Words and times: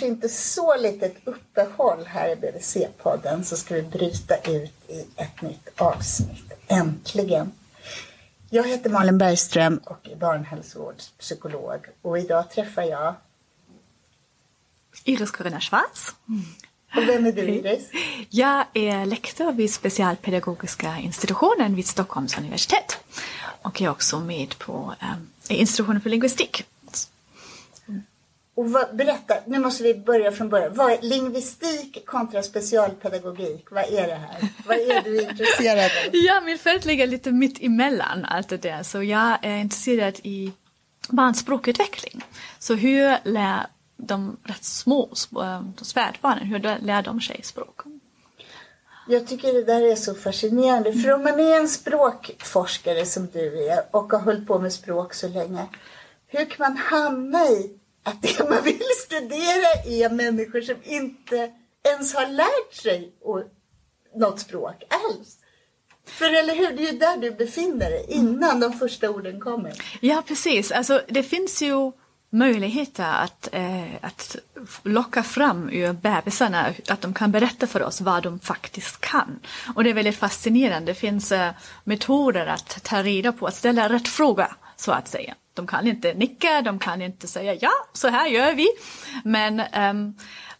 kanske 0.00 0.14
inte 0.14 0.28
så 0.28 0.76
litet 0.76 1.16
uppehåll 1.24 2.04
här 2.06 2.28
i 2.28 2.34
BVC-podden 2.36 3.42
så 3.42 3.56
ska 3.56 3.74
vi 3.74 3.82
bryta 3.82 4.36
ut 4.36 4.72
i 4.88 5.06
ett 5.16 5.42
nytt 5.42 5.68
avsnitt. 5.76 6.52
Äntligen! 6.68 7.52
Jag 8.50 8.68
heter 8.68 8.90
Malin 8.90 9.18
Bergström 9.18 9.80
och 9.84 10.08
är 10.08 10.16
barnhälsovårdspsykolog 10.16 11.86
och 12.02 12.18
idag 12.18 12.50
träffar 12.50 12.82
jag 12.82 13.14
Iris 15.04 15.30
Corinna 15.30 15.60
Schwarz. 15.60 16.14
Och 16.96 17.08
vem 17.08 17.26
är 17.26 17.32
du 17.32 17.42
Iris? 17.42 17.90
Jag 18.30 18.64
är 18.74 19.06
lektor 19.06 19.52
vid 19.52 19.74
Specialpedagogiska 19.74 20.98
institutionen 20.98 21.74
vid 21.74 21.86
Stockholms 21.86 22.38
universitet. 22.38 22.98
Och 23.62 23.80
jag 23.80 23.88
är 23.88 23.92
också 23.92 24.20
med 24.20 24.58
på 24.58 24.94
eh, 25.00 25.58
institutionen 25.60 26.00
för 26.00 26.10
lingvistik. 26.10 26.64
Och 28.54 28.70
vad, 28.70 28.96
berätta, 28.96 29.34
nu 29.46 29.58
måste 29.58 29.82
vi 29.82 29.94
börja 29.94 30.32
från 30.32 30.48
början. 30.48 30.74
Vad 30.74 30.92
är 30.92 31.02
lingvistik 31.02 32.06
kontra 32.06 32.42
specialpedagogik? 32.42 33.70
Vad 33.70 33.84
är 33.84 34.06
det 34.06 34.14
här? 34.14 34.48
Vad 34.66 34.76
är 34.76 35.02
du 35.02 35.22
intresserad 35.22 35.84
av? 35.84 36.10
Ja, 36.12 36.40
min 36.40 36.58
fält 36.58 36.84
ligger 36.84 37.06
lite 37.06 37.30
mitt 37.30 37.62
emellan 37.62 38.24
allt 38.24 38.48
det 38.48 38.56
där. 38.56 38.82
Så 38.82 39.02
jag 39.02 39.38
är 39.42 39.56
intresserad 39.56 40.14
i 40.22 40.52
barns 41.08 41.38
språkutveckling. 41.38 42.24
Så 42.58 42.74
hur 42.74 43.16
lär 43.24 43.66
de 43.96 44.36
rätt 44.44 44.64
små, 44.64 45.08
de 45.76 45.84
spädbarnen, 45.84 46.46
hur 46.46 46.58
lär 46.58 47.02
de 47.02 47.20
sig 47.20 47.40
språk? 47.42 47.80
Jag 49.08 49.26
tycker 49.26 49.52
det 49.52 49.64
där 49.64 49.92
är 49.92 49.96
så 49.96 50.14
fascinerande. 50.14 50.92
För 50.92 51.12
om 51.12 51.22
man 51.22 51.40
är 51.40 51.60
en 51.60 51.68
språkforskare 51.68 53.06
som 53.06 53.26
du 53.32 53.68
är 53.68 53.82
och 53.90 54.12
har 54.12 54.20
hållit 54.20 54.46
på 54.46 54.58
med 54.58 54.72
språk 54.72 55.14
så 55.14 55.28
länge. 55.28 55.66
Hur 56.26 56.44
kan 56.44 56.56
man 56.58 56.76
hamna 56.76 57.44
i 57.44 57.79
att 58.02 58.22
det 58.22 58.48
man 58.50 58.64
vill 58.64 58.82
studera 59.06 59.72
är 59.84 60.10
människor 60.10 60.60
som 60.60 60.76
inte 60.84 61.52
ens 61.84 62.14
har 62.14 62.26
lärt 62.26 62.74
sig 62.74 63.12
något 64.14 64.40
språk 64.40 64.82
alls? 64.88 65.36
För 66.06 66.34
eller 66.34 66.54
hur, 66.54 66.76
det 66.76 66.88
är 66.88 66.92
ju 66.92 66.98
där 66.98 67.16
du 67.16 67.30
befinner 67.30 67.90
dig 67.90 68.06
innan 68.08 68.60
de 68.60 68.72
första 68.72 69.10
orden 69.10 69.40
kommer. 69.40 69.72
Ja, 70.00 70.22
precis. 70.26 70.72
Alltså, 70.72 71.02
det 71.08 71.22
finns 71.22 71.62
ju 71.62 71.92
möjligheter 72.30 73.04
att, 73.04 73.48
eh, 73.52 73.94
att 74.00 74.36
locka 74.82 75.22
fram 75.22 75.70
ur 75.70 75.92
bebisarna, 75.92 76.74
att 76.88 77.00
de 77.00 77.14
kan 77.14 77.30
berätta 77.30 77.66
för 77.66 77.82
oss 77.82 78.00
vad 78.00 78.22
de 78.22 78.38
faktiskt 78.38 79.00
kan. 79.00 79.40
Och 79.74 79.84
det 79.84 79.90
är 79.90 79.94
väldigt 79.94 80.16
fascinerande. 80.16 80.92
Det 80.92 80.98
finns 80.98 81.32
eh, 81.32 81.50
metoder 81.84 82.46
att 82.46 82.84
ta 82.84 83.02
reda 83.02 83.32
på, 83.32 83.46
att 83.46 83.56
ställa 83.56 83.88
rätt 83.88 84.08
fråga 84.08 84.56
så 84.80 84.92
att 84.92 85.08
säga. 85.08 85.34
De 85.54 85.66
kan 85.66 85.86
inte 85.86 86.14
nicka, 86.14 86.62
de 86.62 86.78
kan 86.78 87.02
inte 87.02 87.26
säga 87.26 87.54
ja, 87.54 87.72
så 87.92 88.08
här 88.08 88.26
gör 88.26 88.54
vi. 88.54 88.68
Men 89.24 89.62
um, 89.90 90.14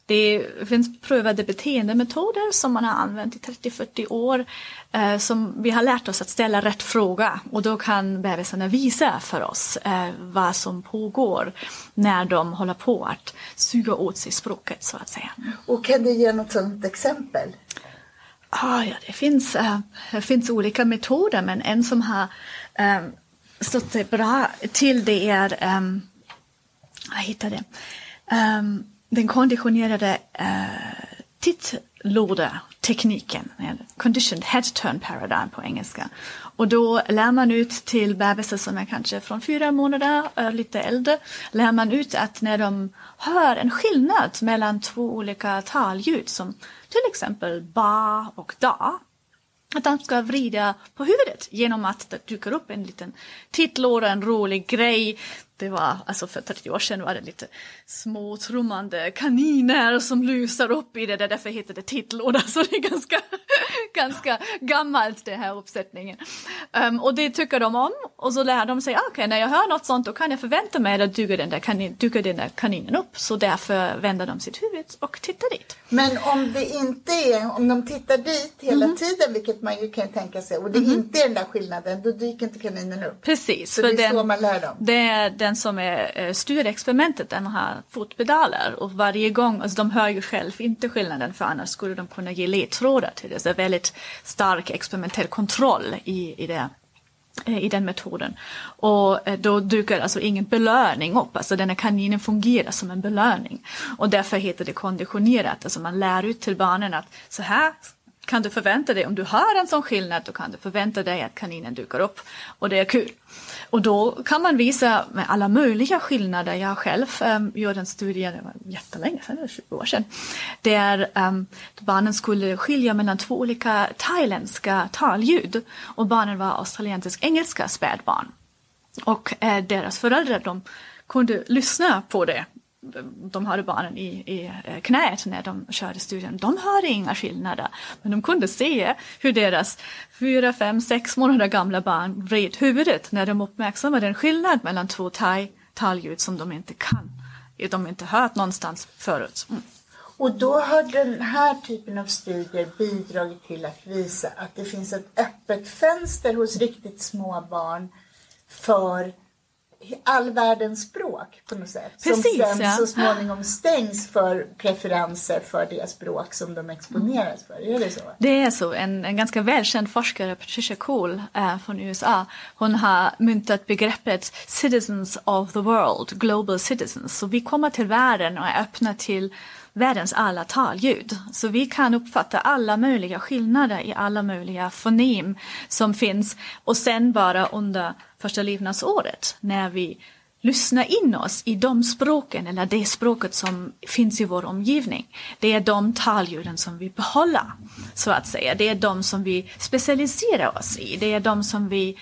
det 0.06 0.46
finns 0.68 1.00
prövade 1.00 1.44
beteendemetoder 1.44 2.52
som 2.52 2.72
man 2.72 2.84
har 2.84 2.92
använt 2.92 3.36
i 3.36 3.38
30-40 3.38 4.06
år 4.12 4.44
eh, 4.92 5.18
som 5.18 5.62
vi 5.62 5.70
har 5.70 5.82
lärt 5.82 6.08
oss 6.08 6.22
att 6.22 6.28
ställa 6.28 6.60
rätt 6.60 6.82
fråga 6.82 7.40
och 7.50 7.62
då 7.62 7.76
kan 7.76 8.22
bebisarna 8.22 8.68
visa 8.68 9.20
för 9.20 9.42
oss 9.42 9.76
eh, 9.76 10.08
vad 10.20 10.56
som 10.56 10.82
pågår 10.82 11.52
när 11.94 12.24
de 12.24 12.52
håller 12.52 12.74
på 12.74 13.04
att 13.04 13.34
suga 13.56 13.94
åt 13.94 14.16
sig 14.16 14.32
språket 14.32 14.84
så 14.84 14.96
att 14.96 15.08
säga. 15.08 15.30
Och 15.66 15.84
kan 15.84 16.02
du 16.02 16.10
ge 16.10 16.32
något 16.32 16.52
sådant 16.52 16.84
exempel? 16.84 17.48
Ah, 18.50 18.82
ja, 18.82 18.94
det 19.06 19.12
finns, 19.12 19.56
äh, 19.56 19.78
det 20.12 20.20
finns 20.20 20.50
olika 20.50 20.84
metoder 20.84 21.42
men 21.42 21.62
en 21.62 21.84
som 21.84 22.02
har 22.02 22.26
äh, 22.74 23.00
stått 23.60 23.92
sig 23.92 24.04
bra 24.04 24.50
till 24.72 25.04
det 25.04 25.30
är, 25.30 25.56
ehm, 25.58 25.84
um, 25.84 26.02
jag 27.10 27.16
hittade 27.22 27.56
det, 27.56 27.64
um, 28.36 28.84
den 29.08 29.28
konditionerade 29.28 30.18
uh, 30.40 30.66
tittlådetekniken, 31.38 33.48
eh, 33.58 33.74
conditioned 33.96 34.44
head 34.44 34.62
turn 34.62 35.00
paradigm 35.00 35.50
på 35.50 35.62
engelska. 35.62 36.08
Och 36.56 36.68
då 36.68 37.02
lär 37.08 37.32
man 37.32 37.50
ut 37.50 37.70
till 37.70 38.16
bebisar 38.16 38.56
som 38.56 38.78
är 38.78 38.84
kanske 38.84 39.20
från 39.20 39.40
fyra 39.40 39.72
månader, 39.72 40.28
uh, 40.40 40.52
lite 40.52 40.80
äldre, 40.80 41.18
lär 41.52 41.72
man 41.72 41.92
ut 41.92 42.14
att 42.14 42.42
när 42.42 42.58
de 42.58 42.92
hör 43.18 43.56
en 43.56 43.70
skillnad 43.70 44.38
mellan 44.40 44.80
två 44.80 45.14
olika 45.14 45.62
talljud 45.62 46.28
som 46.28 46.54
till 46.88 47.00
exempel 47.10 47.62
ba 47.62 48.26
och 48.34 48.54
da, 48.58 49.00
att 49.74 49.84
han 49.84 49.98
ska 49.98 50.22
vrida 50.22 50.74
på 50.94 51.04
huvudet 51.04 51.48
genom 51.50 51.84
att 51.84 52.10
det 52.10 52.26
dyker 52.26 52.52
upp 52.52 52.70
en 52.70 52.84
liten 52.84 53.12
tittlåda, 53.50 54.08
en 54.08 54.22
rolig 54.22 54.66
grej 54.66 55.18
det 55.60 55.68
var, 55.68 55.96
alltså 56.06 56.26
för 56.26 56.40
30 56.40 56.70
år 56.70 56.78
sedan 56.78 57.02
var 57.02 57.14
det 57.14 57.20
lite 57.20 57.46
små 57.86 58.36
trummande 58.36 59.10
kaniner 59.10 59.98
som 59.98 60.22
lusar 60.22 60.70
upp 60.70 60.96
i 60.96 61.06
det, 61.06 61.16
där, 61.16 61.28
därför 61.28 61.50
heter 61.50 61.74
det 61.74 61.82
tittlåda, 61.82 62.40
så 62.46 62.62
det 62.62 62.76
är 62.76 62.80
ganska, 62.80 63.20
ganska 63.94 64.38
gammalt 64.60 65.24
den 65.24 65.40
här 65.40 65.56
uppsättningen. 65.56 66.16
Um, 66.86 67.00
och 67.00 67.14
det 67.14 67.30
tycker 67.30 67.60
de 67.60 67.74
om 67.74 67.92
och 68.16 68.34
så 68.34 68.42
lär 68.42 68.66
de 68.66 68.82
sig, 68.82 68.94
ah, 68.94 68.98
okej 68.98 69.10
okay, 69.12 69.26
när 69.26 69.40
jag 69.40 69.48
hör 69.48 69.68
något 69.68 69.86
sånt 69.86 70.06
då 70.06 70.12
kan 70.12 70.30
jag 70.30 70.40
förvänta 70.40 70.78
mig 70.78 71.02
att 71.02 71.14
dyker 71.14 71.36
den, 71.36 71.50
där 71.50 71.58
kanin, 71.58 71.96
dyker 71.98 72.22
den 72.22 72.36
där 72.36 72.48
kaninen 72.48 72.96
upp, 72.96 73.18
så 73.18 73.36
därför 73.36 73.96
vänder 73.96 74.26
de 74.26 74.40
sitt 74.40 74.62
huvud 74.62 74.86
och 74.98 75.20
tittar 75.22 75.50
dit. 75.50 75.76
Men 75.88 76.18
om 76.18 76.52
det 76.52 76.64
inte 76.64 77.12
är, 77.12 77.56
om 77.56 77.68
de 77.68 77.86
tittar 77.86 78.18
dit 78.18 78.54
hela 78.60 78.84
mm 78.84 78.96
tiden, 78.96 79.32
vilket 79.32 79.62
man 79.62 79.80
ju 79.80 79.90
kan 79.90 80.08
tänka 80.08 80.42
sig, 80.42 80.58
och 80.58 80.70
det 80.70 80.78
mm 80.78 80.90
inte 80.92 81.18
är 81.18 81.24
den 81.24 81.34
där 81.34 81.44
skillnaden, 81.44 82.02
då 82.02 82.12
dyker 82.12 82.46
inte 82.46 82.58
kaninen 82.58 83.04
upp. 83.04 83.22
Precis. 83.22 83.74
Så 83.74 83.82
det 83.82 83.88
är 83.88 83.96
den, 83.96 84.12
så 84.12 84.24
man 84.24 84.40
lär 84.40 84.60
dem. 84.60 84.76
Det 84.78 85.08
är 85.08 85.30
den 85.50 85.56
som 85.56 85.78
är 85.78 86.10
eh, 86.14 86.32
styr 86.32 86.66
experimentet, 86.66 87.30
den 87.30 87.46
har 87.46 87.82
fotpedaler 87.90 88.74
och 88.78 88.92
varje 88.92 89.30
gång, 89.30 89.62
alltså 89.62 89.76
de 89.76 89.90
hör 89.90 90.08
ju 90.08 90.22
själv 90.22 90.60
inte 90.60 90.88
skillnaden 90.88 91.34
för 91.34 91.44
annars 91.44 91.68
skulle 91.68 91.94
de 91.94 92.06
kunna 92.06 92.32
ge 92.32 92.46
ledtrådar 92.46 93.10
till 93.14 93.30
det. 93.30 93.38
Så 93.38 93.48
det 93.48 93.50
är 93.50 93.54
väldigt 93.54 93.94
stark 94.24 94.70
experimentell 94.70 95.26
kontroll 95.26 95.96
i, 96.04 96.44
i 96.44 96.46
det 96.46 96.68
eh, 97.44 97.64
i 97.64 97.68
den 97.68 97.84
metoden. 97.84 98.34
Och 98.78 99.28
eh, 99.28 99.38
då 99.38 99.60
dyker 99.60 100.00
alltså 100.00 100.20
ingen 100.20 100.44
belöning 100.44 101.16
upp, 101.16 101.36
alltså 101.36 101.56
den 101.56 101.68
här 101.68 101.76
kaninen 101.76 102.20
fungerar 102.20 102.70
som 102.70 102.90
en 102.90 103.00
belöning. 103.00 103.66
Och 103.98 104.08
därför 104.08 104.36
heter 104.36 104.64
det 104.64 104.72
konditionerat, 104.72 105.64
alltså 105.64 105.80
man 105.80 105.98
lär 105.98 106.22
ut 106.22 106.40
till 106.40 106.56
barnen 106.56 106.94
att 106.94 107.06
så 107.28 107.42
här 107.42 107.72
kan 108.26 108.42
du 108.42 108.50
förvänta 108.50 108.94
dig, 108.94 109.06
om 109.06 109.14
du 109.14 109.24
hör 109.24 109.60
en 109.60 109.66
sån 109.66 109.82
skillnad, 109.82 110.22
då 110.24 110.32
kan 110.32 110.50
du 110.50 110.58
förvänta 110.58 111.02
dig 111.02 111.22
att 111.22 111.34
kaninen 111.34 111.74
dyker 111.74 112.00
upp. 112.00 112.20
Och 112.58 112.68
det 112.68 112.78
är 112.78 112.84
kul. 112.84 113.10
Och 113.70 113.82
då 113.82 114.22
kan 114.24 114.42
man 114.42 114.56
visa 114.56 115.04
med 115.12 115.24
alla 115.28 115.48
möjliga 115.48 116.00
skillnader. 116.00 116.54
Jag 116.54 116.78
själv 116.78 117.06
um, 117.20 117.52
gjorde 117.54 117.80
en 117.80 117.86
studie, 117.86 118.22
det 118.22 118.40
var 118.44 118.52
jättelänge 118.72 119.22
sedan, 119.26 119.48
20 119.48 119.76
år 119.76 119.84
sedan, 119.84 120.04
där 120.62 121.10
um, 121.14 121.46
barnen 121.80 122.14
skulle 122.14 122.56
skilja 122.56 122.94
mellan 122.94 123.18
två 123.18 123.38
olika 123.38 123.88
thailändska 123.96 124.88
talljud. 124.92 125.64
Och 125.80 126.06
barnen 126.06 126.38
var 126.38 126.50
australiensisk-engelska 126.50 127.68
spädbarn. 127.68 128.28
Och 129.04 129.34
eh, 129.40 129.64
deras 129.64 129.98
föräldrar 129.98 130.40
de 130.44 130.62
kunde 131.06 131.44
lyssna 131.46 132.02
på 132.08 132.24
det 132.24 132.44
de 133.30 133.46
hade 133.46 133.62
barnen 133.62 133.98
i, 133.98 134.06
i 134.06 134.52
eh, 134.64 134.80
knät 134.80 135.26
när 135.26 135.42
de 135.42 135.66
körde 135.70 136.00
studien. 136.00 136.36
De 136.36 136.58
hörde 136.58 136.86
inga 136.86 137.14
skillnader, 137.14 137.68
men 138.02 138.12
de 138.12 138.22
kunde 138.22 138.48
se 138.48 138.94
hur 139.20 139.32
deras 139.32 139.78
fyra, 140.18 140.52
fem, 140.52 140.80
sex 140.80 141.16
månader 141.16 141.46
gamla 141.46 141.80
barn 141.80 142.24
vred 142.24 142.56
huvudet 142.56 143.12
när 143.12 143.26
de 143.26 143.40
uppmärksammade 143.40 144.06
en 144.06 144.14
skillnad 144.14 144.58
mellan 144.62 144.88
två 144.88 145.10
talljud 145.74 146.20
som 146.20 146.38
de 146.38 146.52
inte 146.52 146.74
kan, 146.74 147.10
de 147.70 147.86
inte 147.86 148.04
hört 148.04 148.34
någonstans 148.34 148.88
förut. 148.96 149.46
Mm. 149.50 149.62
Och 150.20 150.32
då 150.32 150.60
har 150.60 150.82
den 150.82 151.20
här 151.20 151.54
typen 151.54 151.98
av 151.98 152.04
studier 152.04 152.68
bidragit 152.78 153.46
till 153.46 153.64
att 153.64 153.80
visa 153.84 154.28
att 154.36 154.54
det 154.54 154.64
finns 154.64 154.92
ett 154.92 155.18
öppet 155.18 155.68
fönster 155.68 156.34
hos 156.34 156.56
riktigt 156.56 157.02
små 157.02 157.46
barn 157.50 157.88
för 158.48 159.12
all 160.04 160.30
världens 160.30 160.82
språk 160.82 161.42
på 161.48 161.54
något 161.54 161.68
sätt. 161.68 161.92
Precis, 162.04 162.36
som 162.36 162.56
sen 162.56 162.60
ja. 162.60 162.76
så 162.76 162.86
småningom 162.86 163.44
stängs 163.44 164.08
för 164.08 164.46
preferenser 164.58 165.40
för 165.40 165.66
det 165.70 165.90
språk 165.90 166.34
som 166.34 166.54
de 166.54 166.70
exponeras 166.70 167.44
för. 167.46 167.74
Är 167.74 167.78
det 167.78 167.90
så? 167.90 168.00
Det 168.18 168.42
är 168.42 168.50
så. 168.50 168.72
En, 168.72 169.04
en 169.04 169.16
ganska 169.16 169.42
välkänd 169.42 169.90
forskare, 169.90 170.34
Patricia 170.34 170.76
Cole 170.76 171.22
äh, 171.34 171.58
från 171.58 171.80
USA, 171.80 172.26
hon 172.54 172.74
har 172.74 173.10
myntat 173.18 173.66
begreppet 173.66 174.32
citizens 174.46 175.18
of 175.24 175.52
the 175.52 175.58
world, 175.60 176.18
global 176.18 176.58
citizens. 176.58 177.18
Så 177.18 177.26
vi 177.26 177.40
kommer 177.40 177.70
till 177.70 177.86
världen 177.86 178.38
och 178.38 178.46
är 178.46 178.62
öppna 178.62 178.94
till 178.94 179.34
världens 179.72 180.12
alla 180.12 180.44
talljud. 180.44 181.16
Så 181.32 181.48
vi 181.48 181.66
kan 181.66 181.94
uppfatta 181.94 182.38
alla 182.38 182.76
möjliga 182.76 183.18
skillnader 183.18 183.80
i 183.80 183.94
alla 183.94 184.22
möjliga 184.22 184.70
fonem 184.70 185.36
som 185.68 185.94
finns 185.94 186.36
och 186.64 186.76
sen 186.76 187.12
bara 187.12 187.46
under 187.46 187.94
första 188.18 188.42
levnadsåret 188.42 189.36
när 189.40 189.70
vi 189.70 189.98
lyssna 190.40 190.84
in 190.84 191.14
oss 191.14 191.42
i 191.44 191.54
de 191.54 191.82
språken 191.82 192.46
eller 192.46 192.66
det 192.66 192.84
språket 192.84 193.34
som 193.34 193.72
finns 193.88 194.20
i 194.20 194.24
vår 194.24 194.44
omgivning. 194.44 195.06
Det 195.38 195.52
är 195.52 195.60
de 195.60 195.92
talljuden 195.92 196.58
som 196.58 196.78
vi 196.78 196.90
behåller, 196.90 197.52
så 197.94 198.10
att 198.10 198.26
säga. 198.26 198.54
Det 198.54 198.68
är 198.68 198.74
de 198.74 199.02
som 199.02 199.22
vi 199.22 199.50
specialiserar 199.58 200.58
oss 200.58 200.78
i. 200.78 200.96
Det 200.96 201.12
är 201.12 201.20
de 201.20 201.44
som 201.44 201.68
vi 201.68 201.96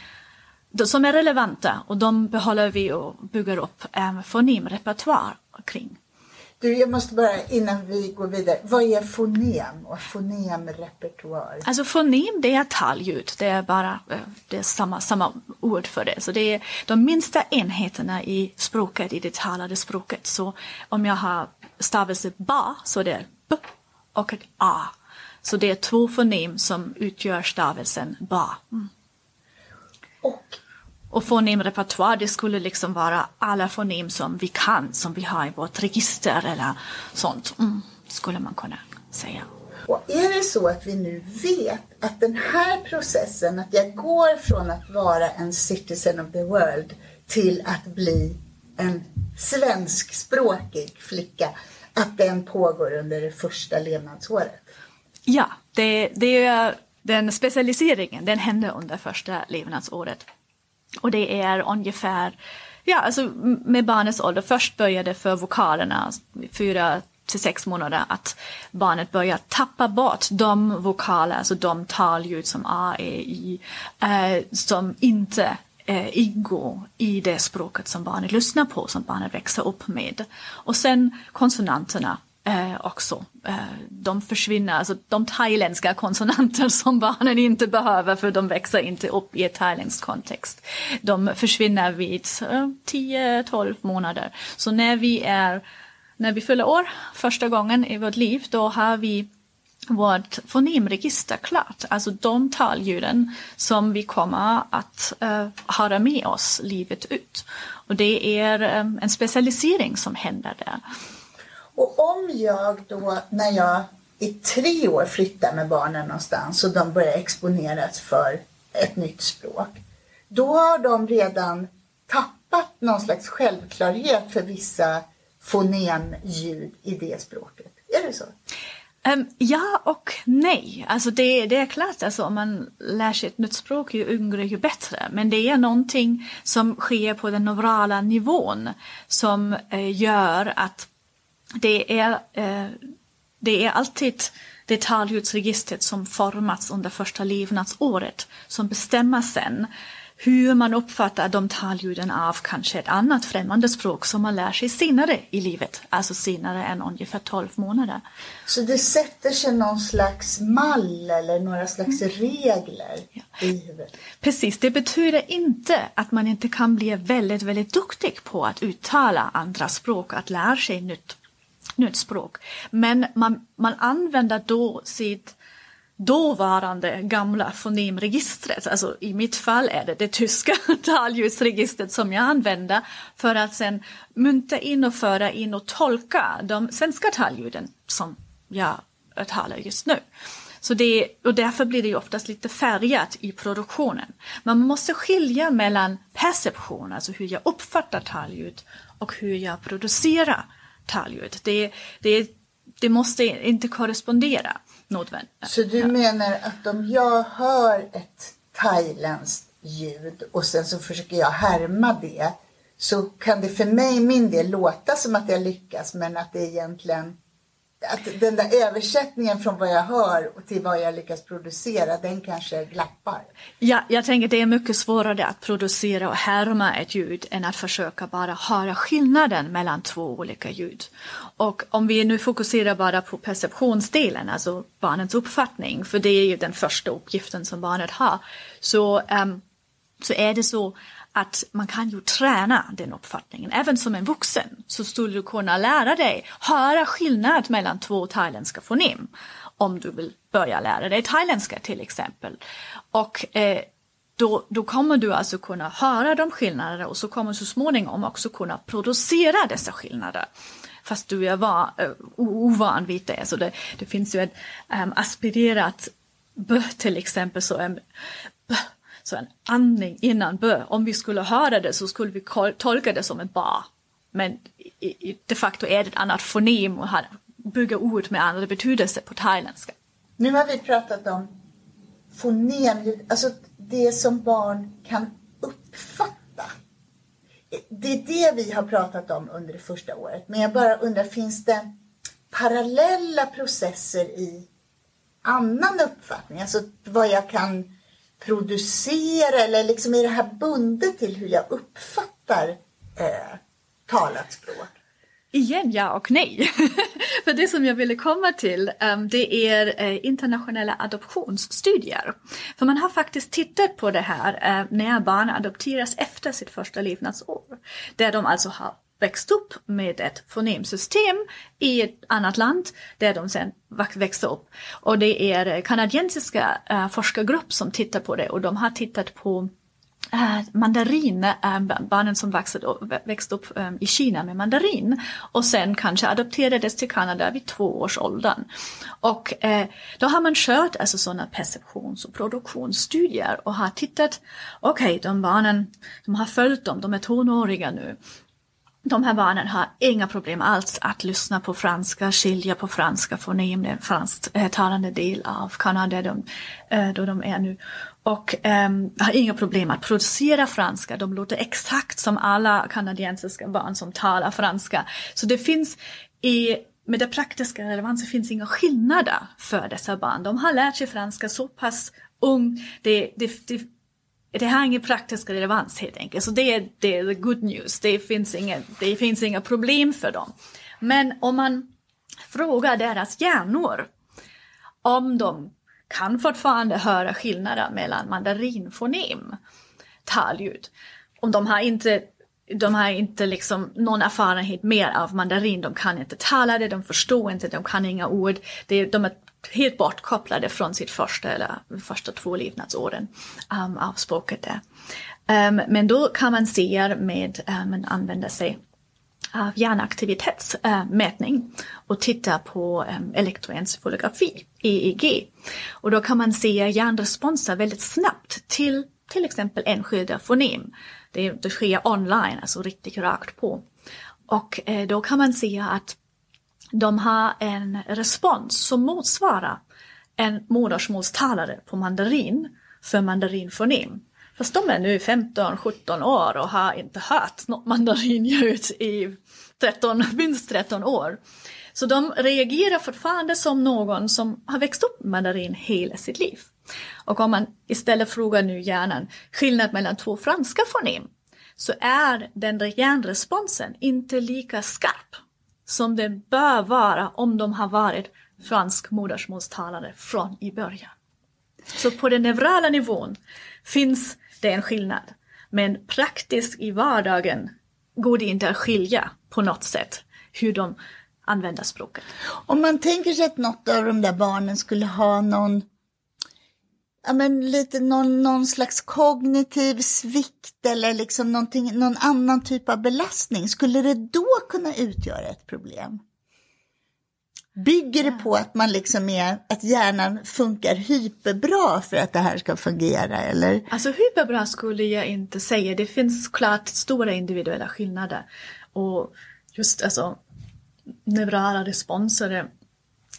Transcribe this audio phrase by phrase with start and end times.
[0.85, 5.97] som är relevanta och de behåller vi och bygger upp en fonemrepertoar kring.
[6.61, 8.59] Du, jag måste bara innan vi går vidare.
[8.63, 11.59] Vad är fonem och fonemrepertoar?
[11.65, 13.31] Alltså fonem det är talljud.
[13.39, 14.19] Det är bara eh,
[14.49, 16.21] det är samma, samma ord för det.
[16.21, 20.27] Så det är de minsta enheterna i språket, i det talade språket.
[20.27, 20.53] Så
[20.89, 23.57] om jag har stavelse ba så det är b
[24.13, 24.83] och ett a.
[25.43, 28.57] Så det är två fonem som utgör stavelsen ba.
[28.73, 28.89] Mm.
[30.21, 30.45] Och
[31.11, 35.53] och fonemrepertoar, det skulle liksom vara alla fonem som vi kan, som vi har i
[35.57, 36.73] vårt register eller
[37.13, 38.79] sånt, mm, skulle man kunna
[39.11, 39.43] säga.
[39.87, 44.37] Och är det så att vi nu vet att den här processen, att jag går
[44.37, 46.95] från att vara en citizen of the world
[47.27, 48.37] till att bli
[48.77, 49.05] en
[49.39, 51.49] svenskspråkig flicka,
[51.95, 54.61] att den pågår under det första levnadsåret?
[55.25, 60.25] Ja, det, det är den specialiseringen, den händer under första levnadsåret.
[61.01, 62.33] Och det är ungefär,
[62.85, 63.31] ja alltså
[63.65, 66.21] med barnets ålder, först började för vokalerna, alltså,
[66.53, 68.37] fyra till sex månader, att
[68.71, 73.61] barnet börjar tappa bort de vokaler, alltså de talljud som A, E, I,
[74.01, 75.57] eh, som inte
[75.87, 80.25] eh, ingår i det språket som barnet lyssnar på, som barnet växer upp med.
[80.45, 83.25] Och sen konsonanterna eh, också.
[83.45, 83.55] Eh,
[83.89, 89.37] de försvinner, alltså de thailändska konsonanter som barnen inte behöver för de växer inte upp
[89.37, 90.67] i ett thailändsk kontext.
[91.01, 94.31] De försvinner vid eh, 10-12 månader.
[94.57, 95.61] Så när vi är
[96.17, 99.29] när vi fyller år första gången i vårt liv, då har vi
[99.89, 106.61] vårt fonemregister klart, alltså de talljuden som vi kommer att eh, uh, ha med oss
[106.65, 107.45] livet ut.
[107.89, 110.81] Och det är um, en specialisering som händer där.
[111.79, 113.83] Och om jag då, när jag
[114.19, 118.41] i tre år flyttar med barnen någonstans och de börjar exponeras för
[118.73, 119.69] ett nytt språk,
[120.29, 121.69] då har de redan
[122.07, 125.01] tappat någon slags självklarhet för vissa
[125.41, 127.73] fonemljud i det språket.
[127.89, 128.25] Är det så?
[129.13, 130.87] Um, ja och nej.
[130.89, 134.47] Alltså det, det är klart, alltså om man lär sig ett nytt språk ju yngre
[134.47, 135.09] ju bättre.
[135.13, 138.69] Men det är någonting som sker på den neurala nivån
[139.09, 140.89] som eh, gör att
[141.55, 142.67] det är, eh,
[143.39, 144.23] det är alltid
[144.67, 149.67] det talljudregistret som formats under första levnadsåret som bestämmer sen
[150.21, 154.69] hur man uppfattar de talljuden av kanske ett annat främmande språk som man lär sig
[154.69, 158.01] senare i livet, alltså senare än ungefär 12 månader.
[158.47, 162.15] Så det sätter sig någon slags mall eller några slags mm.
[162.15, 163.23] regler ja.
[163.41, 163.97] i huvudet?
[164.21, 169.31] Precis, det betyder inte att man inte kan bli väldigt, väldigt duktig på att uttala
[169.35, 171.17] andra språk, att lära sig nytt
[171.79, 172.37] nytt språk.
[172.71, 175.35] Men man, man använder då sitt
[175.97, 178.67] dåvarande gamla fonemregistret.
[178.67, 182.81] Alltså i mitt fall är det det tyska talljusregistret som jag använder
[183.17, 183.83] för att sen
[184.15, 188.17] mynta in och föra in och tolka de svenska talljuden som
[188.49, 188.81] jag
[189.27, 189.97] talar just nu.
[190.61, 194.13] Så det, och därför blir det ju oftast lite färgat i produktionen.
[194.43, 198.63] Man måste skilja mellan perception, alltså hur jag uppfattar talljud,
[198.99, 200.45] och hur jag producerar
[200.89, 201.37] talljud.
[201.43, 202.31] Det, det,
[202.81, 205.31] det måste inte korrespondera nödvändigt.
[205.47, 211.31] Så du menar att om jag hör ett thailändskt ljud och sen så försöker jag
[211.31, 212.33] härma det
[212.79, 216.39] så kan det för mig, min del, låta som att jag lyckas men att det
[216.39, 217.17] egentligen
[217.81, 222.65] att den där översättningen från vad jag hör till vad jag lyckas producera, den kanske
[222.65, 223.23] glappar.
[223.59, 227.57] Ja, jag tänker det är mycket svårare att producera och härma ett ljud än att
[227.57, 230.85] försöka bara höra skillnaden mellan två olika ljud.
[231.37, 236.37] Och om vi nu fokuserar bara på perceptionsdelen, alltså barnets uppfattning, för det är ju
[236.37, 238.19] den första uppgiften som barnet har,
[238.61, 239.43] så, um,
[240.03, 240.75] så är det så
[241.21, 243.53] att man kan ju träna den uppfattningen.
[243.53, 248.61] Även som en vuxen så skulle du kunna lära dig höra skillnad mellan två thailändska
[248.61, 249.09] fonem.
[249.57, 252.37] Om du vill börja lära dig thailändska till exempel.
[252.91, 253.61] Och eh,
[254.17, 258.29] då, då kommer du alltså kunna höra de skillnaderna och så kommer så småningom också
[258.29, 260.25] kunna producera dessa skillnader
[260.83, 263.29] fast du är var, uh, eh, ovan vid det.
[263.29, 264.35] Så det, det finns ju ett
[264.83, 265.89] um, aspirerat
[266.35, 267.75] b till exempel, så en
[268.49, 268.55] b
[269.09, 270.65] så en andning innan bö.
[270.69, 272.25] Om vi skulle höra det så skulle vi
[272.57, 273.65] tolka det som en ba.
[274.11, 274.39] Men
[275.27, 276.89] de facto är det ett annat fonem och
[277.37, 279.73] bygger ord med andra betydelser på thailändska.
[280.17, 281.29] Nu har vi pratat om
[282.17, 282.77] fonem,
[283.09, 285.07] alltså det som barn kan
[285.41, 286.45] uppfatta.
[287.69, 290.29] det är det vi har pratat om under det första året.
[290.29, 291.75] Men jag bara undrar, finns det
[292.31, 294.49] parallella processer i
[295.23, 296.41] annan uppfattning?
[296.41, 297.78] Alltså vad jag kan
[298.19, 302.49] producera eller liksom är det här bundet till hur jag uppfattar
[302.97, 303.39] eh,
[303.87, 304.69] talat språk?
[305.31, 306.51] Igen ja och nej.
[307.25, 312.15] För det som jag ville komma till, ehm, det är eh, internationella adoptionsstudier.
[312.59, 316.81] För man har faktiskt tittat på det här eh, när barn adopteras efter sitt första
[316.81, 317.43] levnadsår.
[317.97, 321.27] Där de alltså har växt upp med ett fonemsystem
[321.59, 323.53] i ett annat land där de sen
[323.95, 324.49] växte upp.
[324.71, 329.15] Och det är eh, kanadensiska eh, forskargrupp som tittar på det och de har tittat
[329.15, 329.49] på
[330.13, 335.01] äh, mandarin, äh, barnen som växte, upp äh, i Kina med mandarin
[335.33, 338.45] och sen kanske adopterades till Kanada vid två års åldern.
[339.01, 339.33] Och
[339.99, 344.21] då har man kört alltså sådana perceptions och produktionsstudier och har tittat,
[344.61, 345.67] okej okay, de barnen,
[346.05, 347.97] de har följt dem, de är tonåriga nu
[348.89, 353.63] de här barnen har inga problem alls att lyssna på franska, skilja på franska fonem,
[353.63, 356.25] den fransktalande eh, del av Kanada de,
[356.71, 357.57] eh, då de är nu.
[358.03, 360.97] Och um, har inga problem att producera franska.
[360.97, 364.85] De låter exakt som alla kanadensiska barn som talar franska.
[365.15, 365.77] Så det finns
[366.23, 370.23] i med det praktiska relevansen finns inga skillnader för dessa barn.
[370.23, 372.65] De har lärt sig franska så pass ung.
[372.83, 373.61] Det, det, det,
[374.31, 376.25] det har ingen praktisk relevans helt enkelt.
[376.25, 377.81] Så det är, det är the good news.
[377.81, 380.33] Det finns, inga, det finns inga problem för dem.
[380.81, 381.73] Men om man
[382.29, 383.87] frågar deras hjärnor
[384.83, 385.51] om de
[385.89, 389.37] kan fortfarande höra skillnader mellan mandarinfonem,
[390.05, 390.69] talljud.
[391.21, 392.03] Om de har inte
[392.55, 396.83] de har inte liksom någon erfarenhet mer av mandarin, de kan inte tala det, de
[396.83, 398.37] förstår inte, de kan inga ord.
[398.67, 399.13] de är
[399.51, 403.09] helt bortkopplade från sitt första eller första två levnadsåren
[403.65, 404.61] um, av språket där.
[405.49, 408.59] Um, men då kan man se med, um, man använder sig
[409.35, 411.43] av hjärnaktivitetsmätning uh,
[411.87, 415.31] och titta på um, elektroencefalografi, EEG.
[415.73, 420.73] Och då kan man se hjärnresponser väldigt snabbt till till exempel enskilda fonem.
[421.19, 423.63] Det, det sker online, alltså riktigt rakt på.
[424.27, 425.97] Och eh, då kan man se att
[426.71, 429.61] de har en respons som motsvarar
[430.17, 432.49] en modersmålstalare på mandarin
[432.83, 434.01] för mandarinfonem.
[434.37, 439.17] Fast de är nu 15-17 år och har inte hört något mandarinljud i
[439.61, 441.19] 13, minst 13 år.
[441.79, 446.41] Så de reagerar fortfarande som någon som har växt upp med mandarin hela sitt liv.
[447.05, 451.09] Och om man istället frågar nu hjärnan skillnad mellan två franska fonem
[451.57, 455.17] så är den hjärnresponsen inte lika skarp
[455.67, 458.13] som den bör vara om de har varit
[458.49, 460.93] fransk modersmålstalare från i början.
[461.65, 463.17] Så på den neurala nivån
[463.65, 465.15] finns det en skillnad.
[465.51, 467.51] Men praktiskt i vardagen
[467.97, 470.75] går det inte att skilja på något sätt hur de
[471.29, 472.05] använder språket.
[472.47, 475.63] Om man tänker sig att något av de där barnen skulle ha någon
[477.07, 483.49] ja, men lite någon, någon slags kognitiv svikt eller liksom någon annan typ av belastning,
[483.49, 485.99] skulle det då kunna utgöra ett problem?
[487.65, 492.39] Bygger det på att man liksom är, att hjärnan funkar hyperbra för att det här
[492.39, 493.65] ska fungera eller?
[493.71, 495.75] Alltså hyperbra skulle jag inte säga.
[495.75, 498.27] Det finns klart stora individuella skillnader.
[498.73, 499.13] Och
[499.53, 500.19] just alltså
[501.05, 502.49] neurala responser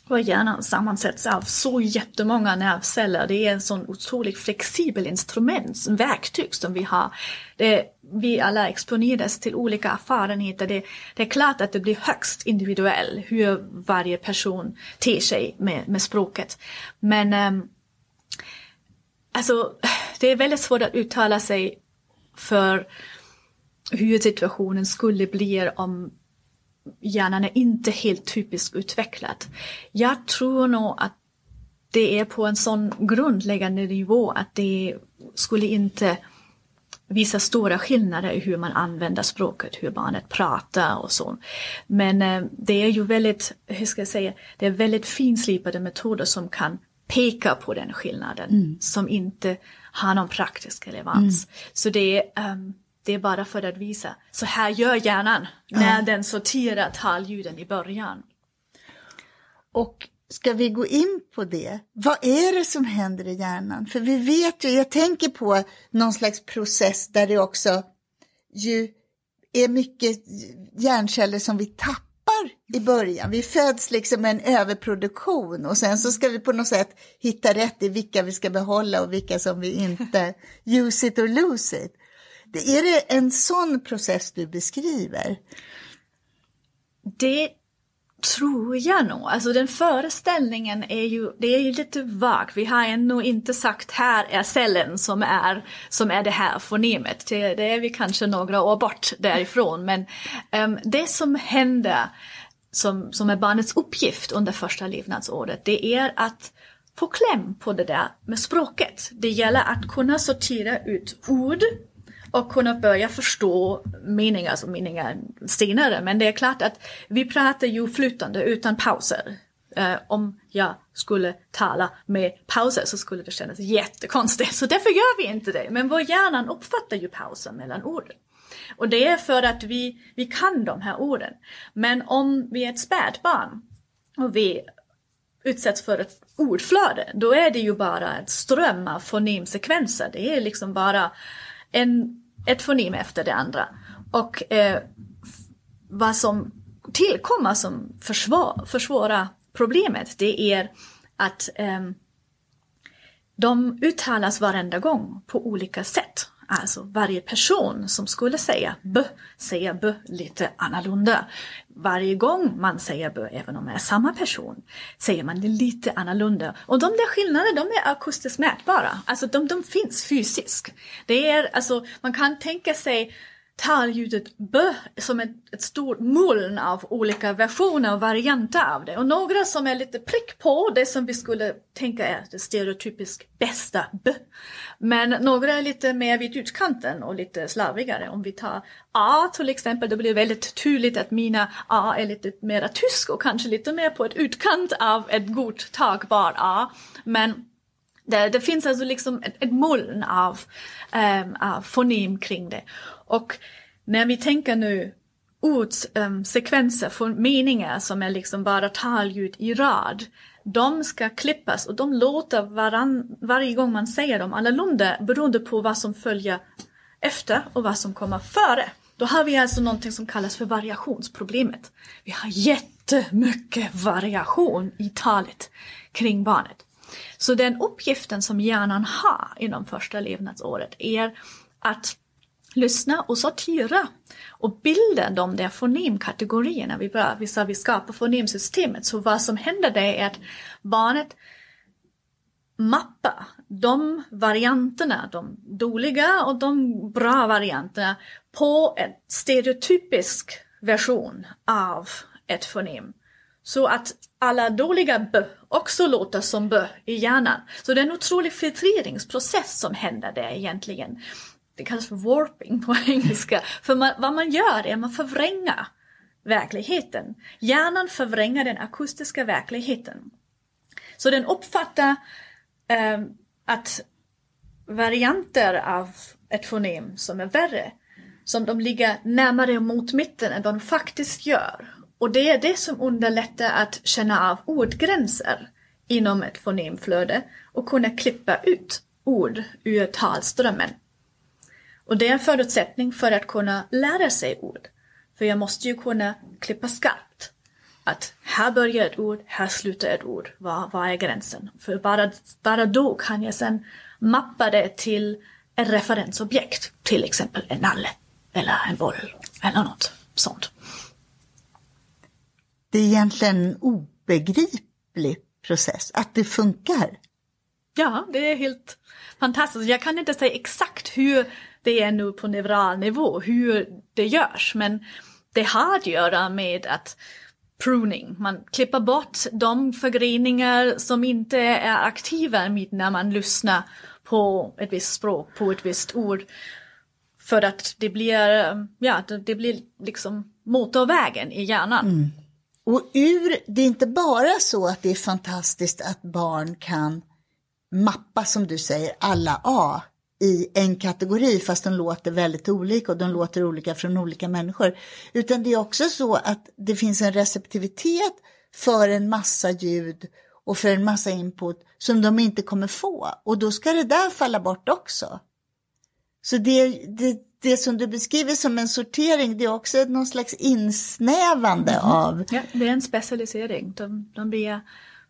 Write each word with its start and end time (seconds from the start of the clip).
vår 0.09 0.19
hjärnan 0.19 0.63
sammansätts 0.63 1.25
av 1.25 1.41
så 1.41 1.81
jättemånga 1.81 2.55
nervceller. 2.55 3.27
Det 3.27 3.45
är 3.45 3.53
en 3.53 3.61
sån 3.61 3.85
otroligt 3.87 4.37
flexibel 4.37 5.07
instrument, 5.07 5.87
verktyg 5.87 6.55
som 6.55 6.73
vi 6.73 6.83
har. 6.83 7.13
Det, 7.55 7.85
vi 8.13 8.39
alla 8.39 8.69
exponeras 8.69 9.39
till 9.39 9.55
olika 9.55 9.89
erfarenheter. 9.89 10.67
Det, 10.67 10.83
det, 11.15 11.23
är 11.23 11.29
klart 11.29 11.61
att 11.61 11.71
det 11.71 11.79
blir 11.79 11.97
högst 12.01 12.47
individuellt 12.47 13.25
hur 13.27 13.67
varje 13.71 14.17
person 14.17 14.77
ter 14.99 15.19
sig 15.19 15.55
med, 15.57 15.87
med 15.87 16.01
språket. 16.01 16.59
Men 16.99 17.33
äm, 17.33 17.69
alltså, 19.31 19.73
det 20.19 20.27
är 20.27 20.35
väldigt 20.35 20.59
svårt 20.59 20.81
att 20.81 20.95
uttala 20.95 21.39
sig 21.39 21.79
för 22.35 22.87
hur 23.91 24.19
situationen 24.19 24.85
skulle 24.85 25.27
bli 25.27 25.69
om 25.75 26.11
hjärnan 26.99 27.43
är 27.43 27.57
inte 27.57 27.91
helt 27.91 28.33
typiskt 28.33 28.75
utvecklad. 28.75 29.45
Jag 29.91 30.27
tror 30.27 30.67
nog 30.67 30.95
att 30.97 31.13
det 31.91 32.19
är 32.19 32.25
på 32.25 32.45
en 32.45 32.55
sån 32.55 32.93
grundläggande 32.99 33.85
nivå 33.85 34.31
att 34.31 34.55
det 34.55 34.95
skulle 35.35 35.65
inte 35.65 36.17
visa 37.07 37.39
stora 37.39 37.79
skillnader 37.79 38.31
i 38.31 38.39
hur 38.39 38.57
man 38.57 38.71
använder 38.71 39.23
språket, 39.23 39.75
hur 39.79 39.91
barnet 39.91 40.29
pratar 40.29 40.95
och 40.95 41.11
så. 41.11 41.37
Men 41.87 42.21
eh, 42.21 42.43
det 42.51 42.83
är 42.83 42.87
ju 42.87 43.03
väldigt, 43.03 43.53
hur 43.65 43.85
ska 43.85 44.01
jag 44.01 44.07
säga, 44.07 44.33
det 44.57 44.65
är 44.65 44.71
väldigt 44.71 45.05
finslipade 45.05 45.79
metoder 45.79 46.25
som 46.25 46.49
kan 46.49 46.77
peka 47.07 47.55
på 47.55 47.73
den 47.73 47.93
skillnaden 47.93 48.49
mm. 48.49 48.77
som 48.79 49.09
inte 49.09 49.57
har 49.91 50.15
någon 50.15 50.27
praktisk 50.27 50.87
relevans. 50.87 51.45
Mm. 51.45 51.55
Så 51.73 51.89
det 51.89 52.17
är 52.35 52.51
um, 52.51 52.73
det 53.09 53.13
är 53.13 53.19
bara 53.19 53.45
för 53.45 53.63
att 53.63 53.77
visa, 53.77 54.15
så 54.31 54.45
här 54.45 54.69
gör 54.69 55.05
hjärnan 55.05 55.47
när 55.71 56.01
den 56.01 56.23
sorterar 56.23 56.89
talljuden 56.89 57.59
i 57.59 57.65
början. 57.65 58.23
Och 59.71 60.09
ska 60.29 60.53
vi 60.53 60.69
gå 60.69 60.85
in 60.85 61.21
på 61.35 61.43
det? 61.43 61.79
Vad 61.93 62.17
är 62.21 62.59
det 62.59 62.65
som 62.65 62.85
händer 62.85 63.27
i 63.27 63.33
hjärnan? 63.33 63.85
För 63.85 63.99
vi 63.99 64.17
vet 64.17 64.63
ju, 64.63 64.69
jag 64.69 64.91
tänker 64.91 65.29
på 65.29 65.63
någon 65.91 66.13
slags 66.13 66.45
process 66.45 67.07
där 67.07 67.27
det 67.27 67.37
också 67.37 67.83
ju 68.53 68.87
är 69.53 69.67
mycket 69.67 70.17
hjärnceller 70.77 71.39
som 71.39 71.57
vi 71.57 71.65
tappar 71.65 72.49
i 72.73 72.79
början. 72.79 73.31
Vi 73.31 73.41
föds 73.41 73.91
liksom 73.91 74.21
med 74.21 74.31
en 74.31 74.55
överproduktion 74.55 75.65
och 75.65 75.77
sen 75.77 75.97
så 75.97 76.11
ska 76.11 76.29
vi 76.29 76.39
på 76.39 76.51
något 76.51 76.67
sätt 76.67 76.89
hitta 77.19 77.53
rätt 77.53 77.83
i 77.83 77.89
vilka 77.89 78.23
vi 78.23 78.31
ska 78.31 78.49
behålla 78.49 79.01
och 79.01 79.13
vilka 79.13 79.39
som 79.39 79.59
vi 79.59 79.71
inte 79.71 80.33
use 80.65 81.07
it 81.07 81.19
or 81.19 81.27
lose 81.27 81.85
it. 81.85 81.95
Är 82.53 82.83
det 82.83 83.13
en 83.15 83.31
sån 83.31 83.79
process 83.79 84.31
du 84.31 84.47
beskriver? 84.47 85.37
Det 87.17 87.49
tror 88.37 88.77
jag 88.77 89.07
nog. 89.07 89.21
Alltså 89.23 89.53
den 89.53 89.67
föreställningen 89.67 90.83
är 90.83 91.03
ju, 91.03 91.31
det 91.39 91.55
är 91.55 91.59
ju 91.59 91.71
lite 91.71 92.03
vag. 92.03 92.51
Vi 92.55 92.65
har 92.65 92.85
ännu 92.85 93.23
inte 93.23 93.53
sagt 93.53 93.91
här 93.91 94.25
är 94.29 94.43
cellen 94.43 94.97
som 94.97 95.23
är, 95.23 95.65
som 95.89 96.11
är 96.11 96.23
det 96.23 96.29
här 96.29 96.59
fonemet. 96.59 97.25
Det, 97.27 97.55
det 97.55 97.63
är 97.63 97.79
vi 97.79 97.89
kanske 97.89 98.27
några 98.27 98.61
år 98.61 98.77
bort 98.77 99.13
därifrån. 99.19 99.85
Men 99.85 100.05
um, 100.51 100.79
det 100.83 101.09
som 101.09 101.35
händer 101.35 102.09
som, 102.71 103.13
som 103.13 103.29
är 103.29 103.35
barnets 103.35 103.77
uppgift 103.77 104.31
under 104.31 104.51
första 104.51 104.87
levnadsåret, 104.87 105.65
det 105.65 105.85
är 105.85 106.13
att 106.15 106.53
få 106.97 107.07
kläm 107.07 107.55
på 107.55 107.73
det 107.73 107.83
där 107.83 108.07
med 108.25 108.39
språket. 108.39 109.09
Det 109.11 109.29
gäller 109.29 109.61
att 109.61 109.87
kunna 109.87 110.19
sortera 110.19 110.83
ut 110.83 111.15
ord 111.27 111.63
och 112.31 112.51
kunna 112.51 112.73
börja 112.73 113.09
förstå 113.09 113.83
meningar, 114.03 114.51
alltså 114.51 114.67
meningar 114.67 115.17
senare. 115.47 116.01
Men 116.01 116.19
det 116.19 116.27
är 116.27 116.31
klart 116.31 116.61
att 116.61 116.79
vi 117.07 117.25
pratar 117.25 117.67
ju 117.67 117.87
flytande 117.87 118.43
utan 118.43 118.75
pauser. 118.77 119.37
Uh, 119.79 119.95
om 120.07 120.39
jag 120.49 120.75
skulle 120.93 121.35
tala 121.51 121.89
med 122.05 122.31
pauser 122.47 122.85
så 122.85 122.97
skulle 122.97 123.23
det 123.23 123.31
kännas 123.31 123.59
jättekonstigt. 123.59 124.55
Så 124.55 124.65
därför 124.65 124.89
gör 124.89 125.17
vi 125.17 125.23
inte 125.23 125.51
det. 125.51 125.67
Men 125.69 125.87
vår 125.87 126.01
hjärna 126.01 126.47
uppfattar 126.49 126.97
ju 126.97 127.07
pauser 127.07 127.51
mellan 127.51 127.83
orden. 127.83 128.15
Och 128.77 128.89
det 128.89 129.07
är 129.07 129.17
för 129.17 129.43
att 129.43 129.63
vi, 129.63 129.97
vi 130.15 130.25
kan 130.25 130.65
de 130.65 130.81
här 130.81 131.01
orden. 131.01 131.33
Men 131.73 132.03
om 132.07 132.49
vi 132.51 132.65
är 132.65 132.69
ett 132.69 132.79
spädbarn 132.79 133.61
och 134.17 134.35
vi 134.35 134.61
utsätts 135.43 135.81
för 135.81 135.97
ett 135.97 136.21
ordflöde, 136.35 137.11
då 137.13 137.33
är 137.33 137.51
det 137.51 137.59
ju 137.59 137.75
bara 137.75 138.17
ett 138.17 138.29
ström 138.29 138.87
av 138.87 138.99
fonemsekvenser. 138.99 140.09
Det 140.13 140.35
är 140.35 140.41
liksom 140.41 140.73
bara 140.73 141.11
en, 141.71 142.18
ett 142.45 142.61
fonem 142.61 142.93
efter 142.93 143.23
det 143.23 143.33
andra. 143.33 143.67
Och 144.11 144.53
eh, 144.53 144.81
vad 145.89 146.15
som 146.15 146.51
tillkommer 146.93 147.53
som 147.53 147.97
försvår, 148.01 148.65
försvårar 148.65 149.27
problemet, 149.53 150.17
det 150.17 150.53
är 150.53 150.71
att 151.15 151.49
eh, 151.55 151.79
de 153.35 153.79
uttalas 153.81 154.41
varenda 154.41 154.79
gång 154.79 155.21
på 155.27 155.47
olika 155.47 155.83
sätt. 155.83 156.27
Alltså 156.51 156.83
varje 156.83 157.21
person 157.21 157.89
som 157.89 158.07
skulle 158.07 158.37
säga 158.37 158.75
b 158.81 159.03
säger 159.37 159.73
b 159.73 159.93
lite 160.05 160.51
annorlunda. 160.57 161.25
Varje 161.75 162.15
gång 162.15 162.61
man 162.61 162.79
säger 162.79 163.09
b, 163.09 163.21
även 163.21 163.55
om 163.55 163.65
det 163.65 163.71
är 163.71 163.77
samma 163.77 164.13
person, 164.13 164.55
säger 164.97 165.23
man 165.23 165.41
det 165.41 165.47
lite 165.47 165.91
annorlunda. 165.95 166.55
Och 166.59 166.79
de 166.79 166.85
där 166.85 167.07
skillnaderna, 167.07 167.61
de 167.61 167.67
är 167.67 167.91
akustiskt 167.91 168.39
mätbara. 168.39 168.89
Alltså 169.05 169.27
de, 169.27 169.47
de 169.47 169.63
finns 169.63 170.03
fysiskt. 170.03 170.73
Det 171.05 171.29
är, 171.29 171.49
alltså, 171.55 171.85
man 172.01 172.13
kan 172.13 172.39
tänka 172.39 172.73
sig 172.73 173.13
talljudet 173.59 174.37
b 174.37 174.59
som 174.97 175.19
ett, 175.19 175.29
ett 175.51 175.61
stort 175.61 175.99
moln 175.99 176.57
av 176.57 176.85
olika 176.89 177.33
versioner 177.33 177.93
och 177.93 177.99
varianter 177.99 178.73
av 178.75 178.85
det. 178.85 178.97
Och 178.97 179.05
några 179.05 179.45
som 179.45 179.67
är 179.67 179.75
lite 179.75 179.99
prick 179.99 180.37
på, 180.39 180.71
det 180.75 180.85
som 180.85 181.05
vi 181.05 181.13
skulle 181.13 181.53
tänka 181.73 182.07
är 182.07 182.23
det 182.31 182.39
stereotypiskt 182.39 183.39
bästa 183.39 183.85
b. 184.03 184.13
Men 184.77 185.09
några 185.09 185.53
är 185.53 185.61
lite 185.61 185.93
mer 185.93 186.17
vid 186.17 186.37
utkanten 186.37 187.03
och 187.03 187.15
lite 187.15 187.47
slarvigare. 187.47 188.09
Om 188.09 188.21
vi 188.21 188.31
tar 188.31 188.61
A 188.91 189.27
till 189.33 189.49
exempel, 189.49 189.89
då 189.89 189.95
blir 189.95 190.09
det 190.09 190.21
väldigt 190.21 190.55
tydligt 190.55 190.97
att 190.97 191.11
mina 191.11 191.51
A 191.67 191.95
är 191.97 192.05
lite 192.05 192.31
mer 192.41 192.67
tysk 192.67 193.09
och 193.09 193.21
kanske 193.21 193.49
lite 193.49 193.73
mer 193.73 193.89
på 193.89 194.05
ett 194.05 194.15
utkant 194.15 194.73
av 194.79 195.03
ett 195.09 195.27
godtagbart 195.27 196.35
A. 196.37 196.71
Men 197.03 197.45
det, 198.09 198.29
det 198.29 198.41
finns 198.41 198.65
alltså 198.65 198.85
liksom 198.85 199.23
ett, 199.23 199.35
ett 199.39 199.51
moln 199.51 200.03
av, 200.03 200.39
um, 200.93 201.35
av 201.39 201.61
fonem 201.61 202.19
kring 202.19 202.49
det. 202.49 202.61
Och 203.09 203.37
när 203.85 204.05
vi 204.05 204.17
tänker 204.17 204.55
nu 204.55 204.93
ordsekvenser 205.39 206.85
ehm, 206.87 206.91
um, 206.91 206.97
från 206.97 207.21
meningar 207.21 207.79
som 207.79 208.01
är 208.01 208.09
liksom 208.09 208.43
bara 208.43 208.69
talljud 208.69 209.35
i 209.37 209.53
rad, 209.53 210.05
de 210.43 210.83
ska 210.83 211.09
klippas 211.09 211.65
och 211.65 211.75
de 211.75 211.93
låter 211.93 212.41
varann, 212.41 213.17
varje 213.21 213.53
gång 213.53 213.71
man 213.71 213.87
säger 213.87 214.19
dem 214.19 214.33
annorlunda 214.33 214.97
beroende 215.01 215.39
på 215.39 215.61
vad 215.61 215.77
som 215.77 215.93
följer 215.93 216.39
efter 217.01 217.41
och 217.53 217.63
vad 217.63 217.77
som 217.77 217.93
kommer 217.93 218.19
före. 218.19 218.69
Då 218.97 219.05
har 219.05 219.23
vi 219.23 219.37
alltså 219.37 219.61
någonting 219.61 219.91
som 219.91 220.05
kallas 220.05 220.35
för 220.35 220.45
variationsproblemet. 220.45 221.71
Vi 222.03 222.11
har 222.11 222.29
jättemycket 222.29 223.75
variation 223.75 224.71
i 224.79 224.89
talet 224.89 225.49
kring 225.91 226.23
barnet. 226.23 226.57
Så 227.17 227.35
den 227.35 227.61
uppgiften 227.61 228.21
som 228.21 228.39
hjärnan 228.39 228.85
har 228.85 229.29
inom 229.37 229.65
första 229.65 229.99
levnadsåret 229.99 230.75
är 230.79 231.19
att 231.59 231.95
lyssna 232.59 233.01
och 233.01 233.17
sortera 233.17 233.87
och 234.29 234.59
bilda 234.59 235.09
de 235.09 235.35
där 235.35 235.49
fonemkategorierna. 235.49 236.77
Vi, 236.77 236.89
bara, 236.89 237.17
vi 237.19 237.27
sa 237.27 237.43
vi 237.43 237.55
skapar 237.55 237.93
fonemsystemet. 237.93 238.85
Så 238.85 238.99
vad 238.99 239.21
som 239.21 239.37
händer 239.37 239.71
det 239.71 239.99
är 239.99 240.07
att 240.07 240.19
barnet 240.61 241.15
mappar 242.57 243.25
de 243.47 244.03
varianterna, 244.11 245.09
de 245.11 245.37
dåliga 245.39 246.23
och 246.23 246.39
de 246.39 246.91
bra 246.91 247.27
varianterna 247.27 247.95
på 248.31 248.75
en 248.77 248.91
stereotypisk 249.07 250.31
version 250.61 251.27
av 251.45 251.89
ett 252.27 252.45
fonem. 252.45 252.93
Så 253.43 253.65
att 253.65 253.93
alla 254.19 254.49
dåliga 254.49 254.99
b 254.99 255.21
också 255.47 255.87
låter 255.87 256.21
som 256.21 256.49
b 256.49 256.57
i 256.85 256.95
hjärnan. 256.95 257.41
Så 257.63 257.73
det 257.73 257.81
är 257.81 257.85
en 257.85 257.91
otrolig 257.91 258.33
filtreringsprocess 258.33 259.59
som 259.59 259.73
händer 259.73 260.11
där 260.11 260.29
egentligen 260.29 261.01
det 261.59 261.65
kallas 261.65 261.87
för 261.87 261.95
warping 261.95 262.61
på 262.61 262.75
engelska. 262.87 263.41
För 263.61 263.75
man, 263.75 263.93
vad 263.97 264.13
man 264.13 264.29
gör 264.29 264.67
är 264.67 264.73
att 264.73 264.79
man 264.79 264.91
förvränger 264.91 265.67
verkligheten. 266.23 267.15
Hjärnan 267.39 267.87
förvränger 267.87 268.45
den 268.45 268.57
akustiska 268.57 269.23
verkligheten. 269.23 270.11
Så 270.97 271.09
den 271.09 271.25
uppfattar 271.25 271.95
eh, 272.67 272.99
att 273.45 273.81
varianter 274.65 275.53
av 275.53 275.89
ett 276.29 276.45
fonem 276.45 276.97
som 276.97 277.19
är 277.19 277.25
värre, 277.25 277.71
som 278.23 278.45
de 278.45 278.59
ligger 278.59 278.97
närmare 279.03 279.59
mot 279.59 279.93
mitten 279.93 280.31
än 280.31 280.41
de 280.41 280.59
faktiskt 280.59 281.25
gör. 281.25 281.73
Och 281.97 282.11
det 282.11 282.29
är 282.29 282.41
det 282.41 282.57
som 282.57 282.81
underlättar 282.81 283.51
att 283.51 283.81
känna 283.83 284.29
av 284.29 284.37
ordgränser 284.45 285.49
inom 285.87 286.23
ett 286.23 286.37
fonemflöde 286.37 287.21
och 287.53 287.69
kunna 287.69 287.89
klippa 287.89 288.37
ut 288.43 288.81
ord 289.03 289.43
ur 289.63 289.85
talströmmen. 289.85 290.69
Och 291.89 291.97
det 291.97 292.07
är 292.07 292.13
en 292.13 292.19
förutsättning 292.19 292.91
för 292.91 293.11
att 293.11 293.27
kunna 293.27 293.67
lära 293.71 294.09
sig 294.09 294.39
ord. 294.41 294.67
För 295.17 295.25
jag 295.25 295.37
måste 295.37 295.67
ju 295.67 295.75
kunna 295.75 296.15
klippa 296.39 296.67
skarpt. 296.67 297.31
Att 297.83 298.13
här 298.21 298.51
börjar 298.51 298.85
ett 298.85 298.99
ord, 298.99 299.19
här 299.25 299.47
slutar 299.47 299.87
ett 299.87 300.03
ord. 300.03 300.31
Vad, 300.37 300.71
vad 300.71 300.89
är 300.89 300.95
gränsen? 300.95 301.49
För 301.59 301.77
bara, 301.77 302.11
bara 302.43 302.65
då 302.65 302.95
kan 302.95 303.23
jag 303.23 303.33
sen 303.33 303.65
mappa 303.99 304.49
det 304.49 304.77
till 304.77 305.17
ett 305.55 305.69
referensobjekt. 305.69 306.71
Till 306.83 307.03
exempel 307.03 307.43
en 307.47 307.61
nalle 307.61 307.89
eller 308.33 308.57
en 308.69 308.75
boll 308.75 309.15
eller 309.43 309.63
något 309.63 309.93
sånt. 310.15 310.51
Det 312.71 312.79
är 312.79 312.83
egentligen 312.83 313.35
en 313.35 313.57
obegriplig 313.61 315.17
process, 315.47 315.91
att 315.93 316.15
det 316.15 316.23
funkar. 316.23 316.99
Ja, 317.77 318.07
det 318.13 318.31
är 318.31 318.35
helt 318.35 318.77
fantastiskt. 319.19 319.69
Jag 319.69 319.81
kan 319.81 319.99
inte 319.99 320.13
säga 320.13 320.31
exakt 320.31 320.97
hur 320.97 321.25
det 321.63 321.83
är 321.83 321.91
nu 321.91 322.11
på 322.11 322.27
neural 322.27 322.79
nivå 322.79 323.19
hur 323.19 323.67
det 323.93 324.07
görs. 324.07 324.55
Men 324.55 324.85
det 325.33 325.43
har 325.43 325.75
att 325.75 325.87
göra 325.87 326.29
med 326.29 326.65
att 326.65 326.97
pruning, 327.63 328.15
man 328.19 328.43
klipper 328.51 328.79
bort 328.79 329.17
de 329.31 329.73
förgreningar 329.73 330.73
som 330.77 331.03
inte 331.03 331.37
är 331.39 331.77
aktiva 331.77 332.47
när 332.47 332.91
man 332.91 333.09
lyssnar 333.09 333.63
på 334.03 334.53
ett 334.57 334.73
visst 334.73 334.93
språk, 334.93 335.29
på 335.37 335.51
ett 335.51 335.65
visst 335.65 335.95
ord. 335.95 336.25
För 337.19 337.41
att 337.41 337.75
det 337.77 337.89
blir, 337.89 338.67
ja, 338.79 339.03
det 339.25 339.35
blir 339.35 339.59
liksom 339.79 340.33
motorvägen 340.45 341.31
i 341.31 341.43
hjärnan. 341.43 341.87
Mm. 341.87 342.09
Och 342.63 342.81
ur, 342.93 343.35
det 343.47 343.61
är 343.61 343.65
inte 343.65 343.87
bara 343.87 344.39
så 344.39 344.67
att 344.67 344.81
det 344.81 344.91
är 344.91 344.95
fantastiskt 344.95 345.81
att 345.81 346.01
barn 346.01 346.55
kan 346.55 347.01
mappa, 347.71 348.25
som 348.25 348.47
du 348.47 348.57
säger, 348.57 348.91
alla 348.99 349.41
A 349.43 349.81
i 350.19 350.47
en 350.53 350.75
kategori 350.75 351.39
fast 351.39 351.63
de 351.63 351.73
låter 351.73 352.11
väldigt 352.11 352.49
olika 352.49 352.91
och 352.91 352.97
de 352.97 353.09
låter 353.09 353.43
olika 353.43 353.75
från 353.75 353.97
olika 353.97 354.27
människor. 354.27 354.77
Utan 355.13 355.43
det 355.43 355.53
är 355.53 355.57
också 355.57 355.83
så 355.83 356.15
att 356.15 356.49
det 356.55 356.75
finns 356.75 357.01
en 357.01 357.13
receptivitet 357.13 358.13
för 358.55 358.89
en 358.89 359.09
massa 359.09 359.51
ljud 359.51 360.05
och 360.45 360.57
för 360.57 360.69
en 360.69 360.83
massa 360.83 361.11
input 361.11 361.57
som 361.77 362.01
de 362.01 362.19
inte 362.19 362.41
kommer 362.41 362.67
få. 362.67 363.09
Och 363.23 363.37
då 363.37 363.51
ska 363.51 363.73
det 363.73 363.83
där 363.83 364.09
falla 364.09 364.39
bort 364.39 364.69
också. 364.69 365.19
Så 366.21 366.37
det, 366.37 366.67
det, 366.97 367.17
det 367.41 367.57
som 367.57 367.77
du 367.77 367.87
beskriver 367.87 368.33
som 368.33 368.59
en 368.59 368.67
sortering, 368.67 369.37
det 369.37 369.43
är 369.45 369.53
också 369.53 369.83
någon 369.83 370.05
slags 370.05 370.33
insnävande 370.33 371.71
mm. 371.71 371.85
av... 371.85 372.23
Ja, 372.31 372.41
det 372.53 372.67
är 372.67 372.71
en 372.71 372.81
specialisering. 372.81 373.73
De, 373.77 374.11
de 374.15 374.29
blir, 374.29 374.61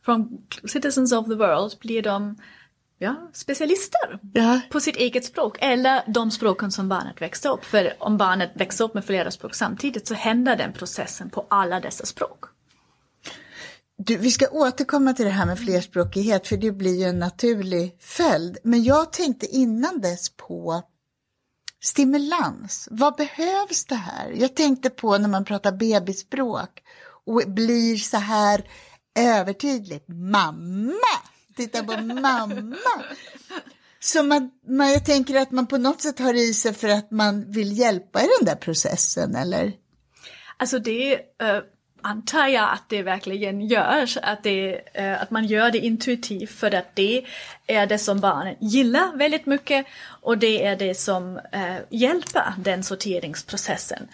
från 0.06 0.48
citizens 0.68 1.12
of 1.12 1.26
the 1.26 1.36
world 1.36 1.74
blir 1.80 2.02
de 2.02 2.36
ja, 3.00 3.30
specialister 3.34 4.20
Ja. 4.34 4.60
på 4.70 4.80
sitt 4.80 4.96
eget 4.96 5.26
språk 5.26 5.58
eller 5.60 6.04
de 6.08 6.32
språken 6.32 6.72
som 6.72 6.90
barnet 6.90 7.22
växte 7.22 7.50
upp. 7.50 7.66
För 7.66 7.94
om 8.00 8.18
barnet 8.18 8.52
växer 8.56 8.84
upp 8.86 8.94
med 8.94 9.06
flera 9.06 9.32
språk 9.32 9.56
samtidigt 9.56 10.08
så 10.08 10.14
händer 10.14 10.56
den 10.56 10.74
processen 10.74 11.30
på 11.30 11.46
alla 11.50 11.80
dessa 11.80 12.06
språk. 12.06 12.44
Du, 13.98 14.18
vi 14.18 14.32
ska 14.32 14.48
återkomma 14.52 15.14
till 15.14 15.26
det 15.26 15.32
här 15.32 15.46
med 15.46 15.60
flerspråkighet 15.60 16.48
för 16.48 16.58
det 16.58 16.72
blir 16.72 17.00
ju 17.00 17.04
en 17.06 17.20
naturlig 17.20 17.96
följd. 18.00 18.58
Men 18.64 18.84
jag 18.84 19.14
tänkte 19.14 19.46
innan 19.46 20.02
dess 20.02 20.30
på 20.30 20.84
stimulans. 21.84 22.88
Vad 22.92 23.16
behövs 23.16 23.86
det 23.86 23.96
här? 23.96 24.32
Jag 24.36 24.56
tänkte 24.56 24.90
på 24.90 25.18
när 25.18 25.30
man 25.30 25.46
pratar 25.46 25.72
bebisspråk 25.72 26.70
och 27.26 27.42
blir 27.48 27.98
så 27.98 28.18
här 28.18 28.64
övertydligt. 29.20 30.06
Mamma! 30.08 30.94
Titta 31.60 31.84
på 31.84 32.02
mamma! 32.02 33.04
Så 34.00 34.24
man, 34.24 34.52
man, 34.68 34.92
jag 34.92 35.06
tänker 35.06 35.42
att 35.42 35.52
man 35.52 35.68
på 35.68 35.78
något 35.78 36.02
sätt 36.02 36.20
har 36.20 36.34
i 36.34 36.54
sig 36.54 36.74
för 36.74 36.88
att 36.88 37.12
man 37.12 37.52
vill 37.52 37.78
hjälpa 37.80 38.22
i 38.22 38.28
den 38.40 38.46
där 38.46 38.56
processen, 38.56 39.36
eller? 39.36 39.74
Alltså 40.58 40.80
det 40.80 41.16
uh, 41.16 41.62
antar 42.02 42.48
jag 42.48 42.70
att 42.74 42.90
det 42.90 43.04
verkligen 43.04 43.62
görs, 43.62 44.18
att, 44.18 44.44
det, 44.44 44.82
uh, 45.00 45.22
att 45.22 45.32
man 45.32 45.46
gör 45.46 45.72
det 45.72 45.80
intuitivt 45.80 46.52
för 46.52 46.76
att 46.76 46.96
det 46.96 47.26
är 47.68 47.88
det 47.88 47.98
som 47.98 48.20
barnen 48.20 48.56
gillar 48.60 49.18
väldigt 49.18 49.46
mycket 49.46 49.86
och 50.22 50.38
det 50.38 50.66
är 50.66 50.76
det 50.76 50.96
som 50.96 51.36
uh, 51.36 51.78
hjälper 51.90 52.54
den 52.58 52.84
sorteringsprocessen. 52.84 54.08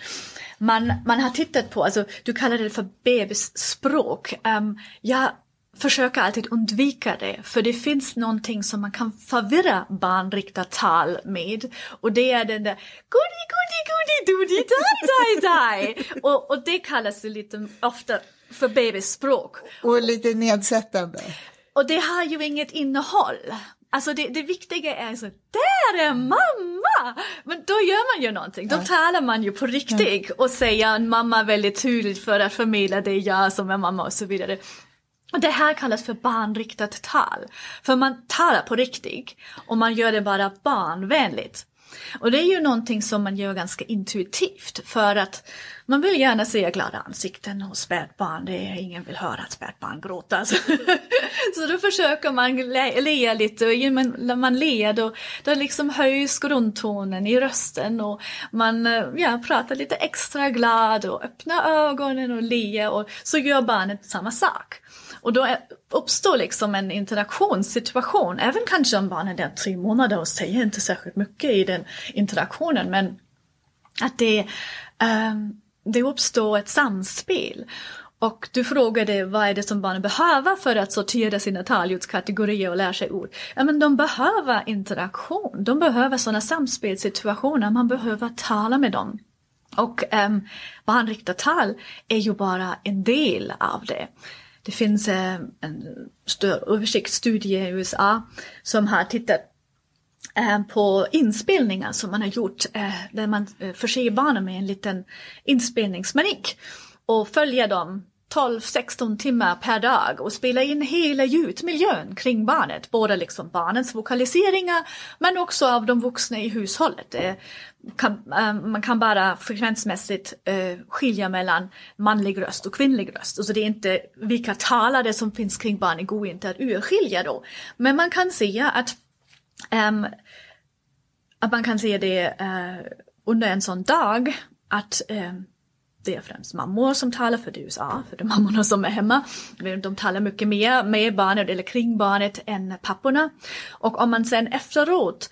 Man, 0.58 0.94
man 1.06 1.20
har 1.20 1.30
tittat 1.30 1.70
på, 1.70 1.84
alltså 1.84 2.06
du 2.24 2.34
kallar 2.34 2.58
det 2.58 2.70
för 2.70 2.88
bebisspråk. 3.04 4.34
Um, 4.58 4.80
jag 5.02 5.30
försöker 5.78 6.22
alltid 6.22 6.48
undvika 6.52 7.16
det, 7.20 7.40
för 7.44 7.62
det 7.62 7.74
finns 7.74 8.16
någonting 8.16 8.64
som 8.64 8.82
man 8.82 8.92
kan 8.92 9.12
förvirra 9.12 9.86
barnriktat 9.90 10.72
tal 10.72 11.18
med. 11.26 11.74
Och 12.02 12.12
det 12.12 12.32
är 12.32 12.46
den 12.46 12.64
där 12.64 12.74
goody 13.10 13.44
goody 13.56 13.82
goody 13.92 14.18
doody 14.32 14.64
die 14.64 15.42
die 15.42 15.48
die. 15.48 16.20
och, 16.22 16.52
och 16.52 16.64
det 16.64 16.80
kallas 16.80 17.22
det 17.22 17.30
lite 17.30 17.68
ofta 17.80 18.20
för 18.52 18.68
bebisspråk. 18.68 19.58
Och 19.84 20.02
lite 20.02 20.34
nedsättande. 20.34 21.20
Och 21.74 21.88
det 21.88 21.98
har 21.98 22.24
ju 22.24 22.46
inget 22.46 22.72
innehåll. 22.72 23.54
Alltså 23.90 24.14
det, 24.14 24.28
det 24.28 24.42
viktiga 24.42 24.96
är 24.96 25.16
så, 25.16 25.26
där 25.26 26.00
är 26.00 26.14
mamma! 26.14 27.22
Men 27.44 27.64
då 27.68 27.74
gör 27.74 28.18
man 28.18 28.24
ju 28.24 28.32
någonting, 28.32 28.68
då 28.68 28.78
talar 28.78 29.22
man 29.22 29.44
ju 29.44 29.52
på 29.52 29.66
riktigt 29.66 30.30
och 30.30 30.50
säger 30.50 31.00
mamma 31.00 31.44
väldigt 31.44 31.82
tydligt 31.82 32.26
för 32.26 32.40
att 32.40 32.54
förmedla 32.54 33.02
det 33.02 33.18
jag 33.18 33.54
som 33.54 33.70
är 33.70 33.78
mamma 33.78 34.04
och 34.04 34.14
så 34.14 34.26
vidare. 34.26 34.58
Det 35.38 35.50
här 35.50 35.74
kallas 35.74 36.04
för 36.04 36.14
barnriktat 36.14 37.02
tal. 37.02 37.46
För 37.84 37.96
man 37.96 38.22
talar 38.28 38.62
på 38.62 38.76
riktigt 38.76 39.36
och 39.68 39.78
man 39.78 39.94
gör 39.94 40.12
det 40.12 40.22
bara 40.22 40.52
barnvänligt. 40.64 41.66
Och 42.20 42.32
det 42.32 42.40
är 42.40 42.56
ju 42.56 42.62
någonting 42.62 43.02
som 43.02 43.24
man 43.24 43.38
gör 43.38 43.54
ganska 43.54 43.86
intuitivt 43.86 44.80
för 44.86 45.16
att 45.16 45.50
man 45.86 46.02
vill 46.02 46.20
gärna 46.20 46.46
se 46.46 46.72
glada 46.72 46.98
ansikten 46.98 47.62
hos 47.62 47.80
spädbarn. 47.80 48.46
Det 48.46 48.52
är, 48.52 48.76
ingen 48.80 49.04
vill 49.04 49.16
höra 49.16 49.42
att 49.42 49.52
spädbarn 49.52 50.02
gråta. 50.02 50.46
Så, 50.46 50.56
så 51.56 51.66
då 51.68 51.78
försöker 51.78 52.32
man 52.32 52.56
le, 52.56 53.02
le 53.02 53.34
lite 53.34 53.66
och 53.66 53.72
när 54.20 54.36
man 54.36 54.60
ler 54.60 54.94
då, 54.94 55.14
då 55.44 55.54
liksom 55.54 55.90
höjs 55.90 56.40
grundtonen 56.40 57.28
i 57.28 57.40
rösten 57.40 58.02
och 58.02 58.22
man 58.52 58.88
eh, 58.88 59.04
ja, 59.16 59.42
pratar 59.48 59.76
lite 59.76 59.96
extra 59.96 60.50
glad 60.50 61.06
och 61.06 61.24
öppnar 61.24 61.72
ögonen 61.72 62.32
och 62.32 62.44
ler 62.44 62.90
och 62.90 63.10
så 63.24 63.38
gör 63.38 63.62
barnet 63.62 64.06
samma 64.06 64.32
sak. 64.32 64.82
Och 65.22 65.34
då 65.34 65.48
uppstår 65.92 66.38
liksom 66.38 66.76
en 66.76 66.92
interaktionssituation, 66.92 68.40
även 68.40 68.62
kanske 68.68 68.98
om 68.98 69.10
barnet 69.10 69.40
är 69.40 69.50
tre 69.50 69.78
månader 69.78 70.20
och 70.20 70.28
säger 70.28 70.62
inte 70.64 70.82
särskilt 70.82 71.16
mycket 71.16 71.52
i 71.52 71.64
den 71.64 71.86
interaktionen, 72.14 72.92
men 72.92 73.20
att 74.02 74.18
det, 74.18 74.48
um, 75.32 75.62
det 75.86 76.04
uppstår 76.04 76.58
ett 76.58 76.70
samspel. 76.70 77.66
Och 78.20 78.50
du 78.52 78.64
frågade 78.64 79.26
vad 79.26 79.48
är 79.48 79.54
det 79.54 79.64
som 79.64 79.82
barnen 79.82 80.02
behöver 80.02 80.56
för 80.56 80.76
att 80.76 80.92
sortera 80.92 81.40
sina 81.40 81.64
talljudskategorier 81.64 82.70
och 82.70 82.78
lära 82.78 82.94
sig 82.94 83.12
ord. 83.12 83.30
Ja, 83.56 83.64
men 83.64 83.80
de 83.80 83.96
behöver 83.96 84.64
interaktion, 84.70 85.64
de 85.64 85.80
behöver 85.80 86.18
sådana 86.18 86.42
samspelssituationer, 86.42 87.72
man 87.72 87.88
behöver 87.88 88.30
tala 88.30 88.78
med 88.78 88.92
dem. 88.92 89.20
Och 89.78 90.04
ehm, 90.12 90.34
um, 90.34 90.48
barnriktat 90.86 91.38
tal 91.38 91.74
är 92.08 92.18
ju 92.18 92.34
bara 92.34 92.76
en 92.84 93.04
del 93.04 93.54
av 93.60 93.86
det. 93.86 94.08
Det 94.64 94.72
finns 94.72 95.08
um, 95.08 95.14
en 95.62 95.86
större 96.26 96.74
översiktsstudie 96.76 97.68
i 97.68 97.70
USA 97.70 98.22
som 98.64 98.88
har 98.88 99.04
tittat 99.04 99.55
Eh, 100.38 100.62
på 100.62 101.08
inspelningar 101.12 101.92
som 101.92 102.12
man 102.12 102.22
har 102.22 102.28
gjort 102.28 102.66
eh, 102.74 102.94
där 103.12 103.28
man 103.28 103.48
eh, 103.60 103.74
förser 103.74 104.12
barnen 104.12 104.46
med 104.46 104.58
en 104.58 104.68
liten 104.68 105.04
inspelningsmanik 105.44 106.58
och 107.06 107.28
följer 107.28 107.68
dem 107.68 108.06
12-16 108.34 109.18
timmar 109.18 109.56
per 109.56 109.80
dag 109.80 110.22
och 110.22 110.34
spela 110.34 110.64
in 110.64 110.82
hela 110.82 111.26
ljudmiljön 111.26 112.16
kring 112.16 112.46
barnet. 112.46 112.92
Både 112.92 113.16
liksom 113.16 113.50
barnens 113.50 113.96
vokaliseringar 113.96 114.88
men 115.20 115.38
också 115.38 115.66
av 115.66 115.86
de 115.86 116.00
vuxna 116.00 116.40
i 116.40 116.50
hushållet. 116.50 117.16
Kan, 117.96 118.24
man 118.64 118.82
kan 118.82 119.00
bara 119.00 119.38
frekvensmässigt 119.38 120.34
skilja 120.90 121.30
mellan 121.30 121.70
manlig 121.96 122.42
röst 122.42 122.66
och 122.66 122.76
kvinnlig 122.76 123.16
röst. 123.16 123.40
Alltså 123.40 123.54
det 123.54 123.60
är 123.60 123.66
inte 123.66 124.00
vilka 124.16 124.56
talare 124.56 125.14
som 125.14 125.32
finns 125.32 125.58
kring 125.58 125.78
barnet 125.78 126.08
går 126.08 126.28
inte 126.28 126.50
att 126.50 126.60
urskilja 126.60 127.24
då. 127.24 127.44
Men 127.78 127.96
man 127.96 128.10
kan 128.10 128.32
se 128.32 128.60
att, 128.74 128.96
um, 129.72 130.08
att 131.40 131.52
man 131.52 131.64
kan 131.64 131.80
se 131.80 131.98
det 131.98 132.28
uh, 132.42 132.88
under 133.26 133.48
en 133.48 133.62
sån 133.62 133.84
dag 133.84 134.36
att 134.68 135.02
um, 135.10 135.46
det 136.06 136.16
är 136.16 136.22
främst 136.22 136.54
mammor 136.54 136.94
som 136.94 137.12
talar 137.12 137.38
för 137.38 137.52
det 137.52 137.60
USA, 137.60 138.04
för 138.10 138.18
det 138.18 138.24
är 138.24 138.26
mammorna 138.26 138.64
som 138.64 138.86
är 138.86 138.90
hemma. 138.90 139.24
De 139.84 139.96
talar 139.96 140.20
mycket 140.20 140.48
mer 140.48 140.84
med 140.84 141.16
barnet 141.16 141.50
eller 141.50 141.64
kring 141.64 141.98
barnet 141.98 142.44
än 142.46 142.74
papporna. 142.82 143.30
Och 143.72 144.02
om 144.02 144.12
man 144.12 144.26
sen 144.26 144.48
efteråt 144.48 145.30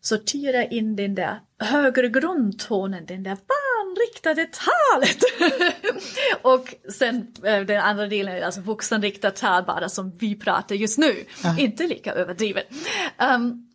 sorterar 0.00 0.72
in 0.72 0.96
den 0.96 1.14
där 1.14 1.40
högre 1.58 2.08
grundtonen, 2.08 3.06
den 3.06 3.22
där 3.22 3.36
barnriktade 3.96 4.46
talet. 4.46 5.18
och 6.42 6.74
sen 6.92 7.26
den 7.66 7.80
andra 7.80 8.06
delen, 8.06 8.44
alltså 8.44 8.60
vuxenriktat 8.60 9.36
tal 9.36 9.64
bara 9.64 9.88
som 9.88 10.10
vi 10.18 10.34
pratar 10.34 10.74
just 10.74 10.98
nu. 10.98 11.24
Ja. 11.44 11.58
Inte 11.58 11.86
lika 11.86 12.12
överdrivet. 12.12 12.68
Um, 13.34 13.68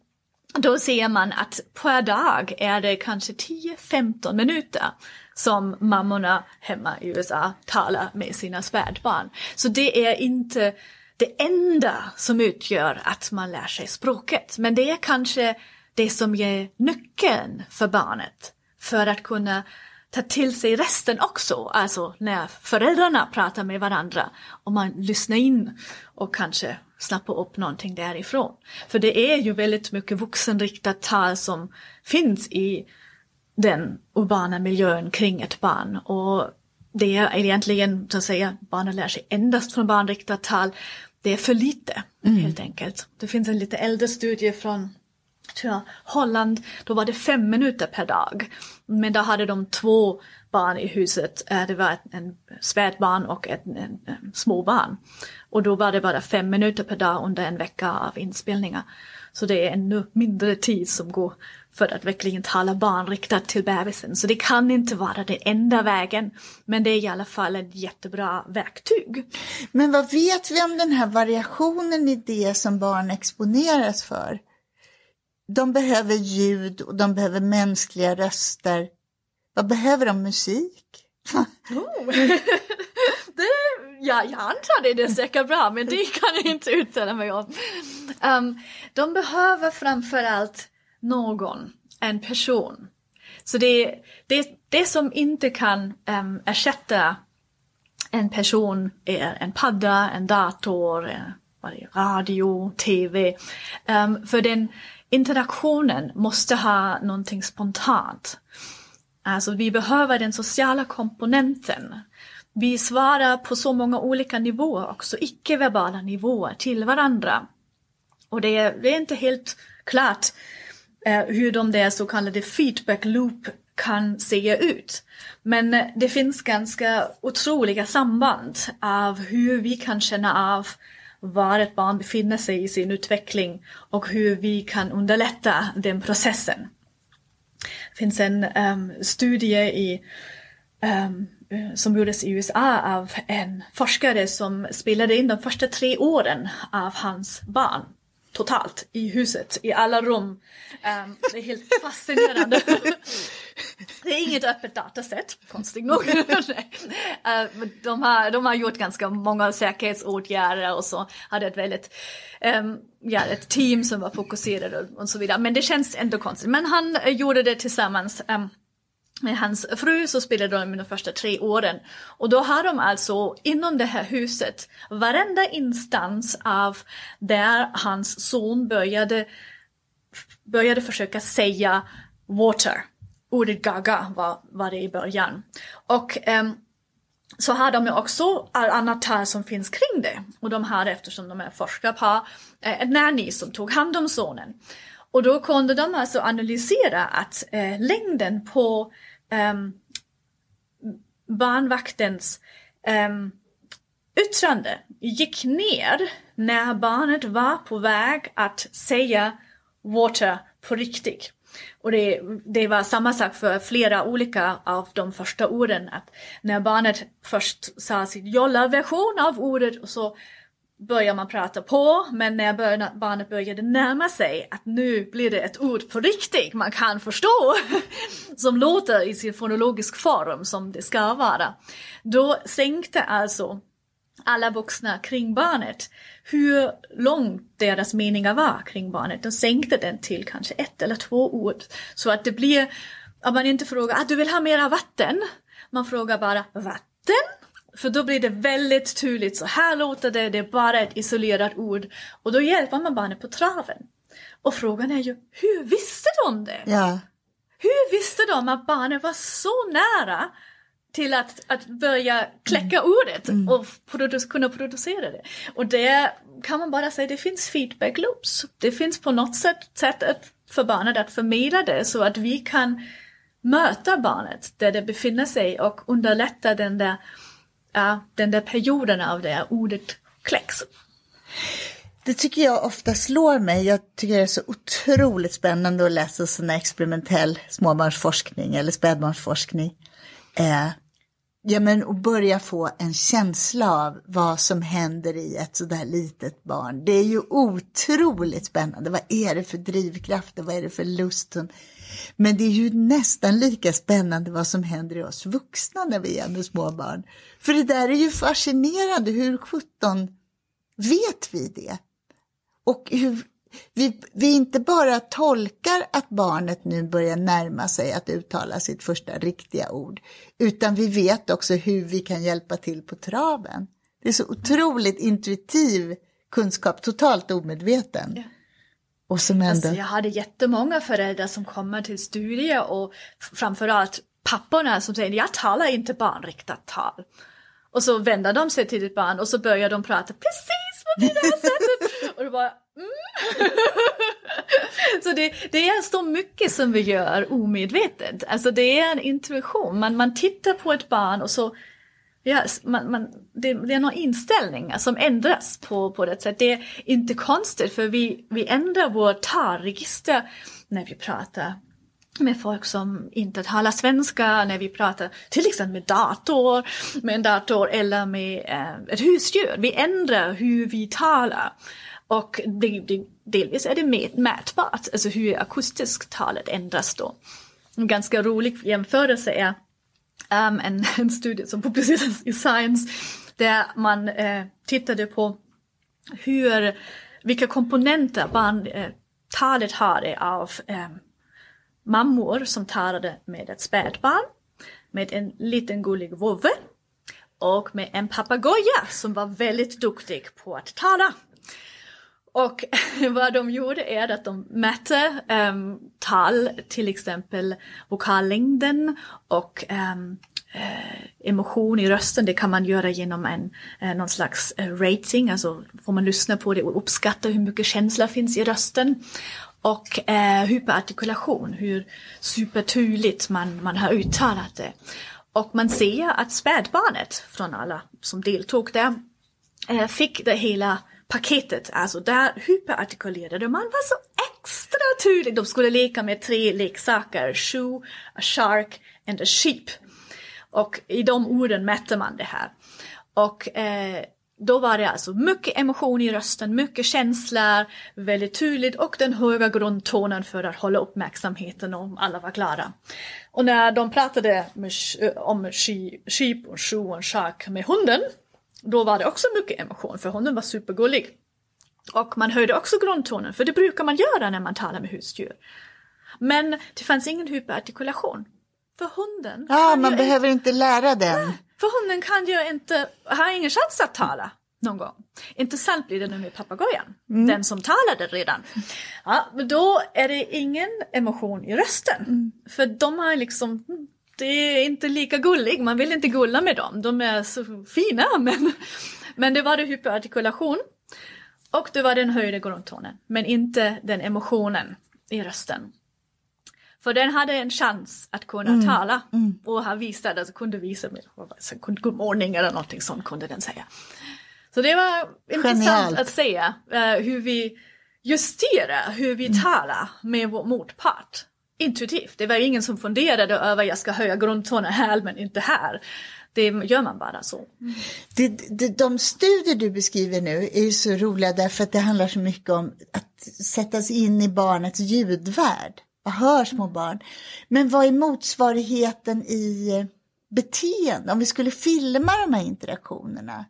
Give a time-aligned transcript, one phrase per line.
[0.53, 4.85] då ser man att per dag är det kanske 10-15 minuter
[5.33, 9.29] som mammorna hemma i USA talar med sina spädbarn.
[9.55, 10.73] Så det är inte
[11.17, 15.55] det enda som utgör att man lär sig språket, men det är kanske
[15.95, 19.63] det som ger nyckeln för barnet för att kunna
[20.11, 24.29] ta till sig resten också, alltså när föräldrarna pratar med varandra
[24.63, 25.77] och man lyssnar in
[26.15, 28.51] och kanske snappa upp någonting därifrån.
[28.87, 32.85] För det är ju väldigt mycket vuxenriktat tal som finns i
[33.55, 35.97] den urbana miljön kring ett barn.
[35.97, 36.49] Och
[36.93, 40.71] det är egentligen, så att säga, barnen lär sig endast från barnriktat tal.
[41.21, 42.37] Det är för lite, mm.
[42.37, 43.07] helt enkelt.
[43.19, 44.89] Det finns en lite äldre studie från
[45.55, 48.49] tror jag, Holland, då var det fem minuter per dag.
[48.85, 53.65] Men då hade de två barn i huset, eh, det var en spädbarn och ett
[53.65, 54.97] en, en småbarn.
[55.49, 58.83] Och då var det bara fem minuter per dag under en vecka av inspelningar.
[59.33, 61.33] Så det är ännu mindre tid som går
[61.73, 64.15] för att verkligen tala barnriktat till bebisen.
[64.15, 66.31] Så det kan inte vara den enda vägen,
[66.65, 69.25] men det är i alla fall ett jättebra verktyg.
[69.71, 74.39] Men vad vet vi om den här variationen i det som barn exponeras för?
[75.55, 78.87] De behöver ljud och de behöver mänskliga röster.
[79.53, 80.83] Vad behöver de musik?
[81.71, 82.05] Oh.
[83.35, 83.47] det,
[83.99, 87.31] ja, jag antar det, det är säkert bra, men det kan jag inte uttala mig
[87.31, 87.53] om.
[88.23, 88.59] um,
[88.93, 92.87] de behöver framförallt någon, en person.
[93.43, 93.95] Så det,
[94.27, 97.15] det, det som inte kan um, ersätta
[98.11, 101.15] en person är en padda, en dator, eh,
[101.63, 103.29] en, radio, tv.
[103.29, 103.35] Um,
[103.85, 104.67] ehm, för den
[105.11, 108.39] interaktionen måste ha någonting spontant.
[109.23, 111.99] Alltså vi behöver den sociala komponenten.
[112.53, 117.47] Vi svarar på så många olika nivåer också, icke-verbala nivåer till varandra.
[118.29, 120.27] Och det är, det är inte helt klart
[121.05, 125.03] eh, hur de där så kallade feedback loop kan se ut.
[125.41, 130.67] Men eh, det finns ganska otroliga samband av hur vi kan känna av
[131.21, 136.67] var ett barn befinner sig i sin utveckling och hur vi kan underlätta den processen.
[137.91, 140.01] Det finns en um, studie i,
[140.81, 141.27] um,
[141.75, 146.93] som gjordes i USA av en forskare som spelade in de första tre åren av
[146.95, 147.81] hans barn
[148.31, 150.23] totalt i huset, i alla rum.
[150.23, 152.61] Um, det är helt fascinerande.
[154.03, 156.07] det är inget öppet dataset, konstigt nog.
[156.07, 161.93] uh, de, har, de har gjort ganska många säkerhetsåtgärder och så hade ett väldigt,
[162.59, 165.37] um, ja, ett team som var fokuserade och så vidare.
[165.37, 166.49] Men det känns ändå konstigt.
[166.49, 168.49] Men han gjorde det tillsammans um,
[169.21, 171.79] med hans fru så spelade de de första tre åren.
[172.17, 176.77] Och då har de alltså inom det här huset varenda instans av
[177.19, 179.25] där hans son började,
[180.43, 181.81] började försöka säga
[182.25, 182.90] water.
[183.31, 185.43] Ordet gaga var, var det i början.
[185.87, 186.57] Och um,
[187.37, 190.23] så har de också all annat tal som finns kring det.
[190.39, 192.27] Och de har, eftersom de är forskarpar,
[192.61, 194.53] ett en nanny som tog hand om sonen.
[195.11, 198.93] Och då kunde de alltså analysera att eh, längden på
[199.31, 199.53] eh,
[201.27, 202.39] barnvaktens
[202.87, 203.09] eh,
[204.21, 209.37] yttrande gick ner när barnet var på väg att säga
[209.81, 211.33] water på riktigt.
[211.81, 215.89] Och det, det var samma sak för flera olika av de första orden.
[215.89, 216.11] Att
[216.41, 220.15] när barnet först sa sin jolla-version av ordet och så
[220.87, 222.53] börjar man prata på, men när
[222.99, 227.55] barnet började närma sig att nu blir det ett ord på riktigt man kan förstå,
[228.37, 231.53] som låter i sin fonologisk form som det ska vara.
[232.03, 233.59] Då sänkte alltså
[234.25, 235.89] alla vuxna kring barnet
[236.31, 239.23] hur långt deras meningar var kring barnet.
[239.23, 241.63] De sänkte den till kanske ett eller två ord.
[241.95, 242.73] Så att det blir,
[243.21, 245.21] att man inte frågar att ah, du vill ha mera vatten.
[245.69, 247.15] Man frågar bara vatten?
[247.75, 251.57] För då blir det väldigt tydligt, så här låter det, det är bara ett isolerat
[251.57, 251.87] ord.
[252.23, 253.77] Och då hjälper man barnet på traven.
[254.41, 256.61] Och frågan är ju, hur visste de det?
[256.65, 256.99] Ja.
[257.57, 260.31] Hur visste de att barnet var så nära
[260.91, 262.91] till att, att börja kläcka mm.
[262.91, 263.49] ordet mm.
[263.49, 265.21] och produ kunna producera det?
[265.55, 266.11] Och det
[266.43, 268.45] kan man bara säga, det finns feedback loops.
[268.57, 270.03] Det finns på något sätt, sätt
[270.51, 272.87] för barnet att förmedla det så att vi kan
[273.41, 276.97] möta barnet där det befinner sig och underlätta den där
[277.73, 280.63] ja, den där perioden av det ordet kläcks.
[282.03, 283.65] Det tycker jag ofta slår mig.
[283.65, 289.73] Jag tycker det är så otroligt spännande att läsa sån här experimentell småbarnsforskning eller spädbarnsforskning.
[290.35, 290.67] Eh,
[291.41, 296.43] ja, men att börja få en känsla av vad som händer i ett sådär litet
[296.43, 296.85] barn.
[296.85, 298.89] Det är ju otroligt spännande.
[298.89, 300.43] Vad är det för drivkrafter?
[300.43, 301.37] Vad är det för lust
[302.15, 306.17] men det är ju nästan lika spännande vad som händer i oss vuxna när vi
[306.17, 307.03] är med små barn.
[307.39, 310.07] För det där är ju fascinerande, hur sjutton
[310.77, 311.77] vet vi det?
[312.63, 313.23] Och hur
[313.73, 319.17] vi, vi inte bara tolkar att barnet nu börjar närma sig att uttala sitt första
[319.17, 320.01] riktiga ord,
[320.39, 323.67] utan vi vet också hur vi kan hjälpa till på traven.
[324.03, 325.95] Det är så otroligt intuitiv
[326.31, 328.13] kunskap, totalt omedveten.
[328.15, 328.23] Ja.
[329.09, 329.51] Och som ändå...
[329.51, 332.93] Alltså, jag hade jättemånga föräldrar som kommer till studier och
[333.33, 337.03] framförallt papporna som säger jag talar inte barnriktat tal.
[337.71, 341.01] Och så vänder de sig till ditt barn och så börjar de prata precis på
[341.01, 342.17] det här sättet.
[342.17, 342.51] och du bara.
[342.81, 343.49] Mm.
[345.03, 348.23] Så det, det, är så mycket som vi gör omedvetet.
[348.27, 349.79] Alltså det är en intuition.
[349.79, 351.55] Man, man tittar på ett barn och så
[352.23, 356.39] Ja, man, man, det, det är några inställningar som ändras på, på det sättet.
[356.39, 360.29] Det är inte konstigt för vi, vi ändrar vårt talregister
[360.67, 361.53] när vi pratar
[362.19, 366.67] med folk som inte talar svenska, när vi pratar till exempel med dator,
[367.05, 369.55] med en dator eller med eh, ett husdjur.
[369.57, 371.53] Vi ändrar hur vi talar.
[372.11, 373.83] Och det, det, delvis är det
[374.17, 377.15] mätbart, alltså hur akustiskt talet ändras då.
[377.77, 379.47] En ganska rolig jämförelse är
[380.47, 382.89] um, en, en studie som publicerades i Science
[383.35, 385.37] där man eh, tittade på
[386.11, 386.77] hur
[387.23, 390.89] vilka komponenter barntalet eh, har hade av eh,
[391.83, 394.23] mammor som talade med ett spädbarn,
[394.91, 396.51] med en liten gullig vovve
[397.39, 401.13] och med en papegoja som var väldigt duktig på att tala.
[402.31, 402.63] Och
[403.09, 407.55] vad de gjorde är att de mätte ehm, um, tal, till exempel
[407.89, 410.17] vokallängden och um,
[411.23, 412.25] emotion i rösten.
[412.25, 416.37] Det kan man göra genom en, eh, någon slags eh, rating, alltså får man lyssna
[416.37, 419.03] på det och uppskatta hur mycket känsla finns i rösten.
[419.61, 421.85] Och eh, hyperartikulation, hur
[422.19, 424.73] supertydligt man, man har uttalat det.
[425.33, 428.93] Och man ser att spädbarnet från alla som deltog där
[429.69, 430.77] eh, fick det hela
[431.11, 433.95] paketet, alltså där hyperartikulerade man var så
[434.31, 435.35] extra tydlig.
[435.35, 437.81] De skulle leka med tre leksaker, shoe,
[438.15, 439.69] a shark and a sheep.
[440.51, 442.51] Och i de orden mätte man det här.
[443.13, 444.05] Och eh,
[444.39, 449.49] då var det alltså mycket emotion i rösten, mycket känslor, väldigt tydligt och den höga
[449.49, 452.73] grundtonen för att hålla uppmärksamheten om alla var glada.
[453.31, 454.71] Och när de pratade med,
[455.15, 455.51] om
[456.07, 458.01] sheep och shoe och shark med hunden,
[458.61, 461.17] då var det också mycket emotion för hunden var supergullig.
[461.93, 465.33] Och man höjde också grundtonen, för det brukar man göra när man talar med husdjur.
[466.19, 468.25] Men det fanns ingen hyperartikulation.
[468.79, 469.45] För hunden...
[469.49, 471.33] Ja, man behöver inte, inte lära den.
[471.59, 474.93] För hunden kan ju inte, har ingen chans att tala någon gång.
[475.35, 477.27] Intressant blir det nu med papegojan, mm.
[477.27, 478.43] den som talade redan.
[479.05, 482.05] Ja, men då är det ingen emotion i rösten.
[482.07, 482.31] Mm.
[482.49, 486.81] För de har liksom, det är inte lika gullig, man vill inte gulla med dem.
[486.81, 488.53] De är så fina men,
[489.15, 490.57] men det var det hyperartikulation.
[491.51, 494.75] Och det var den höjda grundtonen, men inte den emotionen
[495.09, 495.71] i rösten.
[496.83, 498.65] För den hade en chans att kunna mm.
[498.65, 499.39] tala mm.
[499.45, 501.03] och ha visat, alltså kunde visa med
[501.59, 503.65] good morning eller någonting sånt kunde den säga.
[504.53, 505.45] Så det var Genialt.
[505.45, 506.37] intressant att se
[506.73, 507.57] uh, hur vi
[508.03, 509.41] justerar hur vi mm.
[509.41, 511.25] talar med vår motpart
[511.61, 512.17] intuitivt.
[512.17, 515.81] Det var ingen som funderade över jag ska höja grundtonen här men inte här.
[516.33, 517.45] Det gör man bara så.
[517.61, 517.73] Mm.
[518.15, 522.07] Det, det, de studier du beskriver nu är ju så roliga därför att det handlar
[522.07, 525.81] så mycket om att sätta sig in i barnets ljudvärld.
[526.03, 526.99] Vad hör små barn?
[527.47, 529.87] Men vad är motsvarigheten i
[530.29, 531.11] beteende?
[531.11, 533.45] Om vi skulle filma de här interaktionerna.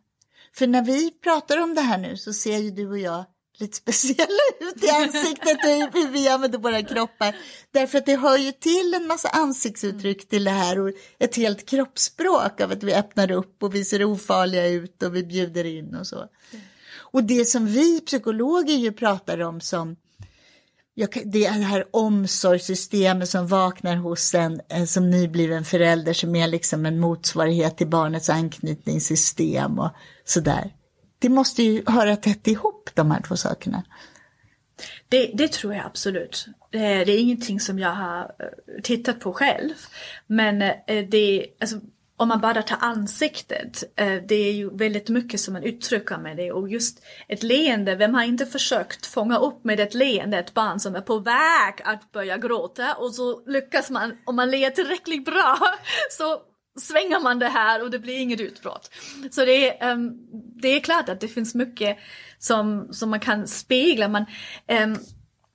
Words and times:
För 0.54 0.66
när 0.66 0.82
vi 0.82 1.10
pratar 1.10 1.58
om 1.58 1.74
det 1.74 1.80
här 1.80 1.98
nu 1.98 2.16
så 2.16 2.32
ser 2.32 2.58
ju 2.58 2.70
du 2.70 2.88
och 2.88 2.98
jag 2.98 3.24
lite 3.62 3.76
speciella 3.76 4.42
ut 4.60 4.84
i 4.84 4.90
ansiktet 4.90 5.58
och 5.64 6.00
hur 6.00 6.08
vi 6.08 6.28
använder 6.28 6.58
våra 6.58 6.82
kroppar. 6.82 7.36
Därför 7.70 7.98
att 7.98 8.06
det 8.06 8.16
hör 8.16 8.38
ju 8.38 8.52
till 8.52 8.94
en 8.94 9.06
massa 9.06 9.28
ansiktsuttryck 9.28 10.28
till 10.28 10.44
det 10.44 10.50
här 10.50 10.80
och 10.80 10.92
ett 11.18 11.36
helt 11.36 11.68
kroppsspråk 11.68 12.60
av 12.60 12.72
att 12.72 12.82
vi 12.82 12.94
öppnar 12.94 13.30
upp 13.30 13.62
och 13.62 13.74
vi 13.74 13.84
ser 13.84 14.04
ofarliga 14.04 14.66
ut 14.66 15.02
och 15.02 15.16
vi 15.16 15.24
bjuder 15.24 15.64
in 15.64 15.94
och 15.94 16.06
så. 16.06 16.28
Och 16.96 17.24
det 17.24 17.44
som 17.44 17.66
vi 17.66 18.00
psykologer 18.00 18.74
ju 18.74 18.92
pratar 18.92 19.40
om 19.40 19.60
som 19.60 19.96
det 21.24 21.46
är 21.46 21.58
det 21.58 21.64
här 21.64 21.84
omsorgssystemet 21.90 23.28
som 23.28 23.46
vaknar 23.46 23.96
hos 23.96 24.34
en 24.34 24.60
eh, 24.68 24.84
som 24.84 25.10
nybliven 25.10 25.64
förälder 25.64 26.12
som 26.12 26.36
är 26.36 26.48
liksom 26.48 26.86
en 26.86 27.00
motsvarighet 27.00 27.76
till 27.76 27.86
barnets 27.86 28.30
anknytningssystem 28.30 29.78
och 29.78 29.90
sådär. 30.24 30.72
Det 31.22 31.28
måste 31.28 31.62
ju 31.62 31.82
höra 31.86 32.16
tätt 32.16 32.46
ihop 32.46 32.90
de 32.94 33.10
här 33.10 33.22
två 33.22 33.36
sakerna. 33.36 33.82
Det, 35.08 35.30
det 35.34 35.52
tror 35.52 35.74
jag 35.74 35.86
absolut. 35.86 36.46
Det 36.70 36.78
är, 36.78 37.04
det 37.04 37.12
är 37.12 37.18
ingenting 37.18 37.60
som 37.60 37.78
jag 37.78 37.94
har 37.94 38.20
eh, 38.20 38.82
tittat 38.82 39.20
på 39.20 39.32
själv. 39.32 39.72
Men 40.26 40.62
eh, 40.62 41.08
det, 41.08 41.46
alltså, 41.60 41.76
om 42.16 42.28
man 42.28 42.40
bara 42.40 42.62
tar 42.62 42.78
ansiktet, 42.80 43.84
det 44.28 44.34
är 44.34 44.52
ju 44.52 44.76
väldigt 44.76 45.08
mycket 45.08 45.40
som 45.40 45.54
man 45.54 45.62
uttrycker 45.62 46.18
med 46.18 46.36
det 46.36 46.52
och 46.52 46.68
just 46.68 47.02
ett 47.28 47.42
leende, 47.42 47.96
vem 47.96 48.14
har 48.14 48.24
inte 48.24 48.46
försökt 48.46 49.06
fånga 49.06 49.38
upp 49.38 49.64
med 49.64 49.80
ett 49.80 49.94
leende 49.94 50.38
ett 50.38 50.54
barn 50.54 50.80
som 50.80 50.94
är 50.96 51.00
på 51.00 51.18
väg 51.18 51.74
att 51.84 52.12
börja 52.12 52.38
gråta 52.38 52.94
och 52.94 53.14
så 53.14 53.42
lyckas 53.46 53.90
man, 53.90 54.18
om 54.24 54.36
man 54.36 54.50
ler 54.50 54.70
tillräckligt 54.70 55.24
bra, 55.24 55.58
så 56.10 56.42
svänger 56.80 57.20
man 57.20 57.38
det 57.38 57.48
här 57.48 57.82
och 57.82 57.90
det 57.90 57.98
blir 57.98 58.18
inget 58.18 58.40
utbrott. 58.40 58.90
Så 59.30 59.44
det 59.44 59.80
är, 59.80 59.92
um, 59.92 60.28
det 60.32 60.68
är 60.68 60.80
klart 60.80 61.08
att 61.08 61.20
det 61.20 61.28
finns 61.28 61.54
mycket 61.54 61.98
som, 62.38 62.88
som 62.92 63.10
man 63.10 63.20
kan 63.20 63.48
spegla. 63.48 64.08
Man, 64.08 64.26
um, 64.82 64.98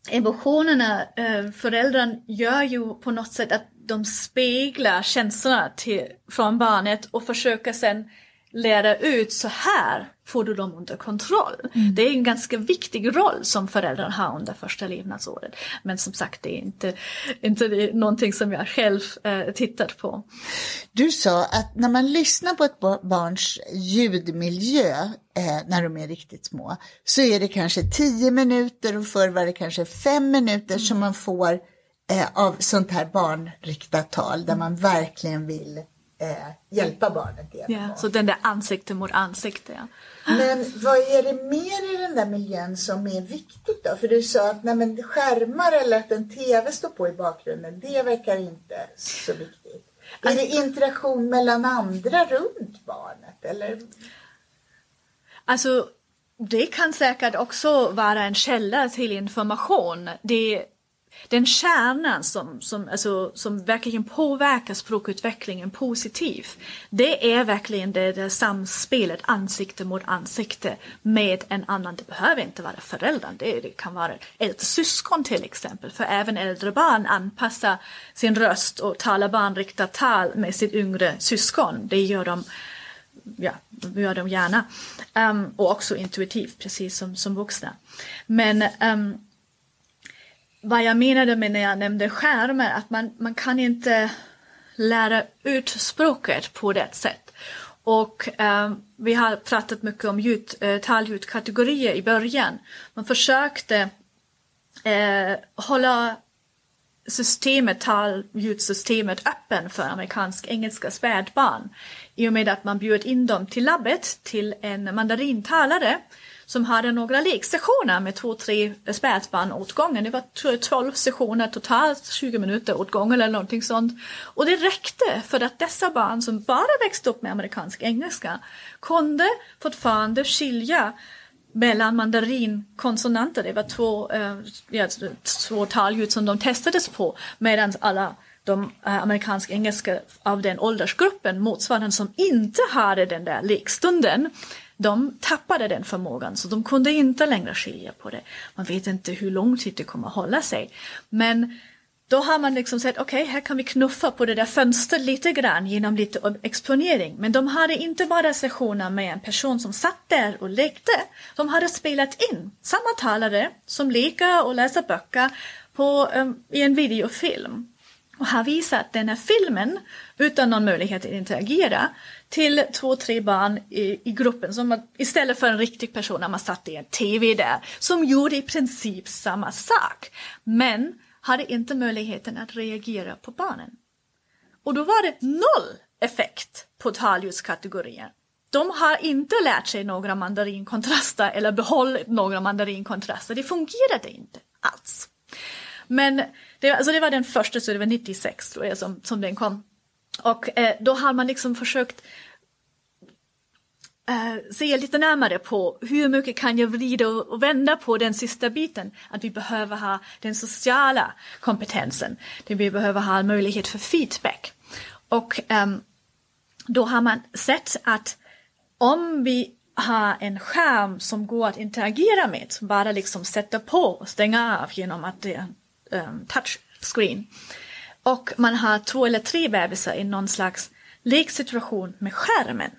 emotionerna, 0.10 1.04
eh, 1.18 1.46
uh, 1.46 1.52
föräldrarna 1.52 2.16
gör 2.28 2.64
ju 2.64 2.94
på 2.94 3.12
något 3.12 3.34
sätt 3.34 3.52
att 3.52 3.68
de 3.88 4.06
speglar 4.06 5.02
känslorna 5.02 5.72
till, 5.76 6.08
från 6.32 6.58
barnet 6.58 7.06
och 7.12 7.24
försöker 7.24 7.74
sen 7.74 8.10
lära 8.58 8.96
ut 8.96 9.34
så 9.34 9.48
här 9.48 10.08
får 10.26 10.44
du 10.44 10.54
dem 10.54 10.74
under 10.74 10.98
kontroll. 10.98 11.56
Mm. 11.76 11.96
Det 11.96 12.02
är 12.02 12.12
en 12.12 12.24
ganska 12.24 12.58
viktig 12.58 13.16
roll 13.16 13.46
som 13.46 13.68
föräldrar 13.68 14.10
har 14.10 14.40
under 14.40 14.54
första 14.54 14.88
levnadsåret. 14.88 15.56
Men 15.84 15.98
som 15.98 16.14
sagt, 16.14 16.44
det 16.44 16.58
är 16.58 16.62
inte, 16.62 16.94
inte 17.42 17.68
det 17.68 17.94
någonting 17.94 18.34
som 18.34 18.52
jag 18.52 18.68
själv 18.68 19.02
eh, 19.24 19.54
tittat 19.54 19.98
på. 19.98 20.24
Du 20.92 21.12
sa 21.12 21.44
att 21.44 21.76
när 21.76 21.90
man 21.90 22.12
lyssnar 22.12 22.54
på 22.54 22.64
ett 22.64 22.80
barns 23.02 23.60
ljudmiljö 23.74 24.92
eh, 25.38 25.68
när 25.68 25.84
de 25.84 25.98
är 25.98 26.08
riktigt 26.08 26.46
små 26.46 26.78
så 27.04 27.22
är 27.22 27.40
det 27.40 27.48
kanske 27.48 27.84
tio 27.84 28.32
minuter 28.32 28.98
och 28.98 29.08
förr 29.08 29.30
var 29.30 29.46
det 29.46 29.54
kanske 29.54 29.86
fem 29.86 30.32
minuter 30.32 30.76
mm. 30.76 30.80
som 30.80 31.00
man 31.00 31.14
får 31.14 31.54
eh, 32.12 32.28
av 32.34 32.56
sånt 32.60 32.92
här 32.92 33.06
barnriktat 33.06 34.12
tal 34.12 34.46
där 34.46 34.56
man 34.56 34.76
verkligen 34.76 35.48
vill 35.48 35.84
eh, 36.18 36.36
hjälpa 36.70 37.10
barnet. 37.10 37.48
Ja, 37.68 37.96
så 37.98 38.08
den 38.08 38.26
där 38.26 38.38
ansikte 38.42 38.94
mot 38.94 39.12
ansikte. 39.12 39.74
Ja. 39.74 39.88
Men 40.38 40.66
vad 40.76 40.98
är 40.98 41.24
det 41.24 41.44
mer 41.44 41.94
i 41.94 41.98
den 41.98 42.16
där 42.16 42.26
miljön 42.26 42.78
som 42.78 43.08
är 43.08 43.22
viktigt 43.22 43.84
då? 43.84 43.96
För 43.96 44.08
du 44.08 44.24
sa 44.24 44.50
att 44.50 44.64
nej, 44.64 44.76
men 44.76 45.04
skärmar 45.04 45.72
eller 45.72 46.00
att 46.00 46.12
en 46.12 46.30
TV 46.30 46.72
står 46.72 46.90
på 46.90 47.08
i 47.08 47.12
bakgrunden, 47.12 47.80
det 47.80 48.04
verkar 48.04 48.38
inte 48.38 48.88
så 48.98 49.34
viktigt. 49.34 49.88
Är 50.22 50.36
det 50.36 50.46
interaktion 50.46 51.30
mellan 51.30 51.66
andra 51.66 52.26
runt 52.26 52.86
barnet? 52.86 53.46
Eller? 53.46 53.80
Alltså, 55.46 55.90
det 56.38 56.66
kan 56.66 56.94
säkert 56.94 57.36
också 57.36 57.90
vara 57.90 58.24
en 58.24 58.36
källa 58.36 58.90
till 58.90 59.12
information. 59.12 60.10
Det 60.22 60.66
den 61.28 61.46
kärnan 61.46 62.24
som, 62.24 62.62
som, 62.62 62.90
alltså, 62.90 63.32
som 63.36 63.64
verkligen 63.64 64.04
påverkar 64.04 64.74
språkutvecklingen 64.74 65.70
positivt, 65.70 66.58
det 66.90 67.34
är 67.34 67.44
verkligen 67.44 67.92
det 67.92 68.12
där 68.12 68.30
samspelet 68.30 69.20
ansikte 69.24 69.86
mot 69.86 70.02
ansikte 70.06 70.76
med 71.02 71.44
en 71.50 71.64
annan. 71.68 71.96
Det 71.96 72.08
behöver 72.08 72.42
inte 72.42 72.62
vara 72.62 72.80
föräldern, 72.80 73.38
det, 73.38 73.60
det 73.60 73.70
kan 73.70 73.94
vara 73.94 74.14
ett 74.38 74.62
syskon 74.62 75.24
till 75.24 75.44
exempel. 75.44 75.92
För 75.92 76.04
även 76.04 76.38
äldre 76.38 76.72
barn 76.72 77.06
anpassar 77.06 77.78
sin 78.14 78.36
röst 78.36 78.80
och 78.80 78.98
talar 78.98 79.30
barnriktat 79.30 79.94
tal 79.94 80.36
med 80.36 80.56
sitt 80.56 80.74
yngre 80.74 81.16
syskon. 81.20 81.76
Det 81.84 82.02
gör 82.02 82.26
de 82.26 82.44
ja, 83.36 83.52
gör 83.96 84.16
de 84.16 84.28
gärna. 84.28 84.66
Um, 85.16 85.54
och 85.56 85.72
också 85.72 85.96
intuitivt, 85.96 86.60
precis 86.60 86.98
som, 86.98 87.16
som 87.16 87.36
vuxna. 87.36 87.74
Men 88.26 88.64
um, 88.82 89.27
vad 90.68 90.84
jag 90.84 90.98
menade 90.98 91.36
med 91.36 91.52
när 91.52 91.60
jag 91.60 91.78
nämnde 91.78 92.10
skärmar, 92.10 92.72
att 92.72 92.90
man, 92.90 93.12
man 93.18 93.34
kan 93.34 93.60
inte 93.60 94.12
lära 94.76 95.24
ut 95.44 95.70
språket 95.70 96.54
på 96.54 96.74
det 96.74 96.88
sätt. 96.92 97.32
Och 97.84 98.42
eh, 98.42 98.74
vi 98.96 99.14
har 99.14 99.36
pratat 99.36 99.84
mycket 99.84 100.06
om 100.06 100.20
ljud, 100.20 100.54
eh, 100.62 100.78
talljudkategorier 100.78 101.94
i 101.94 102.02
början. 102.02 102.60
Man 102.94 103.06
försökte 103.06 103.90
eh, 104.84 105.36
hålla 105.56 106.16
systemet, 107.08 107.80
talljudsystemet 107.80 109.28
öppen 109.28 109.70
för 109.70 109.84
amerikansk 109.84 110.48
engelska 110.48 110.92
spädbarn 110.92 111.70
i 112.16 112.28
och 112.28 112.34
med 112.34 112.50
att 112.50 112.64
man 112.64 112.78
bjöd 112.78 113.06
in 113.06 113.28
dem 113.28 113.46
till 113.46 113.66
labbet 113.66 114.20
till 114.24 114.56
en 114.62 114.96
mandarintalare 114.96 115.98
som 116.48 116.66
hade 116.66 116.92
några 116.92 117.22
leksessioner 117.22 118.00
med 118.00 118.16
två, 118.16 118.34
tre 118.34 118.74
spädbarn 118.92 119.52
åt 119.52 119.74
gången. 119.74 120.04
Det 120.04 120.10
var 120.10 120.22
tror 120.22 120.54
jag, 120.54 120.62
12 120.62 120.92
sessioner 120.92 121.48
totalt, 121.48 122.06
20 122.06 122.40
minuter 122.40 122.82
åt 122.82 122.92
gången 122.92 123.22
eller 123.22 123.32
någonting 123.32 123.62
sånt. 123.62 123.94
Och 124.22 124.46
det 124.46 124.56
räckte 124.56 125.22
för 125.28 125.44
att 125.44 125.60
dessa 125.60 125.90
barn 125.90 126.22
som 126.22 126.42
bara 126.42 126.86
växte 126.86 127.10
upp 127.10 127.22
med 127.22 127.32
amerikansk 127.32 127.84
engelska 127.84 128.40
kunde 128.80 129.28
fortfarande 129.62 130.24
skilja 130.24 130.94
mellan 131.52 131.96
mandarinkonsonanter, 131.96 133.44
det 133.44 133.54
var 133.54 133.64
två, 133.64 134.12
eh, 134.12 134.38
ja, 134.70 134.84
alltså, 134.84 135.10
två 135.48 135.66
talljud 135.66 136.12
som 136.12 136.26
de 136.26 136.40
testades 136.40 136.90
på, 136.90 137.18
medan 137.38 137.74
alla 137.80 138.16
de 138.44 138.72
amerikanska 138.82 139.04
amerikansk 139.04 139.50
engelska 139.50 140.00
av 140.24 140.42
den 140.42 140.60
åldersgruppen, 140.60 141.40
motsvarande 141.40 141.92
som 141.92 142.14
inte 142.16 142.62
hade 142.70 143.06
den 143.06 143.26
där 143.26 143.42
lekstunden, 143.42 144.30
de 144.78 145.18
tappade 145.20 145.68
den 145.68 145.84
förmågan 145.84 146.38
så 146.38 146.48
de 146.48 146.64
kunde 146.64 146.92
inte 146.92 147.26
längre 147.26 147.56
skilja 147.56 147.92
på 147.92 148.10
det. 148.10 148.22
Man 148.56 148.66
vet 148.66 148.88
inte 148.88 149.12
hur 149.12 149.32
lång 149.32 149.58
tid 149.58 149.74
det 149.76 149.84
kommer 149.84 150.08
att 150.08 150.14
hålla 150.14 150.42
sig. 150.42 150.70
Men 151.10 151.60
då 152.08 152.18
har 152.18 152.40
man 152.40 152.54
liksom 152.54 152.80
sett, 152.80 152.98
okej, 152.98 153.22
okay, 153.22 153.34
här 153.34 153.42
kan 153.42 153.58
vi 153.58 153.64
knuffa 153.64 154.12
på 154.12 154.26
det 154.26 154.36
där 154.36 154.46
fönstret 154.46 155.02
lite 155.02 155.32
grann 155.32 155.68
genom 155.68 155.96
lite 155.96 156.36
exponering. 156.42 157.16
Men 157.20 157.32
de 157.32 157.48
hade 157.48 157.76
inte 157.76 158.06
bara 158.06 158.34
sessioner 158.34 158.90
med 158.90 159.14
en 159.14 159.20
person 159.20 159.60
som 159.60 159.74
satt 159.74 160.00
där 160.08 160.38
och 160.40 160.50
lekte. 160.50 160.92
De 161.36 161.50
hade 161.50 161.70
spelat 161.70 162.18
in 162.32 162.52
samma 162.62 162.90
talare 162.98 163.50
som 163.66 163.92
leker 163.92 164.46
och 164.46 164.56
läser 164.56 164.82
böcker 164.82 165.30
på, 165.74 166.10
um, 166.16 166.44
i 166.50 166.62
en 166.62 166.76
videofilm. 166.76 167.74
Och 168.18 168.28
har 168.28 168.44
visat 168.44 168.94
den 168.94 169.10
här 169.10 169.16
filmen 169.16 169.80
utan 170.18 170.50
någon 170.50 170.66
möjlighet 170.66 171.06
att 171.06 171.12
interagera 171.12 171.90
till 172.30 172.64
två, 172.74 172.96
tre 172.96 173.22
barn 173.22 173.60
i, 173.70 174.10
i 174.10 174.12
gruppen 174.12 174.54
som 174.54 174.82
istället 174.98 175.40
för 175.40 175.48
en 175.48 175.58
riktig 175.58 175.94
person 175.94 176.22
när 176.22 176.28
man 176.28 176.40
satt 176.40 176.68
i 176.68 176.76
en 176.76 176.86
TV 176.86 177.34
där 177.34 177.66
som 177.80 178.04
gjorde 178.04 178.36
i 178.36 178.42
princip 178.42 179.08
samma 179.08 179.52
sak. 179.52 180.12
Men 180.44 181.00
hade 181.22 181.52
inte 181.52 181.76
möjligheten 181.76 182.38
att 182.38 182.56
reagera 182.56 183.16
på 183.16 183.32
barnen. 183.32 183.72
Och 184.64 184.74
då 184.74 184.84
var 184.84 185.04
det 185.04 185.22
noll 185.22 185.78
effekt 186.00 186.68
på 186.78 186.92
talljudskategorier. 186.92 188.12
De 188.50 188.70
har 188.70 189.06
inte 189.06 189.36
lärt 189.44 189.68
sig 189.68 189.84
några 189.84 190.16
mandarinkontraster 190.16 191.32
eller 191.32 191.52
behållit 191.52 192.08
några 192.08 192.42
mandarinkontraster. 192.42 193.36
Det 193.36 193.44
fungerade 193.44 194.10
inte 194.10 194.40
alls. 194.60 195.10
Men 195.88 196.24
det, 196.60 196.72
alltså 196.72 196.92
det 196.92 197.00
var 197.00 197.12
den 197.12 197.24
första, 197.24 197.60
så 197.60 197.74
det 197.74 197.80
var 197.80 197.86
96 197.86 198.50
tror 198.50 198.66
jag 198.66 198.78
som, 198.78 199.02
som 199.04 199.22
den 199.22 199.36
kom. 199.36 199.64
Och 200.22 200.60
eh, 200.60 200.76
då 200.80 200.94
har 200.94 201.14
man 201.14 201.28
liksom 201.28 201.56
försökt 201.56 202.02
eh, 204.10 204.54
se 204.54 204.78
lite 204.78 204.98
närmare 204.98 205.40
på 205.40 205.78
hur 205.82 206.10
mycket 206.10 206.38
kan 206.38 206.58
jag 206.58 206.68
vrida 206.68 207.08
och 207.08 207.44
vända 207.44 207.78
på 207.78 207.98
den 207.98 208.14
sista 208.14 208.50
biten. 208.50 208.92
Att 209.10 209.24
vi 209.24 209.30
behöver 209.30 209.76
ha 209.76 210.00
den 210.20 210.36
sociala 210.36 211.14
kompetensen. 211.40 212.18
Det 212.44 212.56
vi 212.56 212.72
behöver 212.72 213.02
ha 213.02 213.24
möjlighet 213.24 213.68
för 213.68 213.80
feedback. 213.80 214.54
Och 215.10 215.52
eh, 215.52 215.68
då 216.68 216.84
har 216.84 217.02
man 217.02 217.22
sett 217.34 217.76
att 217.84 218.18
om 218.78 219.24
vi 219.24 219.54
har 219.74 220.18
en 220.20 220.40
skärm 220.40 221.00
som 221.00 221.28
går 221.28 221.48
att 221.48 221.58
interagera 221.58 222.28
med, 222.28 222.46
som 222.50 222.68
bara 222.68 222.92
liksom 222.92 223.26
sätter 223.26 223.60
på 223.60 223.84
och 223.84 224.10
stänga 224.10 224.60
av 224.60 224.70
genom 224.74 225.04
att 225.04 225.22
det 225.22 225.34
är 225.34 225.46
um, 226.04 226.26
touchscreen. 226.28 227.28
Och 228.08 228.34
man 228.38 228.56
har 228.56 228.80
två 228.80 229.06
eller 229.06 229.20
tre 229.20 229.48
bebisar 229.48 229.94
i 229.94 230.04
någon 230.04 230.28
slags 230.28 230.72
leksituation 231.04 231.94
med 232.00 232.14
skärmen. 232.14 232.72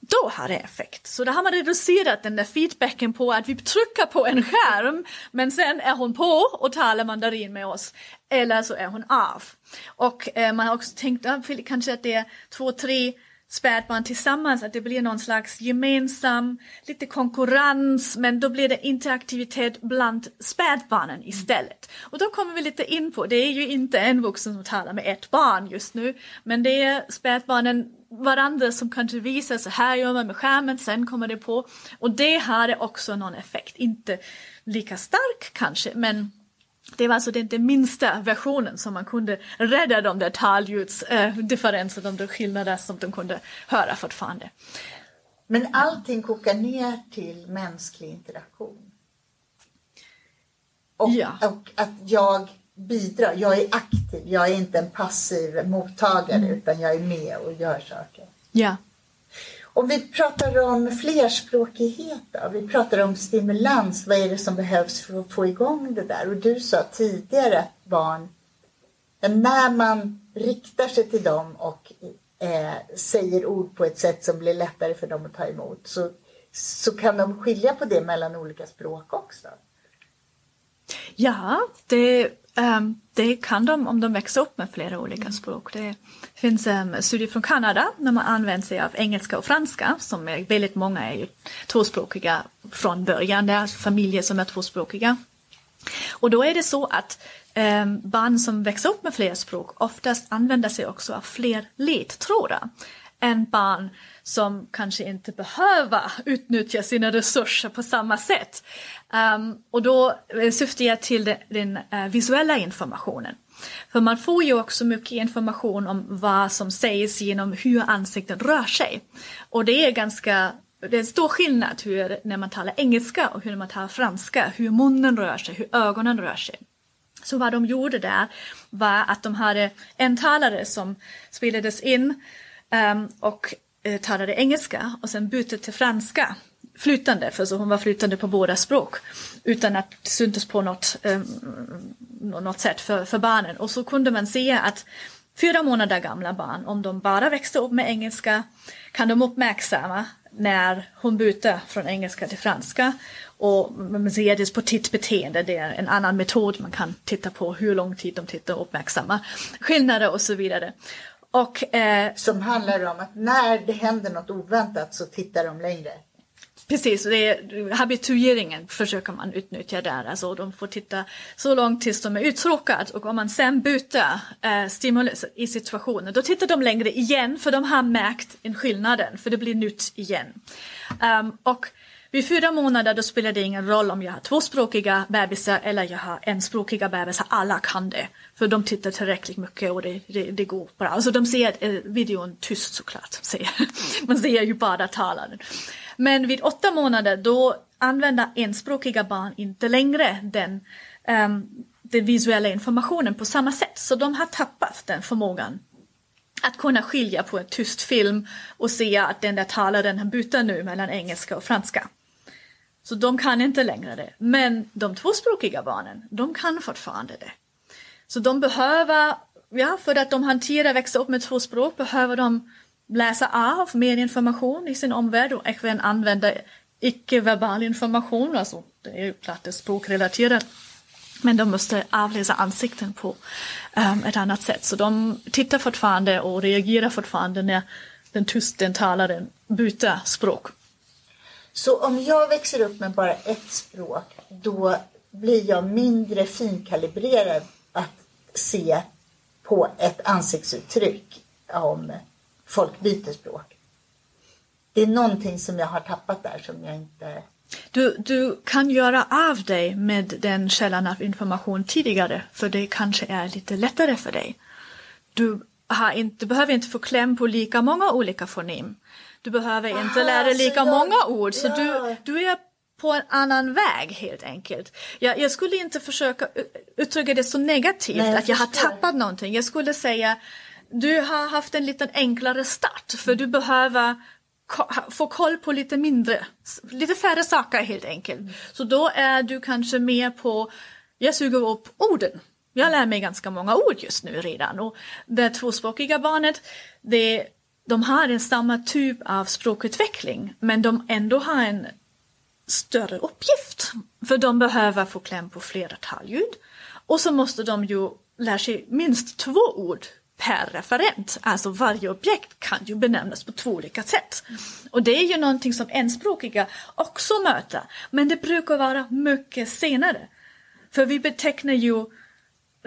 Då 0.00 0.30
har 0.32 0.48
det 0.48 0.56
effekt. 0.56 1.06
Så 1.06 1.24
då 1.24 1.32
har 1.32 1.42
man 1.42 1.52
reducerat 1.52 2.22
den 2.22 2.36
där 2.36 2.44
feedbacken 2.44 3.12
på 3.12 3.32
att 3.32 3.48
vi 3.48 3.54
trycker 3.54 4.06
på 4.06 4.26
en 4.26 4.42
skärm 4.42 5.04
men 5.30 5.52
sen 5.52 5.80
är 5.80 5.96
hon 5.96 6.14
på 6.14 6.42
och 6.52 6.72
talar 6.72 7.04
mandarin 7.04 7.52
med 7.52 7.66
oss. 7.66 7.94
Eller 8.30 8.62
så 8.62 8.74
är 8.74 8.86
hon 8.86 9.04
av. 9.08 9.42
Och 9.86 10.38
eh, 10.38 10.52
man 10.52 10.66
har 10.66 10.74
också 10.74 10.96
tänkt 10.96 11.26
att 11.26 11.66
kanske 11.66 11.92
att 11.92 12.02
det 12.02 12.12
är 12.12 12.24
två, 12.50 12.72
tre 12.72 13.12
spädbarn 13.48 14.04
tillsammans, 14.04 14.62
att 14.62 14.72
det 14.72 14.80
blir 14.80 15.02
någon 15.02 15.18
slags 15.18 15.60
gemensam, 15.60 16.58
lite 16.86 17.06
konkurrens, 17.06 18.16
men 18.16 18.40
då 18.40 18.48
blir 18.48 18.68
det 18.68 18.86
interaktivitet 18.86 19.80
bland 19.80 20.28
spädbarnen 20.40 21.22
istället. 21.24 21.90
Och 22.00 22.18
då 22.18 22.24
kommer 22.30 22.54
vi 22.54 22.62
lite 22.62 22.94
in 22.94 23.12
på, 23.12 23.26
det 23.26 23.36
är 23.36 23.52
ju 23.52 23.68
inte 23.68 23.98
en 23.98 24.22
vuxen 24.22 24.54
som 24.54 24.64
talar 24.64 24.92
med 24.92 25.12
ett 25.12 25.30
barn 25.30 25.66
just 25.66 25.94
nu, 25.94 26.14
men 26.42 26.62
det 26.62 26.82
är 26.82 27.04
spädbarnen 27.08 27.92
varandra 28.10 28.72
som 28.72 28.90
kanske 28.90 29.20
visar 29.20 29.58
så 29.58 29.70
här 29.70 29.96
gör 29.96 30.12
man 30.12 30.26
med 30.26 30.36
skärmen, 30.36 30.78
sen 30.78 31.06
kommer 31.06 31.28
det 31.28 31.36
på. 31.36 31.66
Och 31.98 32.10
det 32.10 32.38
har 32.38 32.82
också 32.82 33.16
någon 33.16 33.34
effekt, 33.34 33.76
inte 33.76 34.18
lika 34.64 34.96
stark 34.96 35.50
kanske, 35.52 35.92
men 35.94 36.32
det 36.96 37.08
var 37.08 37.14
alltså 37.14 37.30
den, 37.30 37.48
den 37.48 37.66
minsta 37.66 38.20
versionen 38.20 38.78
som 38.78 38.94
man 38.94 39.04
kunde 39.04 39.38
rädda 39.58 40.00
de 40.00 40.18
där 40.18 40.30
talljusdifferenserna, 40.30 42.08
eh, 42.08 42.14
de 42.14 42.26
skillnader 42.26 42.76
som 42.76 42.98
de 42.98 43.12
kunde 43.12 43.40
höra 43.68 43.96
fortfarande. 43.96 44.50
Men 45.46 45.74
allting 45.74 46.22
kokar 46.22 46.54
ner 46.54 46.98
till 47.10 47.46
mänsklig 47.46 48.08
interaktion. 48.10 48.90
Och, 50.96 51.10
ja. 51.10 51.38
och 51.42 51.70
att 51.74 51.90
jag 52.06 52.48
bidrar, 52.74 53.34
jag 53.36 53.58
är 53.58 53.66
aktiv, 53.70 54.22
jag 54.26 54.48
är 54.48 54.54
inte 54.54 54.78
en 54.78 54.90
passiv 54.90 55.68
mottagare 55.68 56.38
mm. 56.38 56.50
utan 56.50 56.80
jag 56.80 56.94
är 56.94 57.00
med 57.00 57.36
och 57.36 57.52
gör 57.52 57.80
saker. 57.80 58.24
Ja. 58.52 58.76
Om 59.76 59.88
vi 59.88 60.00
pratar 60.00 60.62
om 60.62 60.90
flerspråkighet 60.90 62.22
då, 62.30 62.48
vi 62.52 62.68
pratar 62.68 62.98
om 62.98 63.16
stimulans, 63.16 64.06
vad 64.06 64.18
är 64.18 64.28
det 64.28 64.38
som 64.38 64.54
behövs 64.54 65.00
för 65.00 65.20
att 65.20 65.32
få 65.32 65.46
igång 65.46 65.94
det 65.94 66.02
där? 66.02 66.28
Och 66.28 66.36
du 66.36 66.60
sa 66.60 66.82
tidigare 66.82 67.58
att 67.58 67.84
barn, 67.84 68.28
när 69.20 69.70
man 69.70 70.20
riktar 70.34 70.88
sig 70.88 71.10
till 71.10 71.22
dem 71.22 71.56
och 71.56 71.92
eh, 72.38 72.96
säger 72.96 73.46
ord 73.46 73.76
på 73.76 73.84
ett 73.84 73.98
sätt 73.98 74.24
som 74.24 74.38
blir 74.38 74.54
lättare 74.54 74.94
för 74.94 75.06
dem 75.06 75.26
att 75.26 75.34
ta 75.34 75.46
emot 75.46 75.80
så, 75.84 76.10
så 76.52 76.96
kan 76.96 77.16
de 77.16 77.42
skilja 77.42 77.74
på 77.74 77.84
det 77.84 78.00
mellan 78.00 78.36
olika 78.36 78.66
språk 78.66 79.12
också. 79.12 79.48
Ja, 81.16 81.60
det, 81.86 82.30
um, 82.56 83.00
det 83.14 83.36
kan 83.36 83.64
de 83.64 83.86
om 83.86 84.00
de 84.00 84.12
växer 84.12 84.40
upp 84.40 84.58
med 84.58 84.70
flera 84.70 84.98
olika 84.98 85.32
språk. 85.32 85.72
Det 85.72 85.94
det 86.34 86.40
finns 86.40 86.66
um, 86.66 86.96
studier 87.00 87.28
från 87.28 87.42
Kanada 87.42 87.90
när 87.98 88.12
man 88.12 88.26
använder 88.26 88.66
sig 88.66 88.80
av 88.80 88.90
engelska 88.94 89.38
och 89.38 89.44
franska 89.44 89.96
som 89.98 90.28
är 90.28 90.44
väldigt 90.44 90.74
många 90.74 91.12
är 91.12 91.14
ju 91.14 91.26
tvåspråkiga 91.66 92.42
från 92.70 93.04
början. 93.04 93.46
Det 93.46 93.52
är 93.52 93.58
alltså 93.58 93.78
familjer 93.78 94.22
som 94.22 94.38
är 94.38 94.44
tvåspråkiga. 94.44 95.16
Och 96.10 96.30
då 96.30 96.44
är 96.44 96.54
det 96.54 96.62
så 96.62 96.86
att 96.86 97.18
um, 97.54 98.00
barn 98.04 98.38
som 98.38 98.62
växer 98.62 98.88
upp 98.88 99.02
med 99.02 99.14
flera 99.14 99.34
språk 99.34 99.82
oftast 99.82 100.26
använder 100.28 100.68
sig 100.68 100.86
också 100.86 101.14
av 101.14 101.20
fler 101.20 101.66
ledtrådar 101.76 102.68
än 103.20 103.44
barn 103.44 103.90
som 104.22 104.66
kanske 104.70 105.04
inte 105.04 105.32
behöver 105.32 106.12
utnyttja 106.24 106.82
sina 106.82 107.12
resurser 107.12 107.68
på 107.68 107.82
samma 107.82 108.16
sätt. 108.16 108.64
Um, 109.36 109.62
och 109.70 109.82
då 109.82 110.18
eh, 110.28 110.50
syftar 110.50 110.84
jag 110.84 111.00
till 111.00 111.24
den, 111.24 111.36
den 111.48 111.78
uh, 111.92 112.08
visuella 112.08 112.56
informationen. 112.56 113.34
För 113.92 114.00
man 114.00 114.18
får 114.18 114.44
ju 114.44 114.54
också 114.54 114.84
mycket 114.84 115.12
information 115.12 115.86
om 115.86 116.04
vad 116.08 116.52
som 116.52 116.70
sägs 116.70 117.20
genom 117.20 117.52
hur 117.52 117.82
ansiktet 117.90 118.42
rör 118.42 118.64
sig. 118.64 119.00
Och 119.50 119.64
det 119.64 119.84
är 119.86 119.90
ganska 119.90 120.52
det 120.90 120.96
är 120.96 121.00
en 121.00 121.06
stor 121.06 121.28
skillnad 121.28 121.82
hur, 121.84 122.18
när 122.24 122.36
man 122.36 122.50
talar 122.50 122.74
engelska 122.76 123.28
och 123.28 123.44
hur 123.44 123.56
man 123.56 123.68
talar 123.68 123.88
franska, 123.88 124.52
hur 124.56 124.70
munnen 124.70 125.16
rör 125.16 125.38
sig, 125.38 125.54
hur 125.54 125.68
ögonen 125.72 126.20
rör 126.20 126.36
sig. 126.36 126.54
Så 127.22 127.38
vad 127.38 127.52
de 127.52 127.66
gjorde 127.66 127.98
där 127.98 128.28
var 128.70 129.04
att 129.08 129.22
de 129.22 129.34
hade 129.34 129.70
en 129.96 130.16
talare 130.16 130.64
som 130.64 130.96
spelades 131.30 131.80
in 131.80 132.22
um, 132.70 133.08
och 133.20 133.54
uh, 133.86 133.96
talade 133.96 134.34
engelska 134.34 134.96
och 135.02 135.10
sen 135.10 135.28
bytte 135.28 135.58
till 135.58 135.72
franska 135.72 136.36
flytande, 136.78 137.30
för 137.30 137.44
så 137.44 137.56
hon 137.56 137.68
var 137.68 137.78
flytande 137.78 138.16
på 138.16 138.26
båda 138.26 138.56
språk. 138.56 138.96
Utan 139.44 139.76
att 139.76 139.90
det 140.02 140.10
syntes 140.10 140.44
på 140.44 140.62
något, 140.62 140.96
um, 141.02 141.94
något 142.20 142.60
sätt 142.60 142.80
för, 142.80 143.04
för 143.04 143.18
barnen. 143.18 143.56
Och 143.56 143.70
så 143.70 143.84
kunde 143.84 144.10
man 144.10 144.26
se 144.26 144.52
att 144.52 144.84
fyra 145.36 145.62
månader 145.62 146.00
gamla 146.00 146.32
barn, 146.32 146.66
om 146.66 146.82
de 146.82 147.00
bara 147.00 147.30
växte 147.30 147.58
upp 147.58 147.72
med 147.72 147.90
engelska, 147.90 148.42
kan 148.92 149.08
de 149.08 149.22
uppmärksamma 149.22 150.04
när 150.30 150.90
hon 150.94 151.16
byter 151.16 151.60
från 151.66 151.88
engelska 151.88 152.28
till 152.28 152.38
franska. 152.38 152.92
Och 153.38 153.72
man 153.72 154.10
ser 154.10 154.36
det 154.36 154.54
på 154.54 154.62
tittbeteende, 154.62 155.42
det 155.42 155.56
är 155.56 155.72
en 155.72 155.88
annan 155.88 156.16
metod 156.16 156.60
man 156.60 156.70
kan 156.70 156.94
titta 157.04 157.30
på 157.30 157.54
hur 157.54 157.74
lång 157.74 157.96
tid 157.96 158.14
de 158.14 158.26
tittar 158.26 158.54
och 158.54 158.62
uppmärksammar 158.62 159.18
skillnader 159.60 160.10
och 160.10 160.20
så 160.20 160.34
vidare. 160.34 160.72
Och, 161.30 161.74
eh, 161.74 162.14
Som 162.14 162.42
handlar 162.42 162.84
om 162.84 163.00
att 163.00 163.14
när 163.14 163.58
det 163.66 163.72
händer 163.72 164.10
något 164.10 164.30
oväntat 164.30 164.94
så 164.94 165.06
tittar 165.06 165.44
de 165.44 165.60
längre. 165.60 165.90
Precis, 166.68 167.02
det 167.02 167.28
är, 167.28 167.70
habitueringen 167.70 168.68
försöker 168.68 169.12
man 169.12 169.32
utnyttja 169.32 169.82
där. 169.82 170.04
Alltså 170.04 170.34
de 170.34 170.52
får 170.52 170.66
titta 170.66 171.04
så 171.36 171.54
långt 171.54 171.80
tills 171.80 172.02
de 172.02 172.16
är 172.16 172.20
uttråkade 172.20 172.92
och 172.92 173.06
om 173.06 173.16
man 173.16 173.28
sen 173.28 173.60
byter 173.60 174.20
eh, 174.40 174.68
stimulus 174.68 175.24
i 175.34 175.46
situationen 175.46 176.12
då 176.12 176.22
tittar 176.22 176.46
de 176.46 176.62
längre 176.62 176.90
igen 176.90 177.38
för 177.38 177.52
de 177.52 177.64
har 177.64 177.82
märkt 177.82 178.36
en 178.42 178.54
skillnaden 178.54 179.18
för 179.18 179.30
det 179.30 179.36
blir 179.36 179.54
nytt 179.54 179.92
igen. 179.94 180.26
Um, 181.20 181.38
och 181.42 181.66
vid 182.14 182.28
fyra 182.28 182.52
månader 182.52 182.94
då 182.94 183.02
spelar 183.02 183.32
det 183.32 183.40
ingen 183.40 183.68
roll 183.68 183.90
om 183.90 184.02
jag 184.02 184.12
har 184.12 184.20
tvåspråkiga 184.20 185.04
bebisar 185.08 185.60
eller 185.62 185.90
jag 185.90 185.98
har 185.98 186.18
enspråkiga 186.22 186.88
bebisar, 186.88 187.26
alla 187.30 187.58
kan 187.58 187.90
det. 187.90 188.08
För 188.34 188.46
de 188.46 188.64
tittar 188.64 188.90
tillräckligt 188.90 189.36
mycket 189.36 189.72
och 189.72 189.82
det, 189.82 190.00
det, 190.06 190.30
det 190.30 190.44
går 190.44 190.68
bra. 190.78 190.88
Alltså 190.88 191.10
de 191.10 191.26
ser 191.26 191.56
eh, 191.60 191.70
videon 191.84 192.36
tyst 192.40 192.74
såklart. 192.74 193.20
Man 194.02 194.18
ser 194.18 194.42
ju 194.42 194.54
bara 194.54 194.88
talaren. 194.88 195.38
Men 195.96 196.26
vid 196.26 196.40
åtta 196.42 196.70
månader 196.70 197.16
då 197.16 197.56
använder 197.78 198.30
enspråkiga 198.34 199.04
barn 199.04 199.34
inte 199.36 199.68
längre 199.68 200.18
den, 200.22 200.60
um, 201.08 201.64
den 201.82 202.04
visuella 202.04 202.48
informationen 202.48 203.14
på 203.14 203.24
samma 203.24 203.52
sätt. 203.52 203.78
Så 203.78 203.94
de 203.94 204.14
har 204.14 204.26
tappat 204.26 204.82
den 204.86 205.02
förmågan 205.02 205.58
att 206.42 206.58
kunna 206.58 206.82
skilja 206.82 207.22
på 207.22 207.38
en 207.38 207.46
tyst 207.46 207.82
film 207.82 208.26
och 208.56 208.70
se 208.70 208.96
att 208.96 209.20
den 209.20 209.34
där 209.34 209.44
talaren 209.44 210.10
byter 210.10 210.42
nu 210.42 210.62
mellan 210.62 210.90
engelska 210.90 211.36
och 211.36 211.44
franska. 211.44 211.88
Så 212.82 212.94
de 212.94 213.18
kan 213.18 213.40
inte 213.40 213.64
längre 213.64 213.96
det. 213.96 214.10
Men 214.18 214.70
de 214.72 214.94
tvåspråkiga 214.94 215.62
barnen, 215.62 216.02
de 216.10 216.34
kan 216.34 216.62
fortfarande 216.62 217.14
det. 217.20 217.32
Så 218.06 218.20
de 218.20 218.40
behöver, 218.40 219.14
ja, 219.48 219.78
för 219.84 219.98
att 219.98 220.10
de 220.10 220.22
hanterar, 220.22 220.74
växa 220.74 220.98
upp 220.98 221.08
med 221.08 221.22
två 221.22 221.40
språk, 221.40 221.76
behöver 221.76 222.16
de 222.16 222.50
läsa 222.86 223.28
av 223.32 223.76
mer 223.76 223.96
information 223.96 224.68
i 224.68 224.74
sin 224.74 224.92
omvärld 224.92 225.32
och 225.32 225.42
även 225.44 225.80
använda 225.80 226.32
icke-verbal 226.80 227.62
information, 227.62 228.36
alltså 228.36 228.62
det 228.82 228.90
är 228.90 229.04
ju 229.04 229.12
klart 229.12 229.42
det 229.42 229.50
är 229.50 229.52
språkrelaterat. 229.52 230.46
Men 231.22 231.36
de 231.36 231.50
måste 231.50 231.84
avläsa 231.90 232.34
ansikten 232.34 232.92
på 232.92 233.08
um, 233.76 234.04
ett 234.04 234.16
annat 234.16 234.42
sätt. 234.42 234.64
Så 234.64 234.76
de 234.76 235.20
tittar 235.32 235.58
fortfarande 235.58 236.20
och 236.20 236.42
reagerar 236.42 236.90
fortfarande 236.90 237.42
när 237.42 237.62
den 238.12 238.24
tysten 238.24 238.74
talaren 238.74 239.26
byter 239.46 240.04
språk. 240.04 240.46
Så 241.52 241.80
om 241.80 242.02
jag 242.02 242.28
växer 242.28 242.60
upp 242.60 242.80
med 242.80 242.90
bara 242.90 243.14
ett 243.14 243.50
språk, 243.50 244.16
då 244.28 244.76
blir 245.10 245.48
jag 245.48 245.64
mindre 245.64 246.26
finkalibrerad 246.26 247.42
att 247.72 247.92
se 248.34 248.82
på 249.42 249.68
ett 249.78 250.00
ansiktsuttryck 250.04 251.24
om 251.52 251.92
folk 252.54 252.80
byter 252.80 253.12
språk. 253.12 253.56
Det 254.72 254.82
är 254.82 254.86
någonting 254.86 255.38
som 255.38 255.58
jag 255.58 255.66
har 255.66 255.80
tappat 255.80 256.22
där 256.22 256.42
som 256.46 256.64
jag 256.64 256.74
inte... 256.74 257.22
Du, 257.70 257.96
du 257.98 258.40
kan 258.44 258.70
göra 258.70 259.06
av 259.10 259.44
dig 259.44 259.74
med 259.74 260.14
den 260.18 260.50
källan 260.50 260.86
av 260.86 261.02
information 261.02 261.64
tidigare 261.64 262.22
för 262.32 262.48
det 262.48 262.66
kanske 262.66 263.06
är 263.06 263.28
lite 263.28 263.56
lättare 263.56 263.96
för 263.96 264.12
dig. 264.12 264.38
Du, 265.14 265.40
har 265.66 265.92
inte, 265.92 266.26
behöver 266.26 266.52
inte 266.52 266.68
få 266.68 266.78
kläm 266.78 267.16
på 267.16 267.26
lika 267.26 267.62
många 267.62 267.90
olika 267.90 268.26
fonem. 268.26 268.76
Du 269.22 269.30
behöver 269.30 269.68
inte 269.68 270.00
Aha, 270.00 270.06
lära 270.06 270.32
lika 270.32 270.56
jag, 270.56 270.66
många 270.66 271.06
ord 271.06 271.34
så 271.34 271.46
ja. 271.46 271.56
du, 271.56 271.96
du 272.12 272.26
är 272.26 272.36
på 272.80 272.92
en 272.92 273.02
annan 273.08 273.54
väg 273.54 273.92
helt 273.92 274.22
enkelt. 274.22 274.76
Jag, 274.98 275.18
jag 275.18 275.30
skulle 275.30 275.56
inte 275.56 275.80
försöka 275.80 276.28
uttrycka 276.76 277.14
det 277.14 277.24
så 277.24 277.38
negativt 277.38 277.96
Nej, 277.96 278.16
att 278.16 278.28
jag 278.28 278.36
har 278.36 278.46
tappat 278.46 278.94
någonting. 278.94 279.34
Jag 279.34 279.44
skulle 279.44 279.74
säga 279.74 280.16
du 280.74 281.00
har 281.00 281.28
haft 281.28 281.54
en 281.54 281.66
lite 281.66 281.90
enklare 281.94 282.44
start 282.44 282.94
för 282.98 283.14
du 283.14 283.26
behöver 283.26 283.94
få 284.90 285.06
koll 285.06 285.36
på 285.36 285.52
lite 285.52 285.76
mindre, 285.76 286.26
lite 286.62 286.94
färre 286.94 287.24
saker 287.24 287.58
helt 287.58 287.84
enkelt. 287.84 288.20
Så 288.52 288.64
då 288.64 288.90
är 288.94 289.22
du 289.22 289.40
kanske 289.40 289.78
mer 289.78 290.10
på, 290.10 290.50
jag 290.98 291.14
suger 291.14 291.48
upp 291.48 291.68
orden. 291.76 292.20
Jag 292.52 292.70
lär 292.70 292.86
mig 292.86 293.00
ganska 293.00 293.30
många 293.30 293.56
ord 293.56 293.76
just 293.78 294.04
nu 294.04 294.20
redan 294.20 294.60
och 294.60 294.76
det 295.06 295.30
tvåspråkiga 295.30 295.98
barnet, 295.98 296.42
det, 296.80 297.26
de 297.64 297.82
har 297.82 298.08
en 298.08 298.20
samma 298.20 298.58
typ 298.58 298.98
av 299.04 299.24
språkutveckling 299.24 300.34
men 300.38 300.62
de 300.62 300.86
ändå 300.88 301.18
har 301.18 301.42
en 301.42 301.66
större 302.46 302.98
uppgift. 302.98 303.72
För 304.08 304.18
de 304.18 304.38
behöver 304.38 304.84
få 304.84 305.00
kläm 305.00 305.30
på 305.30 305.40
flera 305.40 305.76
talljud. 305.80 306.32
Och 306.86 307.00
så 307.00 307.12
måste 307.12 307.42
de 307.42 307.64
ju 307.64 307.90
lära 308.18 308.38
sig 308.38 308.64
minst 308.68 309.18
två 309.18 309.40
ord 309.54 309.86
per 310.24 310.46
referent. 310.52 311.18
Alltså 311.20 311.50
varje 311.50 311.88
objekt 311.88 312.30
kan 312.38 312.58
ju 312.64 312.74
benämnas 312.74 313.24
på 313.24 313.32
två 313.32 313.50
olika 313.50 313.82
sätt. 313.82 314.22
Och 314.70 314.82
det 314.82 314.90
är 314.90 315.04
ju 315.04 315.16
någonting 315.16 315.52
som 315.52 315.66
enspråkiga 315.70 316.46
också 316.74 317.14
möter. 317.24 317.62
Men 317.90 318.08
det 318.08 318.22
brukar 318.22 318.58
vara 318.58 318.86
mycket 318.90 319.48
senare. 319.48 320.08
För 320.70 320.86
vi 320.86 320.98
betecknar 321.00 321.54
ju 321.54 321.86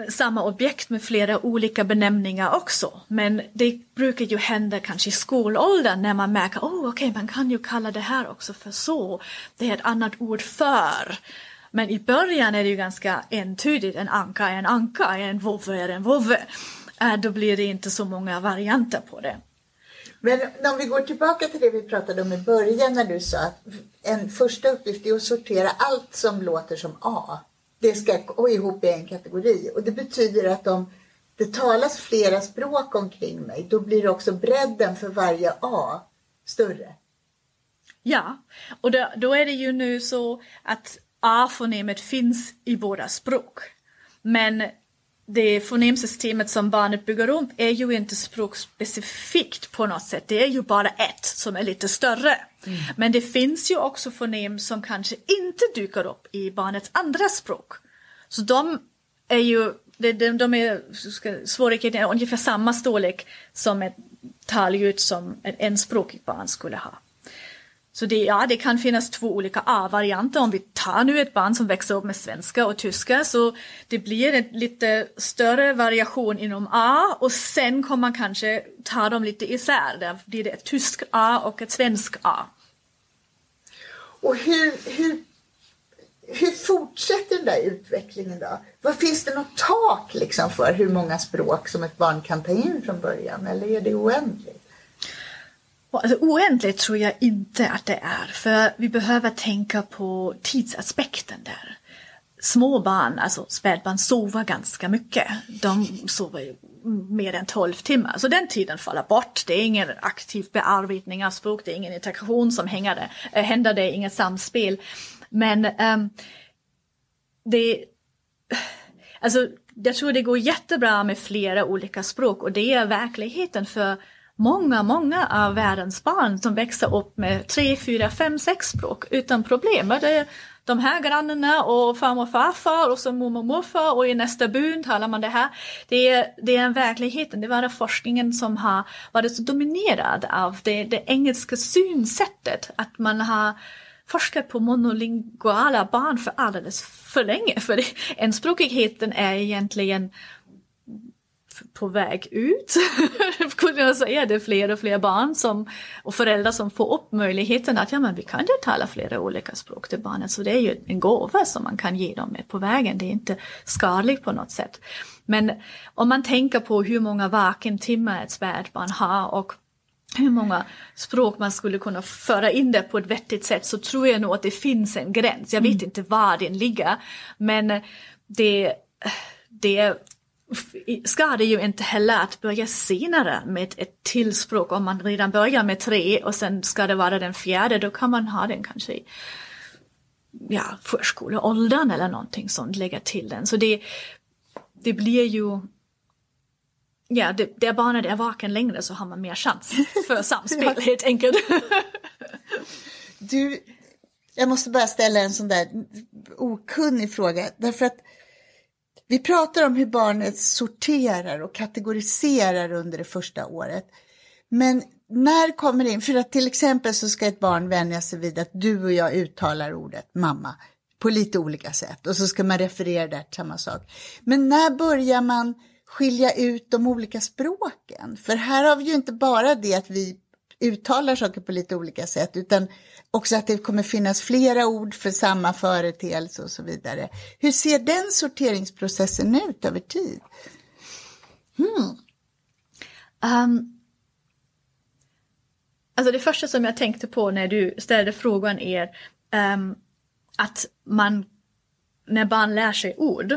samma 0.08 0.42
objekt 0.42 0.90
med 0.90 1.02
flera 1.02 1.46
olika 1.46 1.84
benämningar 1.84 2.54
också. 2.54 3.00
Men 3.08 3.42
det 3.52 3.80
brukar 3.94 4.24
ju 4.24 4.36
hända 4.36 4.80
kanske 4.80 5.08
i 5.08 5.12
skolåldern 5.12 6.02
när 6.02 6.14
man 6.14 6.32
märker, 6.32 6.60
oh 6.60 6.88
okej, 6.88 7.12
man 7.14 7.28
kan 7.28 7.50
ju 7.50 7.58
kalla 7.58 7.90
det 7.90 8.00
här 8.00 8.28
också 8.30 8.52
för 8.52 8.70
så. 8.70 9.20
Det 9.56 9.70
är 9.70 9.74
ett 9.74 9.84
annat 9.84 10.12
ord 10.18 10.42
för. 10.42 11.18
Men 11.70 11.90
i 11.90 11.98
början 11.98 12.54
är 12.54 12.62
det 12.62 12.68
ju 12.68 12.76
ganska 12.76 13.24
entydigt, 13.30 13.96
en 13.96 14.08
anka 14.08 14.48
är 14.48 14.56
en 14.56 14.66
anka, 14.66 15.18
en 15.18 15.38
vovve 15.38 15.82
är 15.82 15.88
en 15.88 16.02
vovve. 16.02 16.46
Äh, 17.00 17.16
Då 17.16 17.30
blir 17.30 17.56
det 17.56 17.64
inte 17.64 17.90
så 17.90 18.04
många 18.04 18.40
varianter 18.40 19.00
på 19.10 19.20
det. 19.20 19.36
Men 20.20 20.40
om 20.72 20.78
vi 20.78 20.84
går 20.84 21.00
tillbaka 21.00 21.48
till 21.48 21.60
det 21.60 21.70
vi 21.70 21.82
pratade 21.82 22.22
om 22.22 22.32
i 22.32 22.38
början 22.38 22.92
när 22.92 23.04
du 23.04 23.20
sa 23.20 23.38
att 23.38 23.66
en 24.02 24.30
första 24.30 24.68
uppgift 24.68 25.06
är 25.06 25.14
att 25.14 25.22
sortera 25.22 25.70
allt 25.78 26.16
som 26.16 26.42
låter 26.42 26.76
som 26.76 26.96
A. 27.00 27.38
Det 27.78 27.94
ska 27.94 28.18
gå 28.26 28.48
ihop 28.48 28.84
i 28.84 28.88
en 28.88 29.06
kategori 29.06 29.70
och 29.74 29.82
det 29.82 29.90
betyder 29.90 30.48
att 30.48 30.66
om 30.66 30.92
det 31.36 31.54
talas 31.54 31.98
flera 31.98 32.40
språk 32.40 32.94
omkring 32.94 33.40
mig 33.40 33.66
då 33.70 33.80
blir 33.80 34.08
också 34.08 34.32
bredden 34.32 34.96
för 34.96 35.08
varje 35.08 35.52
A 35.60 36.00
större. 36.44 36.94
Ja, 38.02 38.38
och 38.80 38.90
då, 38.90 39.12
då 39.16 39.34
är 39.34 39.46
det 39.46 39.52
ju 39.52 39.72
nu 39.72 40.00
så 40.00 40.42
att 40.62 40.98
A-fonemet 41.20 42.00
finns 42.00 42.54
i 42.64 42.76
båda 42.76 43.08
språk. 43.08 43.58
Men 44.22 44.62
det 45.30 45.60
fonemsystemet 45.60 46.50
som 46.50 46.70
barnet 46.70 47.06
bygger 47.06 47.28
upp 47.28 47.48
är 47.56 47.70
ju 47.70 47.92
inte 47.92 48.16
språkspecifikt 48.16 49.72
på 49.72 49.86
något 49.86 50.02
sätt. 50.02 50.24
Det 50.26 50.44
är 50.44 50.48
ju 50.48 50.62
bara 50.62 50.88
ett 50.88 51.24
som 51.24 51.56
är 51.56 51.62
lite 51.62 51.88
större. 51.88 52.38
Men 52.96 53.12
det 53.12 53.20
finns 53.20 53.70
ju 53.70 53.76
också 53.76 54.10
fonem 54.10 54.58
som 54.58 54.82
kanske 54.82 55.14
inte 55.14 55.64
dyker 55.74 56.06
upp 56.06 56.26
i 56.32 56.50
barnets 56.50 56.90
andra 56.92 57.28
språk. 57.28 57.72
Så 58.28 58.42
de 58.42 58.78
är 59.28 59.38
ju, 59.38 59.72
de, 59.96 60.12
de, 60.12 60.38
de 60.38 60.54
är, 60.54 60.80
svårigheten 61.46 62.00
är 62.00 62.10
ungefär 62.10 62.36
samma 62.36 62.72
storlek 62.72 63.26
som 63.52 63.82
ett 63.82 63.96
talljud 64.46 65.00
som 65.00 65.36
ett 65.42 65.56
enspråkigt 65.58 66.24
barn 66.24 66.48
skulle 66.48 66.76
ha. 66.76 66.98
Så 67.98 68.06
det, 68.06 68.24
ja, 68.24 68.46
det 68.48 68.56
kan 68.56 68.78
finnas 68.78 69.10
två 69.10 69.36
olika 69.36 69.62
A-varianter. 69.66 70.40
Om 70.40 70.50
vi 70.50 70.58
tar 70.58 71.04
nu 71.04 71.20
ett 71.20 71.34
barn 71.34 71.54
som 71.54 71.66
växer 71.66 71.94
upp 71.94 72.04
med 72.04 72.16
svenska 72.16 72.66
och 72.66 72.76
tyska 72.76 73.24
så 73.24 73.56
det 73.88 73.98
blir 73.98 74.32
en 74.32 74.44
lite 74.52 75.08
större 75.16 75.72
variation 75.72 76.38
inom 76.38 76.68
A 76.72 77.16
och 77.20 77.32
sen 77.32 77.82
kommer 77.82 78.00
man 78.00 78.12
kanske 78.12 78.62
ta 78.84 79.08
dem 79.08 79.24
lite 79.24 79.52
isär. 79.52 79.96
Där 80.00 80.18
blir 80.24 80.44
det 80.44 80.50
ett 80.50 80.64
tysk 80.64 81.02
A 81.10 81.38
och 81.38 81.62
ett 81.62 81.70
svensk 81.70 82.16
A. 82.22 82.36
Och 84.20 84.36
hur, 84.36 84.90
hur, 84.96 85.24
hur 86.26 86.50
fortsätter 86.50 87.36
den 87.36 87.44
där 87.44 87.62
utvecklingen 87.62 88.38
då? 88.38 88.58
Vad 88.82 88.94
finns 88.96 89.24
det 89.24 89.34
något 89.34 89.56
tak 89.56 90.14
liksom 90.14 90.50
för 90.50 90.72
hur 90.72 90.88
många 90.88 91.18
språk 91.18 91.68
som 91.68 91.82
ett 91.82 91.98
barn 91.98 92.20
kan 92.20 92.42
ta 92.42 92.52
in 92.52 92.82
från 92.84 93.00
början 93.00 93.46
eller 93.46 93.66
är 93.70 93.80
det 93.80 93.94
oändligt? 93.94 94.67
Alltså, 95.90 96.18
oändligt 96.20 96.78
tror 96.78 96.98
jag 96.98 97.12
inte 97.20 97.68
att 97.68 97.86
det 97.86 98.00
är, 98.02 98.26
för 98.26 98.72
vi 98.76 98.88
behöver 98.88 99.30
tänka 99.30 99.82
på 99.82 100.34
tidsaspekten 100.42 101.38
där. 101.44 101.78
Små 102.40 102.78
barn, 102.78 103.18
alltså 103.18 103.46
spädbarn, 103.48 103.98
sover 103.98 104.44
ganska 104.44 104.88
mycket. 104.88 105.26
De 105.62 105.86
sover 106.08 106.40
ju 106.40 106.56
mer 107.08 107.34
än 107.34 107.46
12 107.46 107.72
timmar, 107.72 108.18
så 108.18 108.28
den 108.28 108.48
tiden 108.48 108.78
faller 108.78 109.02
bort. 109.08 109.44
Det 109.46 109.54
är 109.54 109.64
ingen 109.64 109.88
aktiv 110.00 110.46
bearbetning 110.52 111.26
av 111.26 111.30
språk, 111.30 111.62
det 111.64 111.72
är 111.72 111.76
ingen 111.76 111.92
integration 111.92 112.52
som 112.52 112.66
hänger 112.66 112.94
där, 112.94 113.12
eh, 113.32 113.44
händer, 113.44 113.74
det 113.74 113.82
är 113.82 113.92
inget 113.92 114.14
samspel. 114.14 114.80
Men 115.28 115.66
um, 115.66 116.10
det, 117.44 117.84
alltså 119.20 119.48
jag 119.74 119.94
tror 119.94 120.12
det 120.12 120.22
går 120.22 120.38
jättebra 120.38 121.04
med 121.04 121.18
flera 121.18 121.64
olika 121.64 122.02
språk 122.02 122.42
och 122.42 122.52
det 122.52 122.72
är 122.72 122.86
verkligheten 122.86 123.66
för 123.66 123.96
många, 124.38 124.82
många 124.82 125.26
av 125.26 125.54
världens 125.54 126.04
barn 126.04 126.38
som 126.38 126.54
växer 126.54 126.94
upp 126.94 127.16
med 127.16 127.46
tre, 127.46 127.76
fyra, 127.76 128.10
fem, 128.10 128.38
sex 128.38 128.66
språk 128.66 129.04
utan 129.10 129.42
problem. 129.42 129.88
Det 130.00 130.10
är 130.10 130.26
de 130.64 130.78
här 130.78 131.02
grannarna 131.02 131.62
och 131.62 131.98
farmor 131.98 132.22
och 132.22 132.30
farfar 132.30 132.90
och 132.90 132.98
så 132.98 133.12
mormor 133.12 133.40
och 133.40 133.46
morfar 133.46 133.96
och 133.96 134.08
i 134.08 134.14
nästa 134.14 134.48
byn 134.48 134.84
talar 134.84 135.08
man 135.08 135.20
det 135.20 135.28
här. 135.28 135.48
Det 135.88 136.08
är, 136.08 136.26
det 136.42 136.56
är 136.56 136.64
en 136.64 136.72
verkligheten, 136.72 137.40
det 137.40 137.48
var 137.48 137.68
forskningen 137.68 138.32
som 138.32 138.56
har 138.56 138.82
varit 139.12 139.36
så 139.36 139.42
dominerad 139.42 140.26
av 140.30 140.56
det, 140.62 140.84
det 140.84 141.04
engelska 141.06 141.56
synsättet, 141.56 142.70
att 142.76 142.98
man 142.98 143.20
har 143.20 143.54
forskat 144.06 144.48
på 144.48 144.60
monolinguala 144.60 145.88
barn 145.92 146.18
för 146.18 146.32
alldeles 146.36 146.82
för 146.82 147.24
länge. 147.24 147.60
För 147.60 147.80
enspråkigheten 148.16 149.12
är 149.12 149.34
egentligen 149.34 150.10
på 151.72 151.88
väg 151.88 152.28
ut, 152.30 152.74
kunde 153.56 153.82
jag 153.82 153.96
säga. 153.96 154.26
Det 154.26 154.34
är 154.34 154.38
fler 154.38 154.70
och 154.70 154.78
fler 154.78 154.98
barn 154.98 155.34
som, 155.34 155.66
och 156.02 156.14
föräldrar 156.14 156.52
som 156.52 156.70
får 156.70 156.94
upp 156.94 157.12
möjligheten 157.12 157.78
att 157.78 157.92
ja, 157.92 157.98
men 157.98 158.14
vi 158.14 158.22
kan 158.22 158.40
ju 158.40 158.46
tala 158.62 158.86
flera 158.86 159.20
olika 159.20 159.54
språk 159.54 159.88
till 159.88 160.00
barnen. 160.00 160.28
Så 160.28 160.42
det 160.42 160.50
är 160.50 160.60
ju 160.60 160.76
en 160.86 161.00
gåva 161.00 161.44
som 161.44 161.64
man 161.64 161.76
kan 161.76 161.96
ge 161.96 162.14
dem 162.14 162.28
med 162.28 162.48
på 162.48 162.58
vägen. 162.58 162.98
Det 162.98 163.04
är 163.04 163.10
inte 163.10 163.36
skadligt 163.64 164.22
på 164.22 164.32
något 164.32 164.50
sätt. 164.50 164.80
Men 165.24 165.52
om 165.94 166.08
man 166.08 166.22
tänker 166.22 166.60
på 166.60 166.82
hur 166.82 167.00
många 167.00 167.28
vakentimmar 167.28 168.24
ett 168.24 168.30
spädbarn 168.30 168.90
har 168.90 169.34
och 169.34 169.52
hur 170.16 170.30
många 170.30 170.64
språk 170.94 171.38
man 171.38 171.52
skulle 171.52 171.78
kunna 171.78 172.02
föra 172.02 172.50
in 172.50 172.72
det 172.72 172.82
på 172.82 172.98
ett 172.98 173.06
vettigt 173.06 173.44
sätt 173.44 173.66
så 173.66 173.78
tror 173.78 174.08
jag 174.08 174.20
nog 174.20 174.34
att 174.34 174.42
det 174.42 174.50
finns 174.50 174.96
en 174.96 175.12
gräns. 175.12 175.54
Jag 175.54 175.60
vet 175.60 175.72
mm. 175.72 175.84
inte 175.84 176.02
var 176.02 176.38
den 176.38 176.58
ligger 176.58 176.96
men 177.36 177.80
det, 178.26 178.72
det 179.48 179.94
skadar 181.04 181.44
ju 181.44 181.60
inte 181.60 181.82
heller 181.82 182.20
att 182.20 182.40
börja 182.40 182.66
senare 182.66 183.42
med 183.46 183.74
ett 183.76 184.02
till 184.02 184.34
språk. 184.34 184.72
Om 184.72 184.84
man 184.84 185.00
redan 185.00 185.30
börjar 185.30 185.62
med 185.62 185.80
tre 185.80 186.22
och 186.22 186.34
sen 186.34 186.62
ska 186.62 186.86
det 186.86 186.94
vara 186.94 187.18
den 187.18 187.34
fjärde, 187.34 187.78
då 187.78 187.90
kan 187.90 188.10
man 188.10 188.28
ha 188.28 188.46
den 188.46 188.62
kanske 188.62 188.92
i 188.92 189.04
ja, 190.48 190.78
förskoleåldern 190.82 191.90
eller 191.90 192.08
någonting 192.08 192.48
sånt, 192.48 192.76
lägga 192.76 193.00
till 193.00 193.28
den. 193.28 193.46
Så 193.46 193.56
det, 193.56 193.82
det 194.72 194.92
blir 194.92 195.24
ju 195.24 195.60
Ja, 197.10 197.32
det, 197.32 197.60
där 197.60 197.72
barnet 197.72 198.06
är 198.06 198.16
vaken 198.16 198.52
längre 198.52 198.82
så 198.82 198.94
har 198.94 199.06
man 199.06 199.20
mer 199.20 199.34
chans 199.34 199.74
för 200.06 200.22
samspel 200.22 200.72
ja. 200.76 200.82
helt 200.82 201.04
enkelt. 201.04 201.36
du, 203.18 203.60
jag 204.34 204.48
måste 204.48 204.70
bara 204.70 204.86
ställa 204.86 205.20
en 205.20 205.32
sån 205.32 205.48
där 205.48 205.68
okunnig 206.36 207.12
fråga. 207.12 207.50
Därför 207.56 207.86
att 207.86 207.96
vi 209.08 209.18
pratar 209.18 209.66
om 209.66 209.76
hur 209.76 209.86
barnet 209.86 210.38
sorterar 210.38 211.40
och 211.40 211.54
kategoriserar 211.54 212.72
under 212.72 212.98
det 212.98 213.04
första 213.04 213.46
året. 213.46 213.84
Men 214.48 214.82
när 215.08 215.56
kommer 215.56 215.84
det 215.84 215.90
in, 215.90 216.00
för 216.00 216.14
att 216.14 216.32
till 216.32 216.46
exempel 216.46 216.94
så 216.94 217.08
ska 217.08 217.26
ett 217.26 217.40
barn 217.40 217.68
vänja 217.68 218.00
sig 218.00 218.18
vid 218.18 218.38
att 218.38 218.50
du 218.52 218.84
och 218.84 218.92
jag 218.92 219.14
uttalar 219.14 219.74
ordet 219.74 220.10
mamma 220.14 220.54
på 220.98 221.08
lite 221.08 221.38
olika 221.38 221.72
sätt 221.72 222.06
och 222.06 222.16
så 222.16 222.26
ska 222.26 222.44
man 222.44 222.58
referera 222.58 223.08
det 223.08 223.22
till 223.22 223.36
samma 223.36 223.58
sak. 223.58 223.92
Men 224.20 224.48
när 224.48 224.70
börjar 224.70 225.20
man 225.20 225.54
skilja 225.86 226.32
ut 226.32 226.70
de 226.70 226.86
olika 226.86 227.20
språken? 227.20 228.16
För 228.16 228.36
här 228.36 228.64
har 228.64 228.76
vi 228.76 228.84
ju 228.84 228.94
inte 228.94 229.12
bara 229.12 229.54
det 229.54 229.74
att 229.74 229.90
vi 229.90 230.16
uttalar 230.60 231.16
saker 231.16 231.40
på 231.40 231.52
lite 231.52 231.76
olika 231.76 232.06
sätt 232.06 232.36
utan 232.36 232.68
också 233.10 233.36
att 233.36 233.46
det 233.46 233.58
kommer 233.58 233.82
finnas 233.82 234.20
flera 234.20 234.66
ord 234.66 234.94
för 234.94 235.10
samma 235.10 235.52
företeelse 235.52 236.42
och 236.42 236.50
så 236.50 236.62
vidare. 236.62 237.08
Hur 237.38 237.52
ser 237.52 237.78
den 237.78 238.10
sorteringsprocessen 238.10 239.34
ut 239.48 239.64
över 239.64 239.80
tid? 239.80 240.20
Hmm. 241.56 241.96
Um, 243.24 243.80
alltså 245.94 246.12
det 246.12 246.18
första 246.18 246.48
som 246.48 246.64
jag 246.64 246.76
tänkte 246.76 247.06
på 247.06 247.30
när 247.30 247.48
du 247.48 247.74
ställde 247.78 248.12
frågan 248.12 248.58
är 248.58 248.88
um, 249.54 249.74
att 250.36 250.66
man 250.84 251.24
när 252.06 252.24
barn 252.24 252.54
lär 252.54 252.72
sig 252.72 252.94
ord 252.96 253.32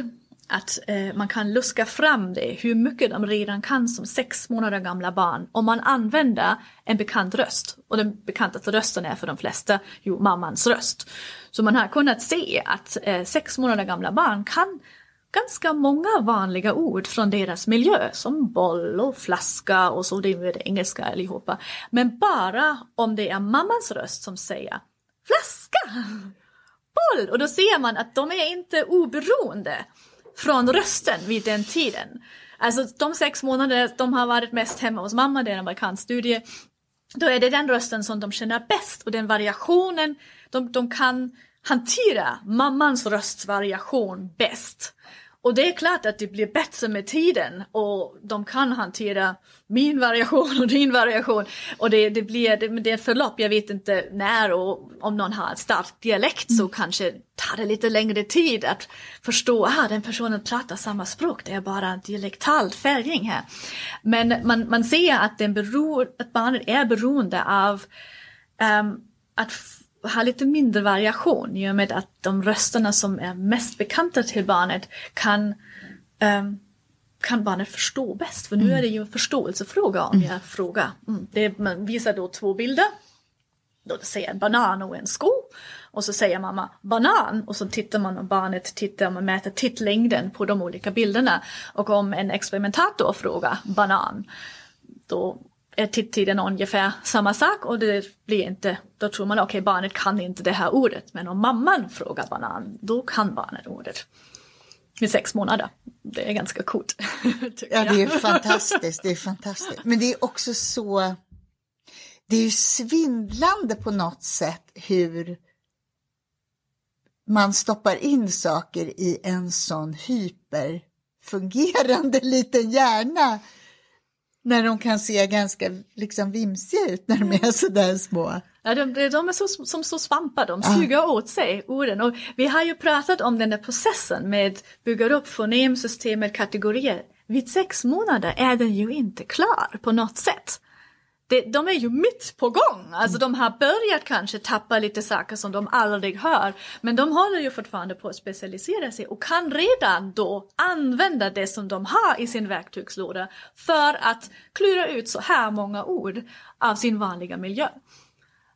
att 0.52 0.80
eh, 0.88 1.14
man 1.16 1.28
kan 1.28 1.54
luska 1.54 1.86
fram 1.86 2.34
det, 2.34 2.58
hur 2.60 2.76
mycket 2.76 3.12
de 3.12 3.26
redan 3.26 3.62
kan 3.62 3.88
som 3.88 4.06
sex 4.06 4.50
månader 4.50 4.80
gamla 4.80 5.12
barn 5.12 5.48
om 5.52 5.66
man 5.66 5.80
använder 5.80 6.56
en 6.86 6.98
bekant 6.98 7.36
röst. 7.36 7.78
Och 7.88 7.98
den 7.98 8.24
bekantaste 8.26 8.72
rösten 8.72 9.06
är 9.06 9.16
för 9.16 9.28
de 9.28 9.38
flesta 9.38 9.80
ju 10.02 10.20
mammans 10.20 10.68
röst. 10.68 11.10
Så 11.52 11.64
man 11.64 11.76
har 11.76 11.88
kunnat 11.88 12.22
se 12.22 12.64
att 12.66 12.98
eh, 13.04 13.24
sex 13.24 13.58
månader 13.58 13.84
gamla 13.84 14.12
barn 14.12 14.44
kan 14.44 14.80
ganska 15.32 15.74
många 15.74 16.22
vanliga 16.22 16.74
ord 16.74 17.08
från 17.08 17.30
deras 17.30 17.68
miljö 17.68 18.10
som 18.14 18.52
boll 18.52 19.00
och 19.00 19.18
flaska 19.18 19.90
och 19.90 20.06
så, 20.06 20.20
det 20.20 20.32
är 20.32 20.54
det 20.54 20.68
engelska 20.68 21.06
allihopa. 21.06 21.58
Men 21.90 22.20
bara 22.20 22.78
om 22.96 23.16
det 23.16 23.30
är 23.30 23.40
mammans 23.40 23.92
röst 23.92 24.24
som 24.24 24.38
säger 24.38 24.80
flaska, 25.28 25.80
boll 26.96 27.30
och 27.30 27.40
då 27.40 27.48
ser 27.48 27.80
man 27.80 27.98
att 27.98 28.16
de 28.16 28.32
är 28.32 28.52
inte 28.52 28.84
oberoende 28.84 29.86
från 30.38 30.74
rösten 30.74 31.20
vid 31.28 31.44
den 31.44 31.64
tiden. 31.64 32.08
Alltså 32.58 32.86
de 33.00 33.16
sex 33.16 33.44
månader 33.44 33.92
de 33.98 34.14
har 34.14 34.26
varit 34.26 34.52
mest 34.52 34.80
hemma 34.80 35.02
hos 35.02 35.14
mamma, 35.14 35.44
det 35.44 35.52
är 35.52 35.54
en 35.54 35.60
amerikansk 35.60 36.04
studie. 36.04 36.42
Då 37.16 37.26
är 37.26 37.40
det 37.40 37.50
den 37.50 37.68
rösten 37.68 38.04
som 38.04 38.20
de 38.20 38.32
känner 38.32 38.60
bäst 38.60 39.04
och 39.04 39.12
den 39.12 39.28
variationen, 39.28 40.16
de, 40.50 40.72
de 40.72 40.92
kan 40.92 41.32
hantera 41.62 42.40
mammans 42.46 43.06
röstvariation 43.06 44.30
bäst. 44.38 44.94
Och 45.44 45.54
det 45.54 45.68
är 45.68 45.78
klart 45.78 46.06
att 46.06 46.20
det 46.20 46.28
blir 46.28 46.54
bättre 46.54 46.88
med 46.88 47.08
tiden 47.08 47.64
och 47.72 48.18
de 48.24 48.46
kan 48.46 48.72
hantera 48.72 49.36
min 49.68 50.00
variation 50.00 50.62
och 50.62 50.68
din 50.68 50.94
variation. 50.94 51.46
Och 51.78 51.90
det, 51.90 52.10
det 52.10 52.22
blir 52.22 52.58
det, 52.58 52.68
det 52.68 52.90
är 52.90 52.94
ett 52.94 53.06
förlopp, 53.06 53.40
jag 53.40 53.50
vet 53.50 53.70
inte 53.70 54.10
när 54.12 54.52
och 54.52 54.92
om 55.02 55.18
någon 55.18 55.34
har 55.34 55.50
en 55.50 55.58
stark 55.58 55.94
dialekt 56.00 56.50
mm. 56.50 56.58
så 56.58 56.68
kanske 56.68 57.12
tar 57.12 57.58
det 57.58 57.66
lite 57.66 57.90
längre 57.90 58.24
tid 58.24 58.66
att 58.66 58.90
förstå 59.22 59.66
att 59.66 59.80
ah, 59.80 59.88
den 59.88 60.02
personen 60.02 60.44
pratar 60.44 60.76
samma 60.76 61.06
språk, 61.06 61.46
det 61.46 61.52
är 61.52 61.62
bara 61.62 61.88
en 61.88 62.00
dialektal 62.00 62.70
färgning 62.70 63.30
här. 63.30 63.42
Men 64.04 64.48
man, 64.48 64.70
man 64.70 64.84
ser 64.84 65.20
att, 65.20 65.38
den 65.38 65.54
beror, 65.54 66.10
att 66.20 66.34
barnet 66.34 66.64
är 66.68 66.86
beroende 66.86 67.44
av 67.44 67.84
um, 68.82 69.02
att 69.36 69.81
ha 70.04 70.24
lite 70.24 70.46
mindre 70.46 70.82
variation 70.82 71.58
i 71.58 71.72
och 71.72 71.76
med 71.76 71.92
att 71.92 72.08
de 72.22 72.44
rösterna 72.44 72.92
som 72.92 73.20
är 73.20 73.34
mest 73.34 73.78
bekanta 73.78 74.24
till 74.24 74.46
barnet 74.46 74.90
kan, 75.14 75.54
um, 76.40 76.60
kan 77.22 77.44
barnet 77.44 77.70
förstå 77.70 78.14
bäst. 78.14 78.48
För 78.48 78.56
nu 78.56 78.64
mm. 78.64 78.78
är 78.78 78.82
det 78.82 78.88
ju 78.88 79.02
en 79.02 79.08
förståelsefråga 79.08 80.04
om 80.04 80.22
jag 80.22 80.42
frågar. 80.42 80.92
Mm. 81.08 81.28
Det, 81.32 81.58
man 81.58 81.86
visar 81.86 82.14
då 82.14 82.28
två 82.28 82.54
bilder. 82.54 82.86
Då 83.84 83.98
säger 84.02 84.30
en 84.30 84.40
banan 84.40 84.82
och 84.82 84.98
en 84.98 85.08
sko. 85.08 85.32
Och 85.92 86.04
så 86.04 86.14
säger 86.14 86.40
mamma 86.40 86.70
banan 86.82 87.44
och 87.48 87.56
så 87.56 87.68
tittar 87.68 88.00
man 88.00 88.18
och 88.18 88.26
barnet 88.26 88.76
tittar 88.76 89.06
och 89.06 89.14
man 89.14 89.26
mäter 89.26 89.52
tittlängden 89.52 90.32
på 90.32 90.46
de 90.46 90.62
olika 90.62 90.92
bilderna. 90.92 91.44
Och 91.74 91.90
om 91.90 92.14
en 92.14 92.32
experimentator 92.32 93.14
frågar 93.14 93.58
banan 93.64 94.26
då 95.08 95.38
är 95.82 96.04
tiden 96.04 96.40
ungefär 96.40 96.92
samma 97.04 97.34
sak 97.34 97.66
och 97.66 97.80
det 97.80 98.26
blir 98.26 98.44
inte, 98.44 98.78
då 98.98 99.10
tror 99.10 99.26
man 99.26 99.40
okej 99.40 99.46
okay, 99.46 99.62
barnet 99.62 99.94
kan 99.94 100.22
inte 100.22 100.44
det 100.44 100.52
här 100.52 100.74
ordet 100.74 101.14
men 101.14 101.28
om 101.28 101.40
mamman 101.40 101.90
frågar 101.90 102.28
banan 102.28 102.78
då 102.82 103.02
kan 103.02 103.36
barnet 103.36 103.68
ordet. 103.68 104.06
Med 105.02 105.12
sex 105.12 105.34
månader. 105.34 105.70
Det 106.04 106.30
är 106.30 106.34
ganska 106.34 106.64
coolt. 106.64 106.96
ja 107.72 107.84
det 107.84 108.02
är 108.02 108.08
fantastiskt, 108.08 109.04
det 109.04 109.12
är 109.12 109.16
fantastiskt. 109.16 109.84
Men 109.84 110.00
det 110.00 110.14
är 110.14 110.24
också 110.24 110.54
så, 110.54 111.16
det 112.30 112.36
är 112.36 112.44
ju 112.44 112.52
svindlande 112.52 113.76
på 113.76 113.92
något 113.92 114.24
sätt 114.24 114.72
hur 114.74 115.38
man 117.28 117.54
stoppar 117.54 117.96
in 117.96 118.32
saker 118.32 118.86
i 118.86 119.20
en 119.24 119.52
sån 119.52 119.94
hyperfungerande 119.94 122.20
liten 122.24 122.72
hjärna 122.72 123.40
när 124.44 124.64
de 124.64 124.78
kan 124.78 125.00
se 125.00 125.28
ganska 125.28 125.70
liksom 125.96 126.32
vimsiga 126.32 126.90
ut 126.90 127.08
när 127.08 127.18
de 127.18 127.32
är 127.32 127.52
sådär 127.52 127.98
små. 127.98 128.42
Ja, 128.64 128.76
de, 128.76 128.94
de 128.94 129.30
är 129.30 129.32
så, 129.32 129.48
som 129.48 129.84
så 129.84 130.00
svampar, 130.00 130.48
de 130.48 130.64
suger 130.64 130.92
ja. 130.92 131.08
åt 131.08 131.30
sig 131.30 131.64
orden. 131.68 132.02
Och 132.02 132.16
vi 132.36 132.48
har 132.48 132.64
ju 132.64 132.76
pratat 132.76 133.22
om 133.22 133.40
den 133.40 133.50
där 133.50 133.58
processen 133.58 134.30
med 134.30 134.52
att 134.52 134.64
bygga 134.84 135.10
upp 135.10 135.28
fonemsystemet, 135.28 136.34
kategorier. 136.34 137.02
Vid 137.28 137.50
sex 137.50 137.86
månader 137.86 138.34
är 138.38 138.56
den 138.56 138.74
ju 138.74 138.92
inte 138.94 139.24
klar 139.24 139.78
på 139.82 139.92
något 139.92 140.18
sätt 140.18 140.62
det, 141.32 141.42
de 141.42 141.68
är 141.68 141.74
ju 141.74 141.90
mitt 141.90 142.34
på 142.38 142.50
gång. 142.50 142.94
Alltså 142.94 143.18
de 143.18 143.34
har 143.36 143.50
börjat 143.60 144.04
kanske 144.04 144.40
tappa 144.40 144.80
lite 144.80 145.02
saker 145.02 145.36
som 145.36 145.52
de 145.52 145.68
aldrig 145.72 146.18
hör. 146.18 146.54
Men 146.82 146.96
de 146.96 147.12
håller 147.12 147.40
ju 147.40 147.52
fortfarande 147.52 147.96
på 147.96 148.08
att 148.08 148.16
specialisera 148.16 148.92
sig 148.92 149.08
och 149.08 149.24
kan 149.24 149.52
redan 149.52 150.12
då 150.12 150.48
använda 150.56 151.30
det 151.30 151.48
som 151.48 151.68
de 151.68 151.86
har 151.86 152.22
i 152.22 152.28
sin 152.28 152.48
verktygslåda 152.48 153.28
för 153.56 153.98
att 154.02 154.30
klura 154.54 154.88
ut 154.88 155.10
så 155.10 155.20
här 155.20 155.52
många 155.52 155.84
ord 155.84 156.22
av 156.60 156.76
sin 156.76 157.00
vanliga 157.00 157.38
miljö. 157.38 157.68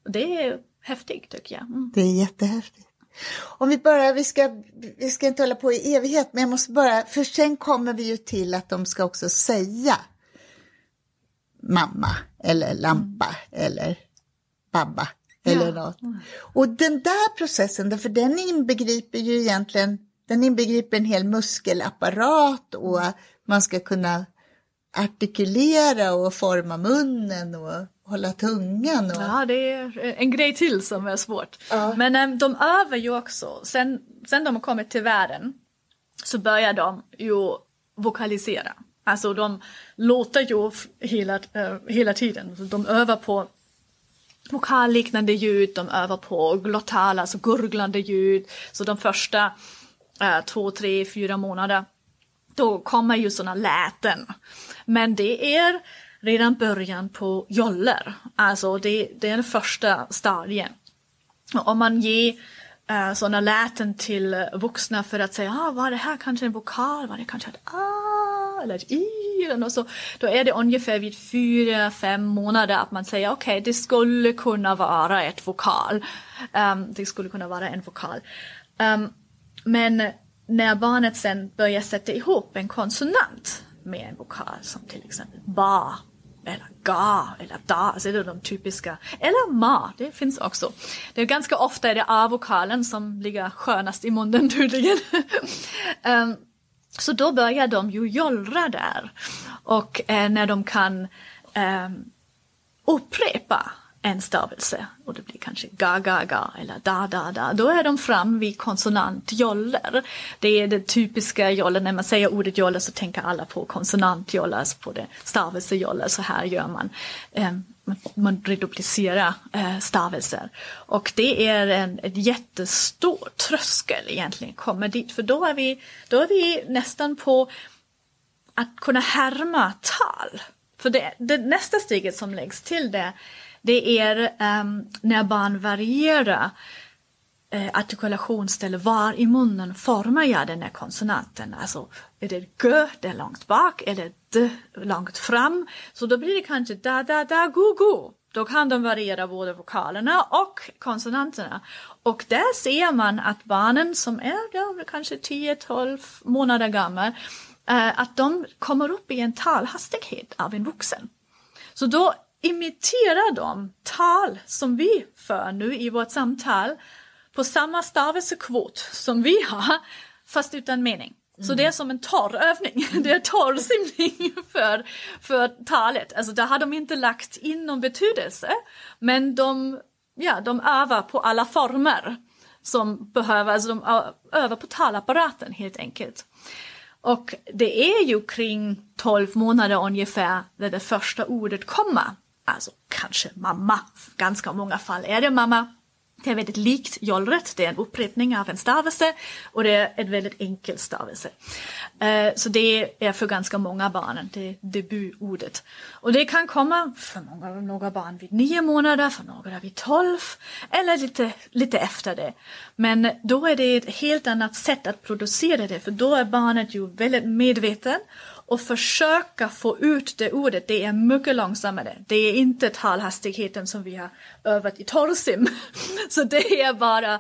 Det 0.10 0.44
är 0.44 0.58
häftigt 0.82 1.30
tycker 1.30 1.56
jag. 1.56 1.64
Mm. 1.64 1.92
Det 1.94 2.02
är 2.02 2.20
jättehäftigt. 2.20 2.88
Om 3.58 3.70
vi 3.70 3.78
bara, 3.78 4.14
vi 4.14 4.24
ska, 4.24 4.50
vi 4.98 5.12
ska 5.12 5.28
inte 5.28 5.44
hålla 5.44 5.56
på 5.56 5.72
i 5.72 5.96
evighet, 5.96 6.30
men 6.32 6.42
jag 6.42 6.50
måste 6.50 6.72
bara, 6.72 7.06
för 7.06 7.24
sen 7.24 7.58
kommer 7.58 7.94
vi 7.94 8.04
ju 8.04 8.18
till 8.18 8.54
att 8.54 8.70
de 8.70 8.86
ska 8.86 9.04
också 9.04 9.30
säga 9.30 9.98
mamma 11.66 12.16
eller 12.44 12.74
lampa 12.74 13.36
eller 13.52 13.98
babba 14.72 15.08
eller 15.46 15.66
Ja. 15.66 15.72
något. 15.72 15.98
Och 16.54 16.70
den 16.70 17.02
där 17.04 17.38
processen, 17.38 18.00
för 18.00 18.10
den 18.10 18.40
inbegriper 18.40 19.20
ju 19.20 19.42
egentligen, 19.42 19.98
den 20.28 20.44
inbegriper 20.44 20.98
en 20.98 21.06
hel 21.06 21.24
muskelapparat 21.24 22.76
och 22.76 23.00
man 23.48 23.62
ska 23.62 23.80
kunna 23.80 24.26
artikulera 24.98 26.14
och 26.14 26.34
forma 26.34 26.78
munnen 26.78 27.56
och 27.56 27.86
hålla 28.12 28.34
tungan. 28.34 29.06
Och, 29.06 29.22
Ja, 29.22 29.46
det 29.48 29.72
är 29.72 30.16
en 30.18 30.32
grej 30.32 30.56
till 30.56 30.86
som 30.86 31.08
är 31.08 31.16
svårt. 31.16 31.58
Ja. 31.70 31.94
Men 31.98 32.16
äm, 32.16 32.38
de 32.38 32.56
övar 32.56 32.98
ju 32.98 33.18
också. 33.18 33.60
Sen, 33.64 34.00
sen 34.30 34.44
de 34.44 34.56
har 34.56 34.62
kommit 34.62 34.90
till 34.90 35.02
världen 35.04 35.54
så 36.24 36.38
börjar 36.38 36.74
de 36.74 37.04
ju 37.18 37.36
vokalisera. 37.96 38.74
Alltså 39.08 39.34
de 39.34 39.62
låter 39.96 40.42
ju 40.42 40.72
hela, 41.00 41.36
eh, 41.36 41.78
hela 41.88 42.14
tiden. 42.14 42.50
Alltså, 42.50 42.64
de 42.64 42.86
övar 42.86 43.16
på 43.16 43.48
vokalliknande 44.52 45.34
ljud, 45.34 45.70
de 45.76 45.90
övar 45.90 46.18
på 46.18 46.56
glottala, 46.56 47.22
alltså 47.22 47.38
gurglande 47.38 48.00
ljud. 48.00 48.46
Så 48.72 48.84
de 48.84 48.98
första 48.98 49.52
eh, 50.22 50.42
två, 50.46 50.72
tre, 50.72 51.06
fyra 51.06 51.38
månader 51.38 51.86
då 52.56 52.80
kommer 52.80 53.16
ju 53.16 53.32
såna 53.32 53.56
läten. 53.56 54.28
Men 54.86 55.16
det 55.16 55.56
är 55.56 55.80
redan 56.20 56.54
början 56.54 57.10
på 57.10 57.46
joller. 57.50 58.14
Alltså 58.36 58.78
det, 58.78 59.10
det 59.20 59.30
är 59.30 59.36
den 59.36 59.44
första 59.44 60.08
stadien. 60.10 60.74
Och 61.54 61.68
Om 61.68 61.78
man 61.78 62.02
ger 62.02 62.34
eh, 62.88 63.08
uh, 63.08 63.14
sådana 63.14 63.40
läten 63.40 63.94
till 63.94 64.46
vuxna 64.54 65.04
för 65.04 65.20
att 65.20 65.34
säga, 65.34 65.52
ah, 65.52 65.72
var 65.72 65.92
det 65.92 65.98
här 65.98 66.18
kanske 66.18 66.46
en 66.46 66.52
vokal, 66.52 67.08
var 67.08 67.18
det 67.18 67.26
kanske 67.26 67.50
ett 67.50 67.60
ah 67.64 68.45
eller 68.64 68.76
ett 68.76 68.92
i 68.92 69.06
eller 69.52 69.66
och 69.66 69.72
så, 69.72 69.86
då 70.18 70.28
är 70.28 70.44
det 70.44 70.52
ungefär 70.52 71.00
vid 71.00 71.18
fyra, 71.18 71.92
fem 71.92 72.26
månader 72.26 72.78
att 72.78 72.92
man 72.92 73.06
säger, 73.06 73.32
okej, 73.32 73.62
det 73.62 73.74
skulle 73.74 74.34
kunna 74.34 74.76
vara 74.76 75.24
ett 75.24 75.48
vokal. 75.48 76.06
Um, 76.54 76.94
det 76.94 77.06
skulle 77.06 77.30
kunna 77.30 77.48
vara 77.48 77.70
en 77.70 77.82
vokal. 77.82 78.20
Um, 78.80 79.14
men 79.64 80.12
när 80.46 80.76
barnet 80.76 81.18
sen 81.18 81.52
börjar 81.58 81.82
sätta 81.82 82.14
ihop 82.14 82.56
en 82.58 82.68
konsonant 82.68 83.64
med 83.84 84.10
en 84.10 84.16
vokal 84.16 84.58
som 84.62 84.82
till 84.82 85.02
exempel 85.06 85.40
ba 85.46 85.96
eller 86.46 86.68
ga 86.84 87.36
eller 87.40 87.58
da, 87.66 87.76
alltså 87.76 88.12
det 88.12 88.20
är 88.20 88.24
de 88.24 88.40
typiska. 88.40 88.98
Eller 89.20 89.52
ma, 89.52 89.94
det 89.98 90.12
finns 90.12 90.38
också. 90.38 90.72
Det 91.14 91.22
är 91.22 91.26
ganska 91.26 91.58
ofta 91.58 91.90
är 91.90 91.96
det 91.96 92.06
a-vokalen 92.08 92.86
som 92.86 93.22
ligger 93.22 93.50
skönast 93.50 94.06
i 94.06 94.12
munnen 94.12 94.50
tydligen. 94.50 94.98
um, 96.06 96.36
så 96.98 97.14
då 97.14 97.32
börjar 97.32 97.68
de 97.68 97.92
ju 97.92 98.08
jollra 98.08 98.70
där. 98.70 99.12
Och 99.64 100.02
eh, 100.08 100.30
när 100.30 100.48
de 100.48 100.64
kan 100.64 101.08
eh, 101.54 101.90
upprepa 102.86 103.72
en 104.02 104.22
stavelse 104.22 104.86
och 105.06 105.14
det 105.14 105.22
blir 105.22 105.38
kanske 105.38 105.68
ga, 105.72 106.00
ga, 106.00 106.24
ga 106.24 106.52
eller 106.62 106.76
da, 106.84 107.08
da, 107.08 107.32
da. 107.32 107.54
Då 107.54 107.70
är 107.70 107.84
de 107.84 107.98
fram 107.98 108.40
vid 108.40 108.58
konsonantjoller. 108.58 110.04
Det 110.40 110.62
är 110.62 110.68
det 110.68 110.88
typiska 110.88 111.52
joller. 111.52 111.80
När 111.80 111.92
man 111.92 112.04
säger 112.04 112.34
ordet 112.34 112.58
joller 112.58 112.80
så 112.80 112.92
tänker 112.92 113.22
alla 113.22 113.46
på 113.46 113.66
konsonantjoller, 113.66 114.58
alltså 114.58 114.78
på 114.78 114.92
det 114.92 115.08
stavelsejoller. 115.24 116.08
Så 116.08 116.22
här 116.22 116.44
gör 116.44 116.68
man. 116.68 116.90
Eh, 117.32 117.52
man- 118.14 118.42
reduplicerar 118.46 119.34
eh, 119.54 119.80
stavelser. 119.80 120.50
Och 120.68 121.14
det 121.16 121.48
är 121.48 121.68
en, 121.68 122.00
en 122.04 122.14
jättestor 122.14 123.30
tröskel 123.50 124.04
egentligen, 124.08 124.54
kommer 124.54 124.88
dit. 124.88 125.12
För 125.12 125.24
då 125.24 125.46
är 125.46 125.54
vi, 125.54 125.82
då 126.08 126.22
är 126.22 126.28
vi 126.28 126.64
nästan 126.68 127.16
på 127.16 127.50
att 128.54 128.76
kunna 128.76 129.00
härma 129.00 129.74
tal. 129.82 130.42
För 130.78 130.90
det, 130.90 131.14
det 131.18 131.38
nästa 131.38 131.80
steget 131.80 132.16
som 132.16 132.34
läggs 132.34 132.62
till 132.62 132.92
det, 132.92 133.14
det 133.62 134.00
är 134.00 134.18
um, 134.62 134.88
när 135.02 135.24
barn 135.24 135.60
varierar 135.60 136.50
eh, 137.50 137.70
artikulationsställe, 137.74 138.78
var 138.78 139.14
i 139.14 139.26
munnen 139.26 139.76
formar 139.76 140.24
jag 140.24 140.48
den 140.48 140.62
här 140.62 140.70
konsonanten? 140.70 141.56
Alltså, 141.62 141.88
är 142.20 142.30
det 142.30 142.40
g, 142.40 142.88
det 143.00 143.08
är 143.08 143.14
långt 143.14 143.48
bak, 143.48 143.84
eller 143.88 144.12
d, 144.30 144.50
långt 144.74 145.18
fram? 145.18 145.68
Så 145.94 146.06
då 146.06 146.18
blir 146.18 146.36
det 146.36 146.42
kanske 146.42 146.74
da, 146.74 147.04
da, 147.04 147.24
da, 147.24 147.48
gu, 147.48 147.76
gu. 147.78 148.12
Då 148.34 148.46
kan 148.46 148.70
de 148.70 148.84
variera 148.84 149.28
både 149.28 149.54
vokalerna 149.54 150.22
och 150.22 150.72
konsonanterna. 150.80 151.62
Och 152.04 152.26
där 152.28 152.54
ser 152.54 152.92
man 152.92 153.20
att 153.20 153.44
barnen 153.44 153.96
som 153.96 154.20
är 154.20 154.40
ja, 154.54 154.76
kanske 154.88 155.16
10-12 155.16 156.00
månader 156.24 156.68
gamla, 156.68 157.08
eh, 157.66 158.00
att 158.00 158.18
de 158.18 158.46
kommer 158.60 158.92
upp 158.92 159.12
i 159.12 159.20
en 159.20 159.34
talhastighet 159.34 160.34
av 160.38 160.54
en 160.54 160.64
vuxen. 160.64 161.10
Så 161.74 161.86
då 161.86 162.14
imiterar 162.42 163.36
de 163.36 163.74
tal 163.84 164.40
som 164.46 164.76
vi 164.76 165.06
för 165.16 165.52
nu 165.52 165.76
i 165.76 165.90
vårt 165.90 166.12
samtal 166.12 166.76
på 167.36 167.44
samma 167.44 167.84
stavelsekvot 167.84 168.78
som 168.78 169.22
vi 169.22 169.42
har, 169.42 169.78
fast 170.26 170.54
utan 170.54 170.84
mening. 170.84 171.14
Så 171.42 171.54
det 171.54 171.66
är 171.66 171.72
som 171.72 171.90
en 171.90 172.00
torrövning, 172.00 172.88
det 173.04 173.12
är 173.12 173.20
torrsimning 173.20 174.36
för, 174.52 174.86
för 175.22 175.48
talet. 175.66 176.14
Alltså 176.14 176.32
där 176.32 176.46
har 176.46 176.60
de 176.60 176.74
inte 176.74 176.96
lagt 176.96 177.38
in 177.38 177.66
någon 177.66 177.82
betydelse, 177.82 178.52
men 179.00 179.36
de, 179.36 179.80
ja, 180.16 180.42
de 180.42 180.60
övar 180.60 181.02
på 181.02 181.20
alla 181.20 181.46
former 181.46 182.16
som 182.62 183.12
behöver, 183.12 183.54
alltså 183.54 183.70
de 183.70 183.84
övar 184.32 184.56
på 184.56 184.68
talapparaten 184.68 185.52
helt 185.52 185.78
enkelt. 185.78 186.26
Och 187.02 187.36
det 187.54 187.92
är 187.92 188.06
ju 188.06 188.22
kring 188.22 188.82
12 188.96 189.28
månader 189.38 189.84
ungefär 189.84 190.44
när 190.56 190.70
det 190.70 190.80
första 190.80 191.26
ordet 191.26 191.66
kommer. 191.66 192.06
Alltså 192.46 192.72
kanske 192.88 193.30
mamma. 193.34 193.80
Ganska 194.18 194.54
många 194.54 194.78
fall 194.78 195.06
är 195.06 195.22
det 195.22 195.30
mamma. 195.30 195.75
Det 196.26 196.32
är 196.32 196.36
väldigt 196.36 196.58
likt 196.58 196.98
jollret, 197.02 197.54
det 197.56 197.66
är 197.66 197.70
en 197.70 197.78
upprepning 197.78 198.38
av 198.38 198.50
en 198.50 198.58
stavelse 198.58 199.14
och 199.52 199.64
det 199.64 199.72
är 199.72 199.94
en 199.96 200.12
väldigt 200.12 200.42
enkel 200.42 200.78
stavelse. 200.78 201.30
Eh, 202.00 202.34
så 202.36 202.50
det 202.50 203.06
är 203.06 203.12
för 203.12 203.28
ganska 203.28 203.58
många 203.58 203.90
barn, 203.90 204.30
det 204.34 204.50
är 204.50 204.56
debutordet. 204.62 205.64
Och 205.92 206.14
det 206.14 206.26
kan 206.26 206.48
komma 206.48 206.94
för 206.98 207.22
många, 207.22 207.50
några 207.50 207.92
barn 207.92 208.18
vid 208.18 208.32
nio 208.32 208.62
månader, 208.62 209.10
för 209.10 209.24
några 209.24 209.60
vid 209.60 209.76
tolv 209.76 210.20
eller 210.72 210.98
lite, 210.98 211.32
lite 211.52 211.78
efter 211.78 212.16
det. 212.16 212.34
Men 212.76 213.10
då 213.24 213.48
är 213.48 213.56
det 213.56 213.78
ett 213.78 213.96
helt 213.96 214.28
annat 214.28 214.56
sätt 214.56 214.88
att 214.88 215.04
producera 215.04 215.68
det, 215.68 215.80
för 215.80 215.92
då 215.92 216.16
är 216.16 216.26
barnet 216.26 216.76
ju 216.76 216.88
väldigt 216.88 217.26
medveten 217.26 218.00
och 218.46 218.62
försöka 218.62 219.50
få 219.50 219.78
ut 219.80 220.18
det 220.18 220.32
ordet, 220.32 220.68
det 220.68 220.84
är 220.84 220.94
mycket 220.94 221.36
långsammare. 221.36 221.98
Det 222.08 222.16
är 222.16 222.34
inte 222.34 222.70
talhastigheten 222.70 223.68
som 223.68 223.84
vi 223.84 223.96
har 223.96 224.10
övat 224.44 224.80
i 224.80 224.84
torrsim. 224.84 225.48
Så 226.10 226.24
det 226.24 226.62
är 226.62 226.74
bara, 226.74 227.20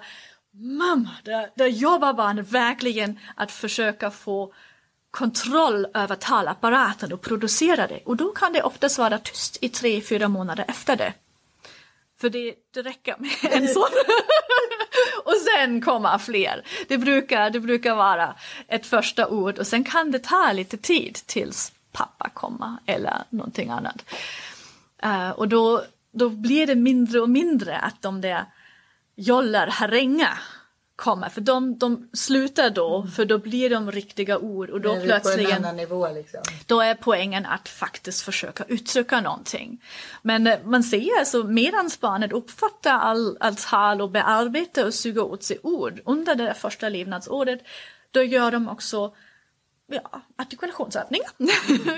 mamma, 0.54 1.10
där, 1.24 1.50
där 1.56 1.68
jobbar 1.68 2.14
barnet 2.14 2.52
verkligen 2.52 3.20
att 3.36 3.52
försöka 3.52 4.12
få 4.12 4.54
kontroll 5.12 5.88
över 5.94 6.16
talapparaten 6.16 7.14
och 7.14 7.22
producera 7.22 7.88
det. 7.88 8.00
Och 8.06 8.18
då 8.18 8.32
kan 8.32 8.54
det 8.54 8.62
oftast 8.64 8.98
vara 8.98 9.20
tyst 9.20 9.58
i 9.62 9.70
tre, 9.70 10.02
fyra 10.02 10.28
månader 10.28 10.66
efter 10.68 10.96
det. 10.96 11.14
För 12.22 12.30
det, 12.30 12.56
det 12.74 12.82
räcker 12.82 13.16
med 13.18 13.54
en 13.54 13.68
sån. 13.68 13.84
och 15.26 15.36
sen 15.36 15.82
kommer 15.82 16.18
fler. 16.18 16.64
Det 16.88 16.98
brukar, 16.98 17.50
det 17.50 17.60
brukar 17.60 17.96
vara 17.96 18.36
ett 18.68 18.86
första 18.86 19.28
ord 19.28 19.60
och 19.60 19.68
sen 19.68 19.84
kan 19.84 20.12
det 20.12 20.20
ta 20.20 20.52
lite 20.52 20.78
tid 20.78 21.14
tills 21.14 21.72
pappa 21.92 22.30
kommer 22.30 22.78
eller 22.86 23.24
någonting 23.30 23.70
annat. 23.70 24.06
Eh, 25.04 25.30
och 25.30 25.48
då, 25.48 25.84
då 26.12 26.30
blir 26.30 26.68
det 26.68 26.76
mindre 26.76 27.20
och 27.20 27.30
mindre 27.30 27.78
att 27.78 28.02
de 28.02 28.22
där 28.22 28.46
jollar, 29.16 29.68
haränga 29.68 30.38
kommer. 30.96 31.30
För 31.30 31.42
de, 31.42 31.78
de 31.78 32.10
slutar 32.14 32.70
då, 32.70 33.08
för 33.16 33.26
då 33.26 33.38
blir 33.38 33.70
de 33.70 33.92
riktiga 33.92 34.38
ord 34.38 34.70
och 34.70 34.82
då 34.82 34.96
vi 34.96 35.20
på 35.20 35.30
en 35.30 35.52
annan 35.52 35.76
nivå 35.76 36.10
liksom. 36.14 36.42
då 36.66 36.82
är 36.82 36.96
poängen 36.96 37.46
att 37.46 37.70
faktiskt 37.70 38.22
försöka 38.22 38.64
uttrycka 38.68 39.22
någonting. 39.22 39.84
Men 40.22 40.48
eh, 40.48 40.60
man 40.64 40.84
ser 40.84 41.20
alltså 41.20 41.44
medan 41.44 41.90
barnet 42.00 42.32
uppfattar 42.32 43.00
all, 43.00 43.38
all 43.40 43.56
tal 43.56 44.02
och 44.02 44.12
bearbetar 44.12 44.86
och 44.86 44.94
suger 44.94 45.24
åt 45.24 45.44
sig 45.44 45.60
ord 45.64 46.02
under 46.06 46.36
det 46.36 46.54
första 46.54 46.90
levnadsåret, 46.90 47.62
då 48.12 48.24
gör 48.24 48.52
de 48.52 48.70
också 48.70 49.14
ja, 49.88 50.22
artikulationsövningar, 50.38 51.30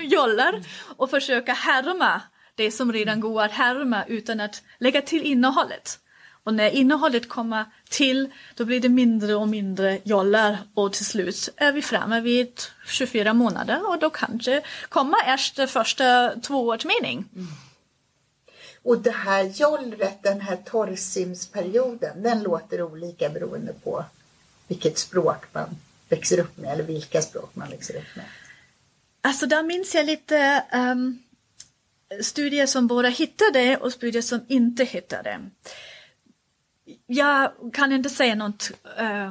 jollar 0.02 0.62
och 0.96 1.10
försöka 1.10 1.52
härma 1.52 2.22
det 2.54 2.70
som 2.70 2.92
redan 2.92 3.20
går 3.20 3.42
att 3.42 3.52
härma 3.52 4.04
utan 4.04 4.40
att 4.40 4.62
lägga 4.78 5.02
till 5.02 5.22
innehållet. 5.22 5.98
Och 6.48 6.54
när 6.54 6.70
innehållet 6.70 7.28
kommer 7.28 7.64
till, 7.88 8.32
då 8.54 8.64
blir 8.64 8.80
det 8.80 8.88
mindre 8.88 9.34
och 9.34 9.48
mindre 9.48 10.00
jollar 10.04 10.58
och 10.74 10.92
till 10.92 11.06
slut 11.06 11.48
är 11.56 11.72
vi 11.72 11.82
framme 11.82 12.20
vid 12.20 12.60
24 12.86 13.34
månader 13.34 13.88
och 13.88 13.98
då 13.98 14.10
kanske 14.10 14.62
kommer 14.88 15.34
efter 15.34 15.66
första 15.66 16.34
tvåårsmening. 16.40 17.24
Och 18.82 18.98
det 18.98 19.10
här 19.10 19.44
jollret, 19.44 20.22
den 20.22 20.40
här 20.40 20.56
torrsimsperioden, 20.56 22.22
den 22.22 22.42
låter 22.42 22.82
olika 22.82 23.28
beroende 23.28 23.72
på 23.72 24.04
vilket 24.68 24.98
språk 24.98 25.44
man 25.52 25.76
växer 26.08 26.40
upp 26.40 26.56
med 26.56 26.72
eller 26.72 26.84
vilka 26.84 27.22
språk 27.22 27.50
man 27.54 27.70
växer 27.70 27.96
upp 27.96 28.16
med. 28.16 28.24
Alltså 29.20 29.46
där 29.46 29.62
minns 29.62 29.94
jag 29.94 30.06
lite 30.06 30.64
um, 30.72 31.22
studier 32.20 32.66
som 32.66 32.86
både 32.86 33.10
hittade 33.10 33.76
och 33.76 33.92
studier 33.92 34.22
som 34.22 34.44
inte 34.48 34.84
hittade. 34.84 35.40
Jag 37.06 37.50
kan 37.72 37.92
inte 37.92 38.10
säga 38.10 38.34
något 38.34 38.70
uh, 39.00 39.30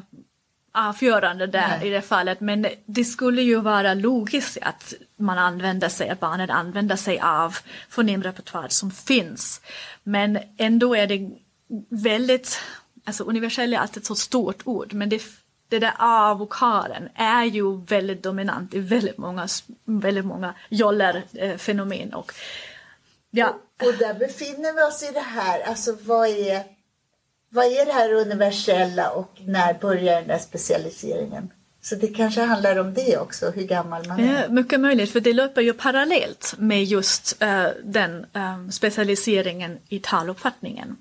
avgörande 0.72 1.48
där 1.48 1.78
Nej. 1.80 1.88
i 1.88 1.90
det 1.90 2.02
fallet 2.02 2.40
men 2.40 2.68
det 2.86 3.06
skulle 3.06 3.42
ju 3.42 3.60
vara 3.60 3.94
logiskt 3.94 4.58
att 4.62 4.94
man 5.16 5.38
använder 5.38 5.90
sig, 5.90 6.10
att 6.10 6.20
barnet 6.20 6.50
använder 6.50 6.96
sig 6.96 7.20
av 7.20 7.58
fonemrepertoar 7.90 8.68
som 8.68 8.92
finns. 8.92 9.62
Men 10.04 10.40
ändå 10.58 10.96
är 10.96 11.08
det 11.08 11.30
väldigt, 11.90 12.60
alltså 13.04 13.24
universell 13.24 13.74
är 13.74 13.78
alltid 13.78 14.02
ett 14.02 14.08
så 14.08 14.16
stort 14.16 14.62
ord 14.66 14.94
men 14.94 15.10
det 15.10 15.22
det 15.70 15.80
där 15.80 15.94
A-vokalen 16.00 17.10
är 17.16 17.44
ju 17.44 17.82
väldigt 17.82 18.24
dominant 18.24 18.74
i 18.74 18.80
väldigt 18.80 19.18
många, 19.18 19.48
väldigt 19.86 20.26
många 20.26 20.54
joller-fenomen. 20.70 22.14
Och, 22.14 22.34
ja. 23.32 23.50
och, 23.50 23.88
och 23.88 23.94
där 23.94 24.14
befinner 24.14 24.74
vi 24.74 24.82
oss 24.82 25.04
i 25.04 25.12
det 25.14 25.20
här, 25.20 25.62
alltså 25.62 25.98
vad 26.02 26.30
är, 26.30 26.64
vad 27.58 27.66
är 27.66 27.86
det 27.86 27.92
här 27.92 28.14
universella 28.14 29.10
och 29.10 29.32
när 29.46 29.74
börjar 29.74 30.16
den 30.20 30.28
där 30.28 30.40
specialiseringen? 30.40 31.50
Så 31.82 31.96
det 31.96 32.08
kanske 32.08 32.42
handlar 32.42 32.78
om 32.78 32.94
det 32.94 33.18
också, 33.18 33.50
hur 33.50 33.64
gammal 33.64 34.08
man 34.08 34.20
är. 34.20 34.42
Ja, 34.42 34.50
mycket 34.50 34.80
möjligt, 34.80 35.12
för 35.12 35.20
det 35.20 35.34
löper 35.34 35.62
ju 35.62 35.74
parallellt 35.74 36.56
med 36.58 36.84
just 36.84 37.44
uh, 37.44 37.68
den 37.84 38.26
um, 38.34 38.72
specialiseringen 38.72 39.80
i 39.90 40.00
taluppfattningen. 40.00 40.98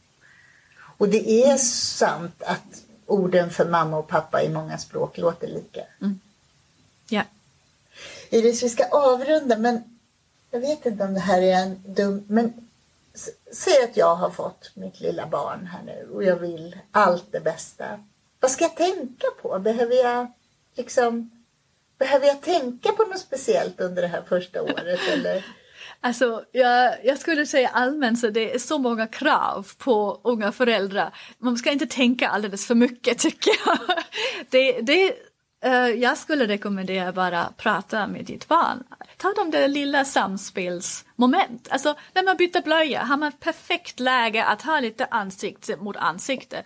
Och 0.78 1.08
det 1.08 1.30
är 1.44 1.56
sant 1.56 2.42
att 2.42 2.82
orden 3.06 3.50
för 3.50 3.64
mamma 3.64 3.98
och 3.98 4.08
pappa 4.08 4.42
i 4.42 4.48
många 4.48 4.78
språk 4.78 5.18
låter 5.18 5.46
lika. 5.46 5.80
Mm. 6.00 6.20
Ja. 7.08 7.22
Iris, 8.30 8.62
vi 8.62 8.68
ska 8.68 8.84
avrunda 8.84 9.58
men 9.58 9.82
jag 10.50 10.60
vet 10.60 10.86
inte 10.86 11.04
om 11.04 11.14
det 11.14 11.20
här 11.20 11.42
är 11.42 11.62
en 11.62 11.82
dum... 11.86 12.24
Men 12.28 12.65
säg 13.52 13.84
att 13.84 13.96
jag 13.96 14.14
har 14.14 14.30
fått 14.30 14.70
mitt 14.74 15.00
lilla 15.00 15.26
barn 15.26 15.66
här 15.66 15.82
nu 15.82 16.08
och 16.12 16.24
jag 16.24 16.36
vill 16.36 16.78
allt 16.90 17.32
det 17.32 17.40
bästa. 17.40 17.84
Vad 18.40 18.50
ska 18.50 18.64
jag 18.64 18.76
tänka 18.76 19.26
på? 19.42 19.58
Behöver 19.58 19.94
jag 19.94 20.32
liksom... 20.74 21.30
Behöver 21.98 22.26
jag 22.26 22.40
tänka 22.40 22.92
på 22.92 23.02
något 23.02 23.18
speciellt 23.18 23.80
under 23.80 24.02
det 24.02 24.08
här 24.08 24.22
första 24.28 24.62
året 24.62 25.00
eller? 25.12 25.44
Alltså, 26.00 26.44
jag, 26.52 26.94
jag 27.04 27.18
skulle 27.18 27.46
säga 27.46 27.68
allmänt 27.68 28.20
så 28.20 28.30
det 28.30 28.54
är 28.54 28.58
så 28.58 28.78
många 28.78 29.06
krav 29.06 29.72
på 29.78 30.20
unga 30.24 30.52
föräldrar. 30.52 31.14
Man 31.38 31.56
ska 31.56 31.70
inte 31.72 31.86
tänka 31.86 32.28
alldeles 32.28 32.66
för 32.66 32.74
mycket 32.74 33.18
tycker 33.18 33.52
jag. 33.66 33.78
Det, 34.50 34.80
det, 34.80 35.14
Eh, 35.64 35.88
jag 35.88 36.18
skulle 36.18 36.46
rekommendera 36.46 37.12
bara 37.12 37.52
prata 37.56 38.06
med 38.06 38.24
ditt 38.24 38.48
barn. 38.48 38.84
Ta 39.16 39.32
de 39.32 39.50
där 39.50 39.68
lilla 39.68 40.04
samspelsmoment. 40.04 41.68
Alltså 41.70 41.96
när 42.14 42.22
man 42.22 42.36
byter 42.36 42.62
blöja 42.62 43.02
har 43.02 43.16
man 43.16 43.32
perfekt 43.32 44.00
läge 44.00 44.44
att 44.44 44.62
ha 44.62 44.80
lite 44.80 45.06
ansikte 45.10 45.76
mot 45.76 45.96
ansikte. 45.96 46.64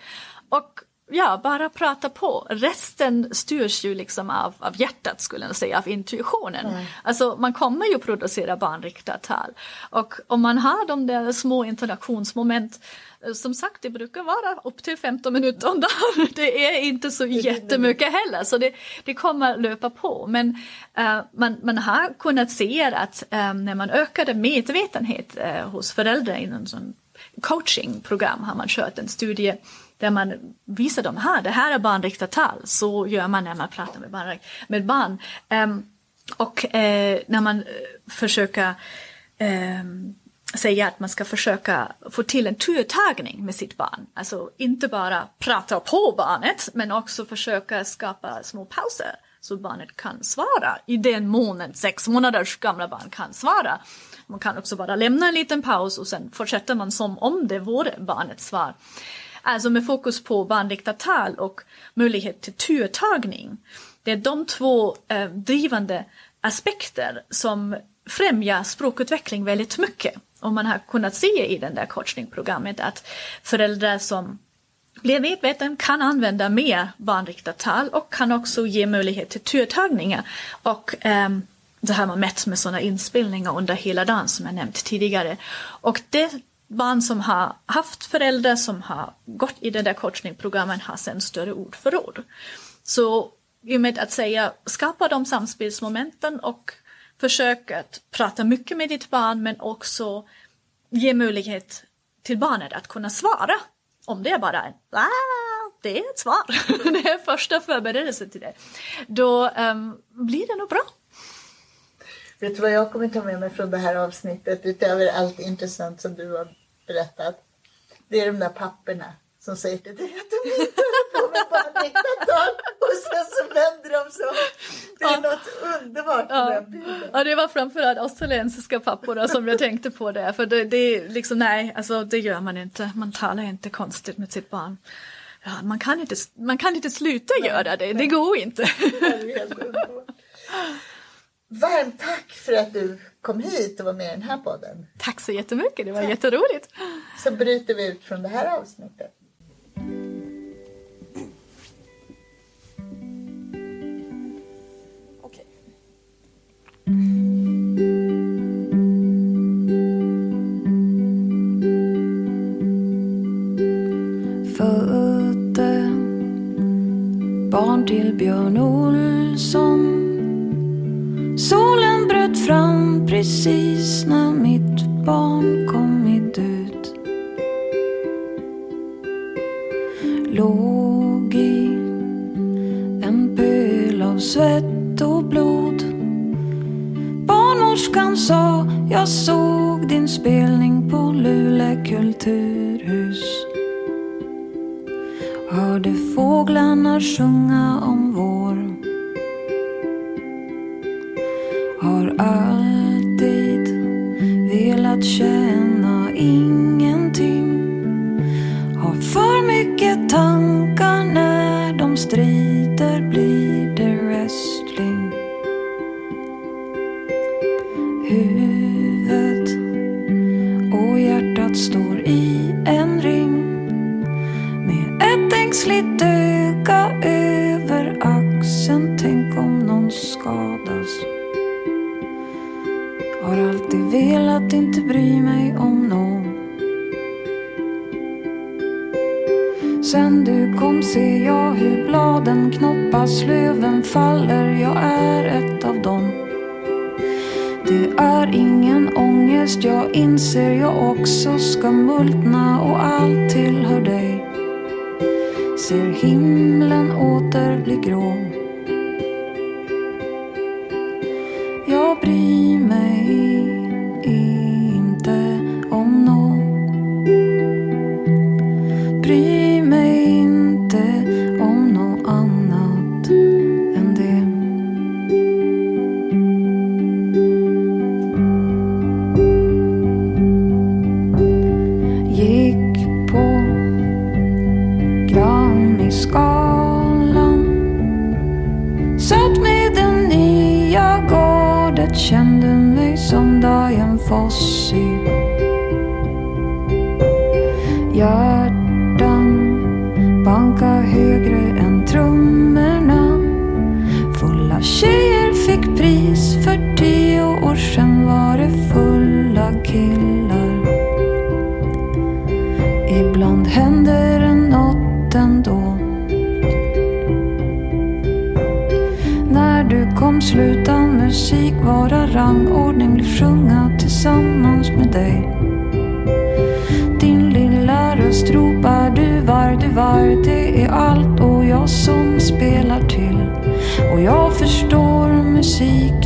Och 0.49 0.81
ja, 1.11 1.41
bara 1.43 1.69
prata 1.69 2.09
på. 2.09 2.47
Resten 2.51 3.29
styrs 3.35 3.85
ju 3.85 3.95
liksom 3.95 4.31
av, 4.31 4.55
av 4.59 4.81
hjärtat 4.81 5.21
skulle 5.21 5.47
jag 5.47 5.57
säga, 5.57 5.79
av 5.79 5.89
intuitionen. 5.89 6.67
Mm. 6.67 6.85
Alltså 7.03 7.37
man 7.37 7.53
kommer 7.53 7.87
ju 7.87 7.99
producera 7.99 8.57
barnriktat 8.57 9.23
tal. 9.23 9.51
Och 9.91 10.15
om 10.27 10.41
man 10.41 10.59
har 10.59 10.87
de 10.87 11.07
där 11.07 11.33
små 11.33 11.65
interaktionsmoment 11.65 12.81
eh, 13.27 13.33
som 13.33 13.55
sagt, 13.55 13.83
det 13.83 13.91
brukar 13.91 14.23
vara 14.23 14.61
upp 14.65 14.83
till 14.83 14.97
15 14.97 15.33
minuter 15.33 15.71
om 15.71 15.81
dagen. 15.81 16.29
Det 16.35 16.67
är 16.67 16.81
inte 16.81 17.11
så 17.11 17.27
jättemycket 17.27 18.13
heller, 18.13 18.45
så 18.45 18.59
det, 18.59 18.73
det 19.05 19.15
kommer 19.15 19.57
löpa 19.57 19.91
på. 19.91 20.27
Men 20.27 20.49
uh, 20.99 21.21
man, 21.33 21.57
man 21.63 21.79
har 21.79 22.13
kunnat 22.19 22.51
se 22.51 22.83
att 22.83 23.23
um, 23.31 23.65
när 23.65 23.75
man 23.75 23.91
ökade 23.91 24.35
medvetenhet 24.35 25.37
uh, 25.37 25.69
hos 25.69 25.93
föräldrar 25.93 26.37
inom 26.37 26.67
sån 26.67 26.95
coachingprogram 27.41 28.45
har 28.45 28.55
man 28.55 28.69
kört 28.69 28.99
en 28.99 29.09
studie 29.09 29.55
där 30.01 30.11
man 30.11 30.55
visar 30.65 31.03
dem, 31.03 31.17
här, 31.17 31.43
det 31.43 31.51
här 31.51 31.73
är 31.73 31.79
barnriktat 31.79 32.31
tal, 32.31 32.61
så 32.65 33.07
gör 33.07 33.29
man 33.29 33.45
när 33.45 33.55
man 33.55 33.69
pratar 33.69 34.01
med 34.01 34.11
barn. 34.11 34.39
Med 34.69 34.87
barn. 34.87 35.19
Um, 35.49 35.87
och 36.37 36.65
uh, 36.65 37.19
när 37.27 37.41
man 37.41 37.59
uh, 37.59 37.65
försöker 38.11 38.75
um, 39.81 40.15
säga 40.55 40.89
att 40.89 41.01
man 41.01 41.09
ska 41.09 41.25
försöka 41.25 41.93
få 42.11 42.23
till 42.23 42.47
en 42.47 42.55
turtagning 42.55 43.45
med 43.45 43.55
sitt 43.55 43.77
barn. 43.77 44.07
Alltså 44.15 44.51
inte 44.57 44.89
bara 44.89 45.29
prata 45.39 45.81
på 45.81 46.15
barnet 46.17 46.69
men 46.75 46.93
också 46.93 47.25
försöka 47.25 47.85
skapa 47.85 48.43
små 48.43 48.65
pauser 48.65 49.15
så 49.41 49.57
barnet 49.57 49.97
kan 49.97 50.25
svara 50.25 50.79
i 50.87 50.97
den 50.97 51.29
mån 51.29 51.63
sex 51.75 52.09
månaders 52.09 52.57
gamla 52.57 52.89
barn 52.89 53.11
kan 53.11 53.33
svara. 53.33 53.81
Man 54.27 54.41
kan 54.41 54.59
också 54.59 54.77
bara 54.77 54.97
lämna 54.97 55.29
en 55.29 55.35
liten 55.35 55.63
paus 55.63 55.99
och 55.99 56.09
sen 56.09 56.31
fortsätter 56.33 56.75
man 56.75 56.91
som 56.91 57.19
om 57.19 57.49
det 57.49 57.59
vore 57.59 57.95
barnets 57.99 58.47
svar. 58.47 58.75
Alltså 59.43 59.71
med 59.71 59.87
fokus 59.87 60.25
på 60.25 60.45
barnriktat 60.45 60.99
tal 60.99 61.35
och 61.35 61.61
möjlighet 61.95 62.41
till 62.41 62.53
turtagning. 62.53 63.57
Det 64.03 64.11
är 64.11 64.17
de 64.17 64.47
två 64.47 64.97
eh, 65.09 65.31
drivande 65.31 66.05
aspekter 66.41 67.23
som 67.31 67.77
främjar 68.07 68.63
språkutveckling 68.63 69.45
väldigt 69.45 69.79
mycket. 69.79 70.15
Och 70.41 70.53
man 70.53 70.67
har 70.67 70.81
kunnat 70.89 71.15
se 71.15 71.47
i 71.47 71.59
det 71.59 71.69
där 71.69 71.87
coachningprogrammet 71.87 72.81
att 72.81 73.09
föräldrar 73.43 73.99
som 73.99 74.39
blir 75.03 75.21
medvetna 75.21 75.77
kan 75.79 76.03
använda 76.03 76.49
mer 76.49 76.89
barnriktat 76.97 77.59
tal 77.59 77.89
och 77.89 78.13
kan 78.13 78.33
också 78.33 78.67
ge 78.67 78.87
möjlighet 78.87 79.29
till 79.29 79.41
turtagningar. 79.41 80.23
Och 80.63 81.07
eh, 81.07 81.29
det 81.81 81.93
har 81.93 82.07
man 82.07 82.21
mätt 82.21 82.47
med 82.47 82.59
sådana 82.59 82.81
inspelningar 82.81 83.59
under 83.59 83.75
hela 83.75 84.05
dagen 84.05 84.29
som 84.29 84.47
jag 84.47 84.55
nämnt 84.55 84.85
tidigare. 84.85 85.37
Och 85.63 86.03
det 86.11 86.31
barn 86.71 87.03
som 87.03 87.21
har 87.21 87.57
haft 87.67 88.05
föräldrar 88.05 88.57
som 88.57 88.83
har 88.83 89.15
gått 89.27 89.55
i 89.61 89.71
det 89.71 89.83
där 89.83 89.95
coachingprogrammen 89.95 90.81
har 90.81 90.97
sen 90.97 91.21
större 91.21 91.53
ordförråd. 91.53 92.23
Så 92.83 93.33
i 93.63 93.77
och 93.77 93.81
med 93.81 93.99
att 93.99 94.13
säga 94.13 94.53
skapa 94.67 95.09
de 95.09 95.27
samspelsmomenten 95.27 96.41
och 96.41 96.73
försök 97.19 97.71
att 97.71 98.01
prata 98.11 98.45
mycket 98.45 98.77
med 98.77 98.89
ditt 98.89 99.11
barn 99.11 99.43
men 99.43 99.61
också 99.61 100.25
ge 100.91 101.15
möjlighet 101.15 101.85
till 102.23 102.39
barnet 102.39 102.73
att 102.73 102.89
kunna 102.89 103.11
svara. 103.11 103.55
Om 104.05 104.23
det 104.23 104.31
är 104.31 104.39
bara 104.39 104.63
en 104.63 104.75
ah, 104.91 105.71
det 105.83 105.99
är 105.99 106.11
ett 106.11 106.19
svar, 106.19 106.45
det 107.03 107.11
är 107.11 107.19
första 107.19 107.61
förberedelsen 107.61 108.31
till 108.31 108.41
det. 108.41 108.53
Då 109.07 109.49
um, 109.49 110.03
blir 110.09 110.47
det 110.47 110.57
nog 110.57 110.69
bra. 110.69 110.83
Vet 112.39 112.55
du 112.55 112.63
vad 112.63 112.73
jag 112.73 112.93
kommer 112.93 113.09
ta 113.09 113.23
med 113.23 113.41
mig 113.41 113.51
från 113.51 113.71
det 113.71 113.79
här 113.79 113.97
avsnittet 113.97 114.61
utöver 114.65 115.13
allt 115.13 115.41
intressant 115.41 116.01
som 116.01 116.15
du 116.15 116.33
har 116.33 116.60
berättat. 116.93 117.35
Det 118.09 118.21
är 118.21 118.27
de 118.27 118.39
där 118.39 118.49
papperna 118.49 119.13
som 119.41 119.57
säger 119.57 119.79
till 119.79 119.97
dig 119.97 120.07
att 120.21 120.31
de 120.31 120.63
inte 120.63 120.83
håller 120.89 121.05
på 121.15 121.23
med 121.35 121.47
barnriktat 121.51 122.55
och 122.85 122.97
sen 123.05 123.25
så 123.37 123.55
vänder 123.55 123.91
de 123.91 124.11
så. 124.11 124.29
Det 124.99 125.05
är 125.05 125.11
ja. 125.11 125.21
något 125.21 125.83
underbart 125.83 126.27
ja. 126.29 126.45
med 126.45 126.63
den 126.63 126.71
bilden. 126.71 127.11
Ja, 127.13 127.25
det 127.25 127.35
var 127.35 127.49
framförallt 127.49 127.99
australiensiska 127.99 128.81
papporna 128.81 129.29
som 129.29 129.49
jag 129.49 129.59
tänkte 129.59 129.91
på 129.91 130.13
där. 130.13 130.33
För 130.33 130.47
det, 130.47 130.65
det 130.65 130.77
är 130.77 131.09
liksom, 131.09 131.39
nej, 131.39 131.73
alltså 131.77 132.05
det 132.05 132.19
gör 132.19 132.41
man 132.41 132.57
inte. 132.57 132.91
Man 132.95 133.13
talar 133.13 133.43
inte 133.43 133.71
konstigt 133.71 134.19
med 134.19 134.33
sitt 134.33 134.51
barn. 134.51 134.79
Ja, 135.45 135.51
man, 135.63 135.79
kan 135.79 136.01
inte, 136.01 136.15
man 136.35 136.59
kan 136.59 136.77
inte 136.77 136.91
sluta 136.91 137.35
nej, 137.41 137.51
göra 137.51 137.77
det, 137.77 137.87
nej. 137.87 137.95
det 137.95 138.07
går 138.07 138.39
inte. 138.39 138.65
Varmt 141.53 141.99
tack 142.01 142.31
för 142.31 142.53
att 142.53 142.73
du 142.73 142.99
kom 143.21 143.41
hit 143.41 143.81
och 143.81 143.87
var 143.87 143.93
med 143.93 144.07
i 144.07 144.11
den 144.11 144.23
här 144.23 144.39
podden. 144.39 144.87
Tack 144.99 145.21
så 145.21 145.33
jättemycket, 145.33 145.87
det 145.87 145.93
var 145.93 146.01
tack. 146.01 146.11
jätteroligt. 146.11 146.69
Så 147.25 147.31
bryter 147.31 147.75
vi 147.75 147.87
ut 147.87 148.05
från 148.05 148.23
det 148.23 148.29
här 148.29 148.59
avsnittet. 148.59 149.13
Okej. 155.23 155.47
Födde 164.57 165.91
barn 167.51 167.87
till 167.87 168.15
Björn 168.15 168.59
Olsson 168.59 170.00
Solen 171.49 172.09
bröt 172.09 172.39
fram 172.47 173.07
precis 173.07 174.05
när 174.07 174.33
mitt 174.33 175.05
barn 175.07 175.69
kommit 175.69 176.39
ut. 176.39 176.95
Låg 180.33 181.35
i 181.35 181.67
en 183.03 183.37
pöl 183.37 184.03
av 184.03 184.19
svett 184.19 185.01
och 185.01 185.25
blod. 185.25 185.83
Barnmorskan 187.27 188.17
sa, 188.17 188.67
jag 188.91 189.09
såg 189.09 189.89
din 189.89 190.09
spelning 190.09 190.91
på 190.91 191.13
Luleå 191.13 191.85
kulturhus. 191.85 193.23
Hörde 195.51 195.95
fåglarna 196.15 197.01
sjunga 197.01 197.81
om 197.83 198.13
vår 198.13 198.40
all 202.21 202.60
slöven 243.11 243.83
faller, 243.83 244.53
jag 244.53 244.77
är 244.83 245.25
ett 245.25 245.65
av 245.65 245.83
dem. 245.83 246.11
Det 247.69 248.03
är 248.03 248.35
ingen 248.35 248.97
ångest, 248.97 249.65
jag 249.65 249.95
inser 249.95 250.51
jag 250.51 250.91
också 250.91 251.39
ska 251.39 251.71
multna 251.71 252.61
och 252.61 252.85
allt 252.85 253.31
tillhör 253.31 253.81
dig. 253.81 254.25
Ser 255.59 256.07
himlen 256.07 256.93
åter 256.93 257.65
bli 257.65 257.77
grå 257.77 258.20
rangordning 322.31 322.95
blir 322.95 323.19
sjunga 323.19 323.71
tillsammans 323.79 324.71
med 324.71 324.93
dig. 324.93 325.29
Din 327.01 327.31
lilla 327.31 327.97
röst 327.97 328.31
ropar 328.31 328.91
du 328.97 329.21
var, 329.21 329.59
du 329.61 329.69
var, 329.69 330.25
det 330.25 330.65
är 330.65 330.69
allt 330.69 331.21
och 331.21 331.45
jag 331.45 331.69
som 331.69 332.21
spelar 332.21 332.81
till. 332.89 333.19
Och 333.93 334.01
jag 334.01 334.33
förstår 334.33 335.09
musik 335.23 336.00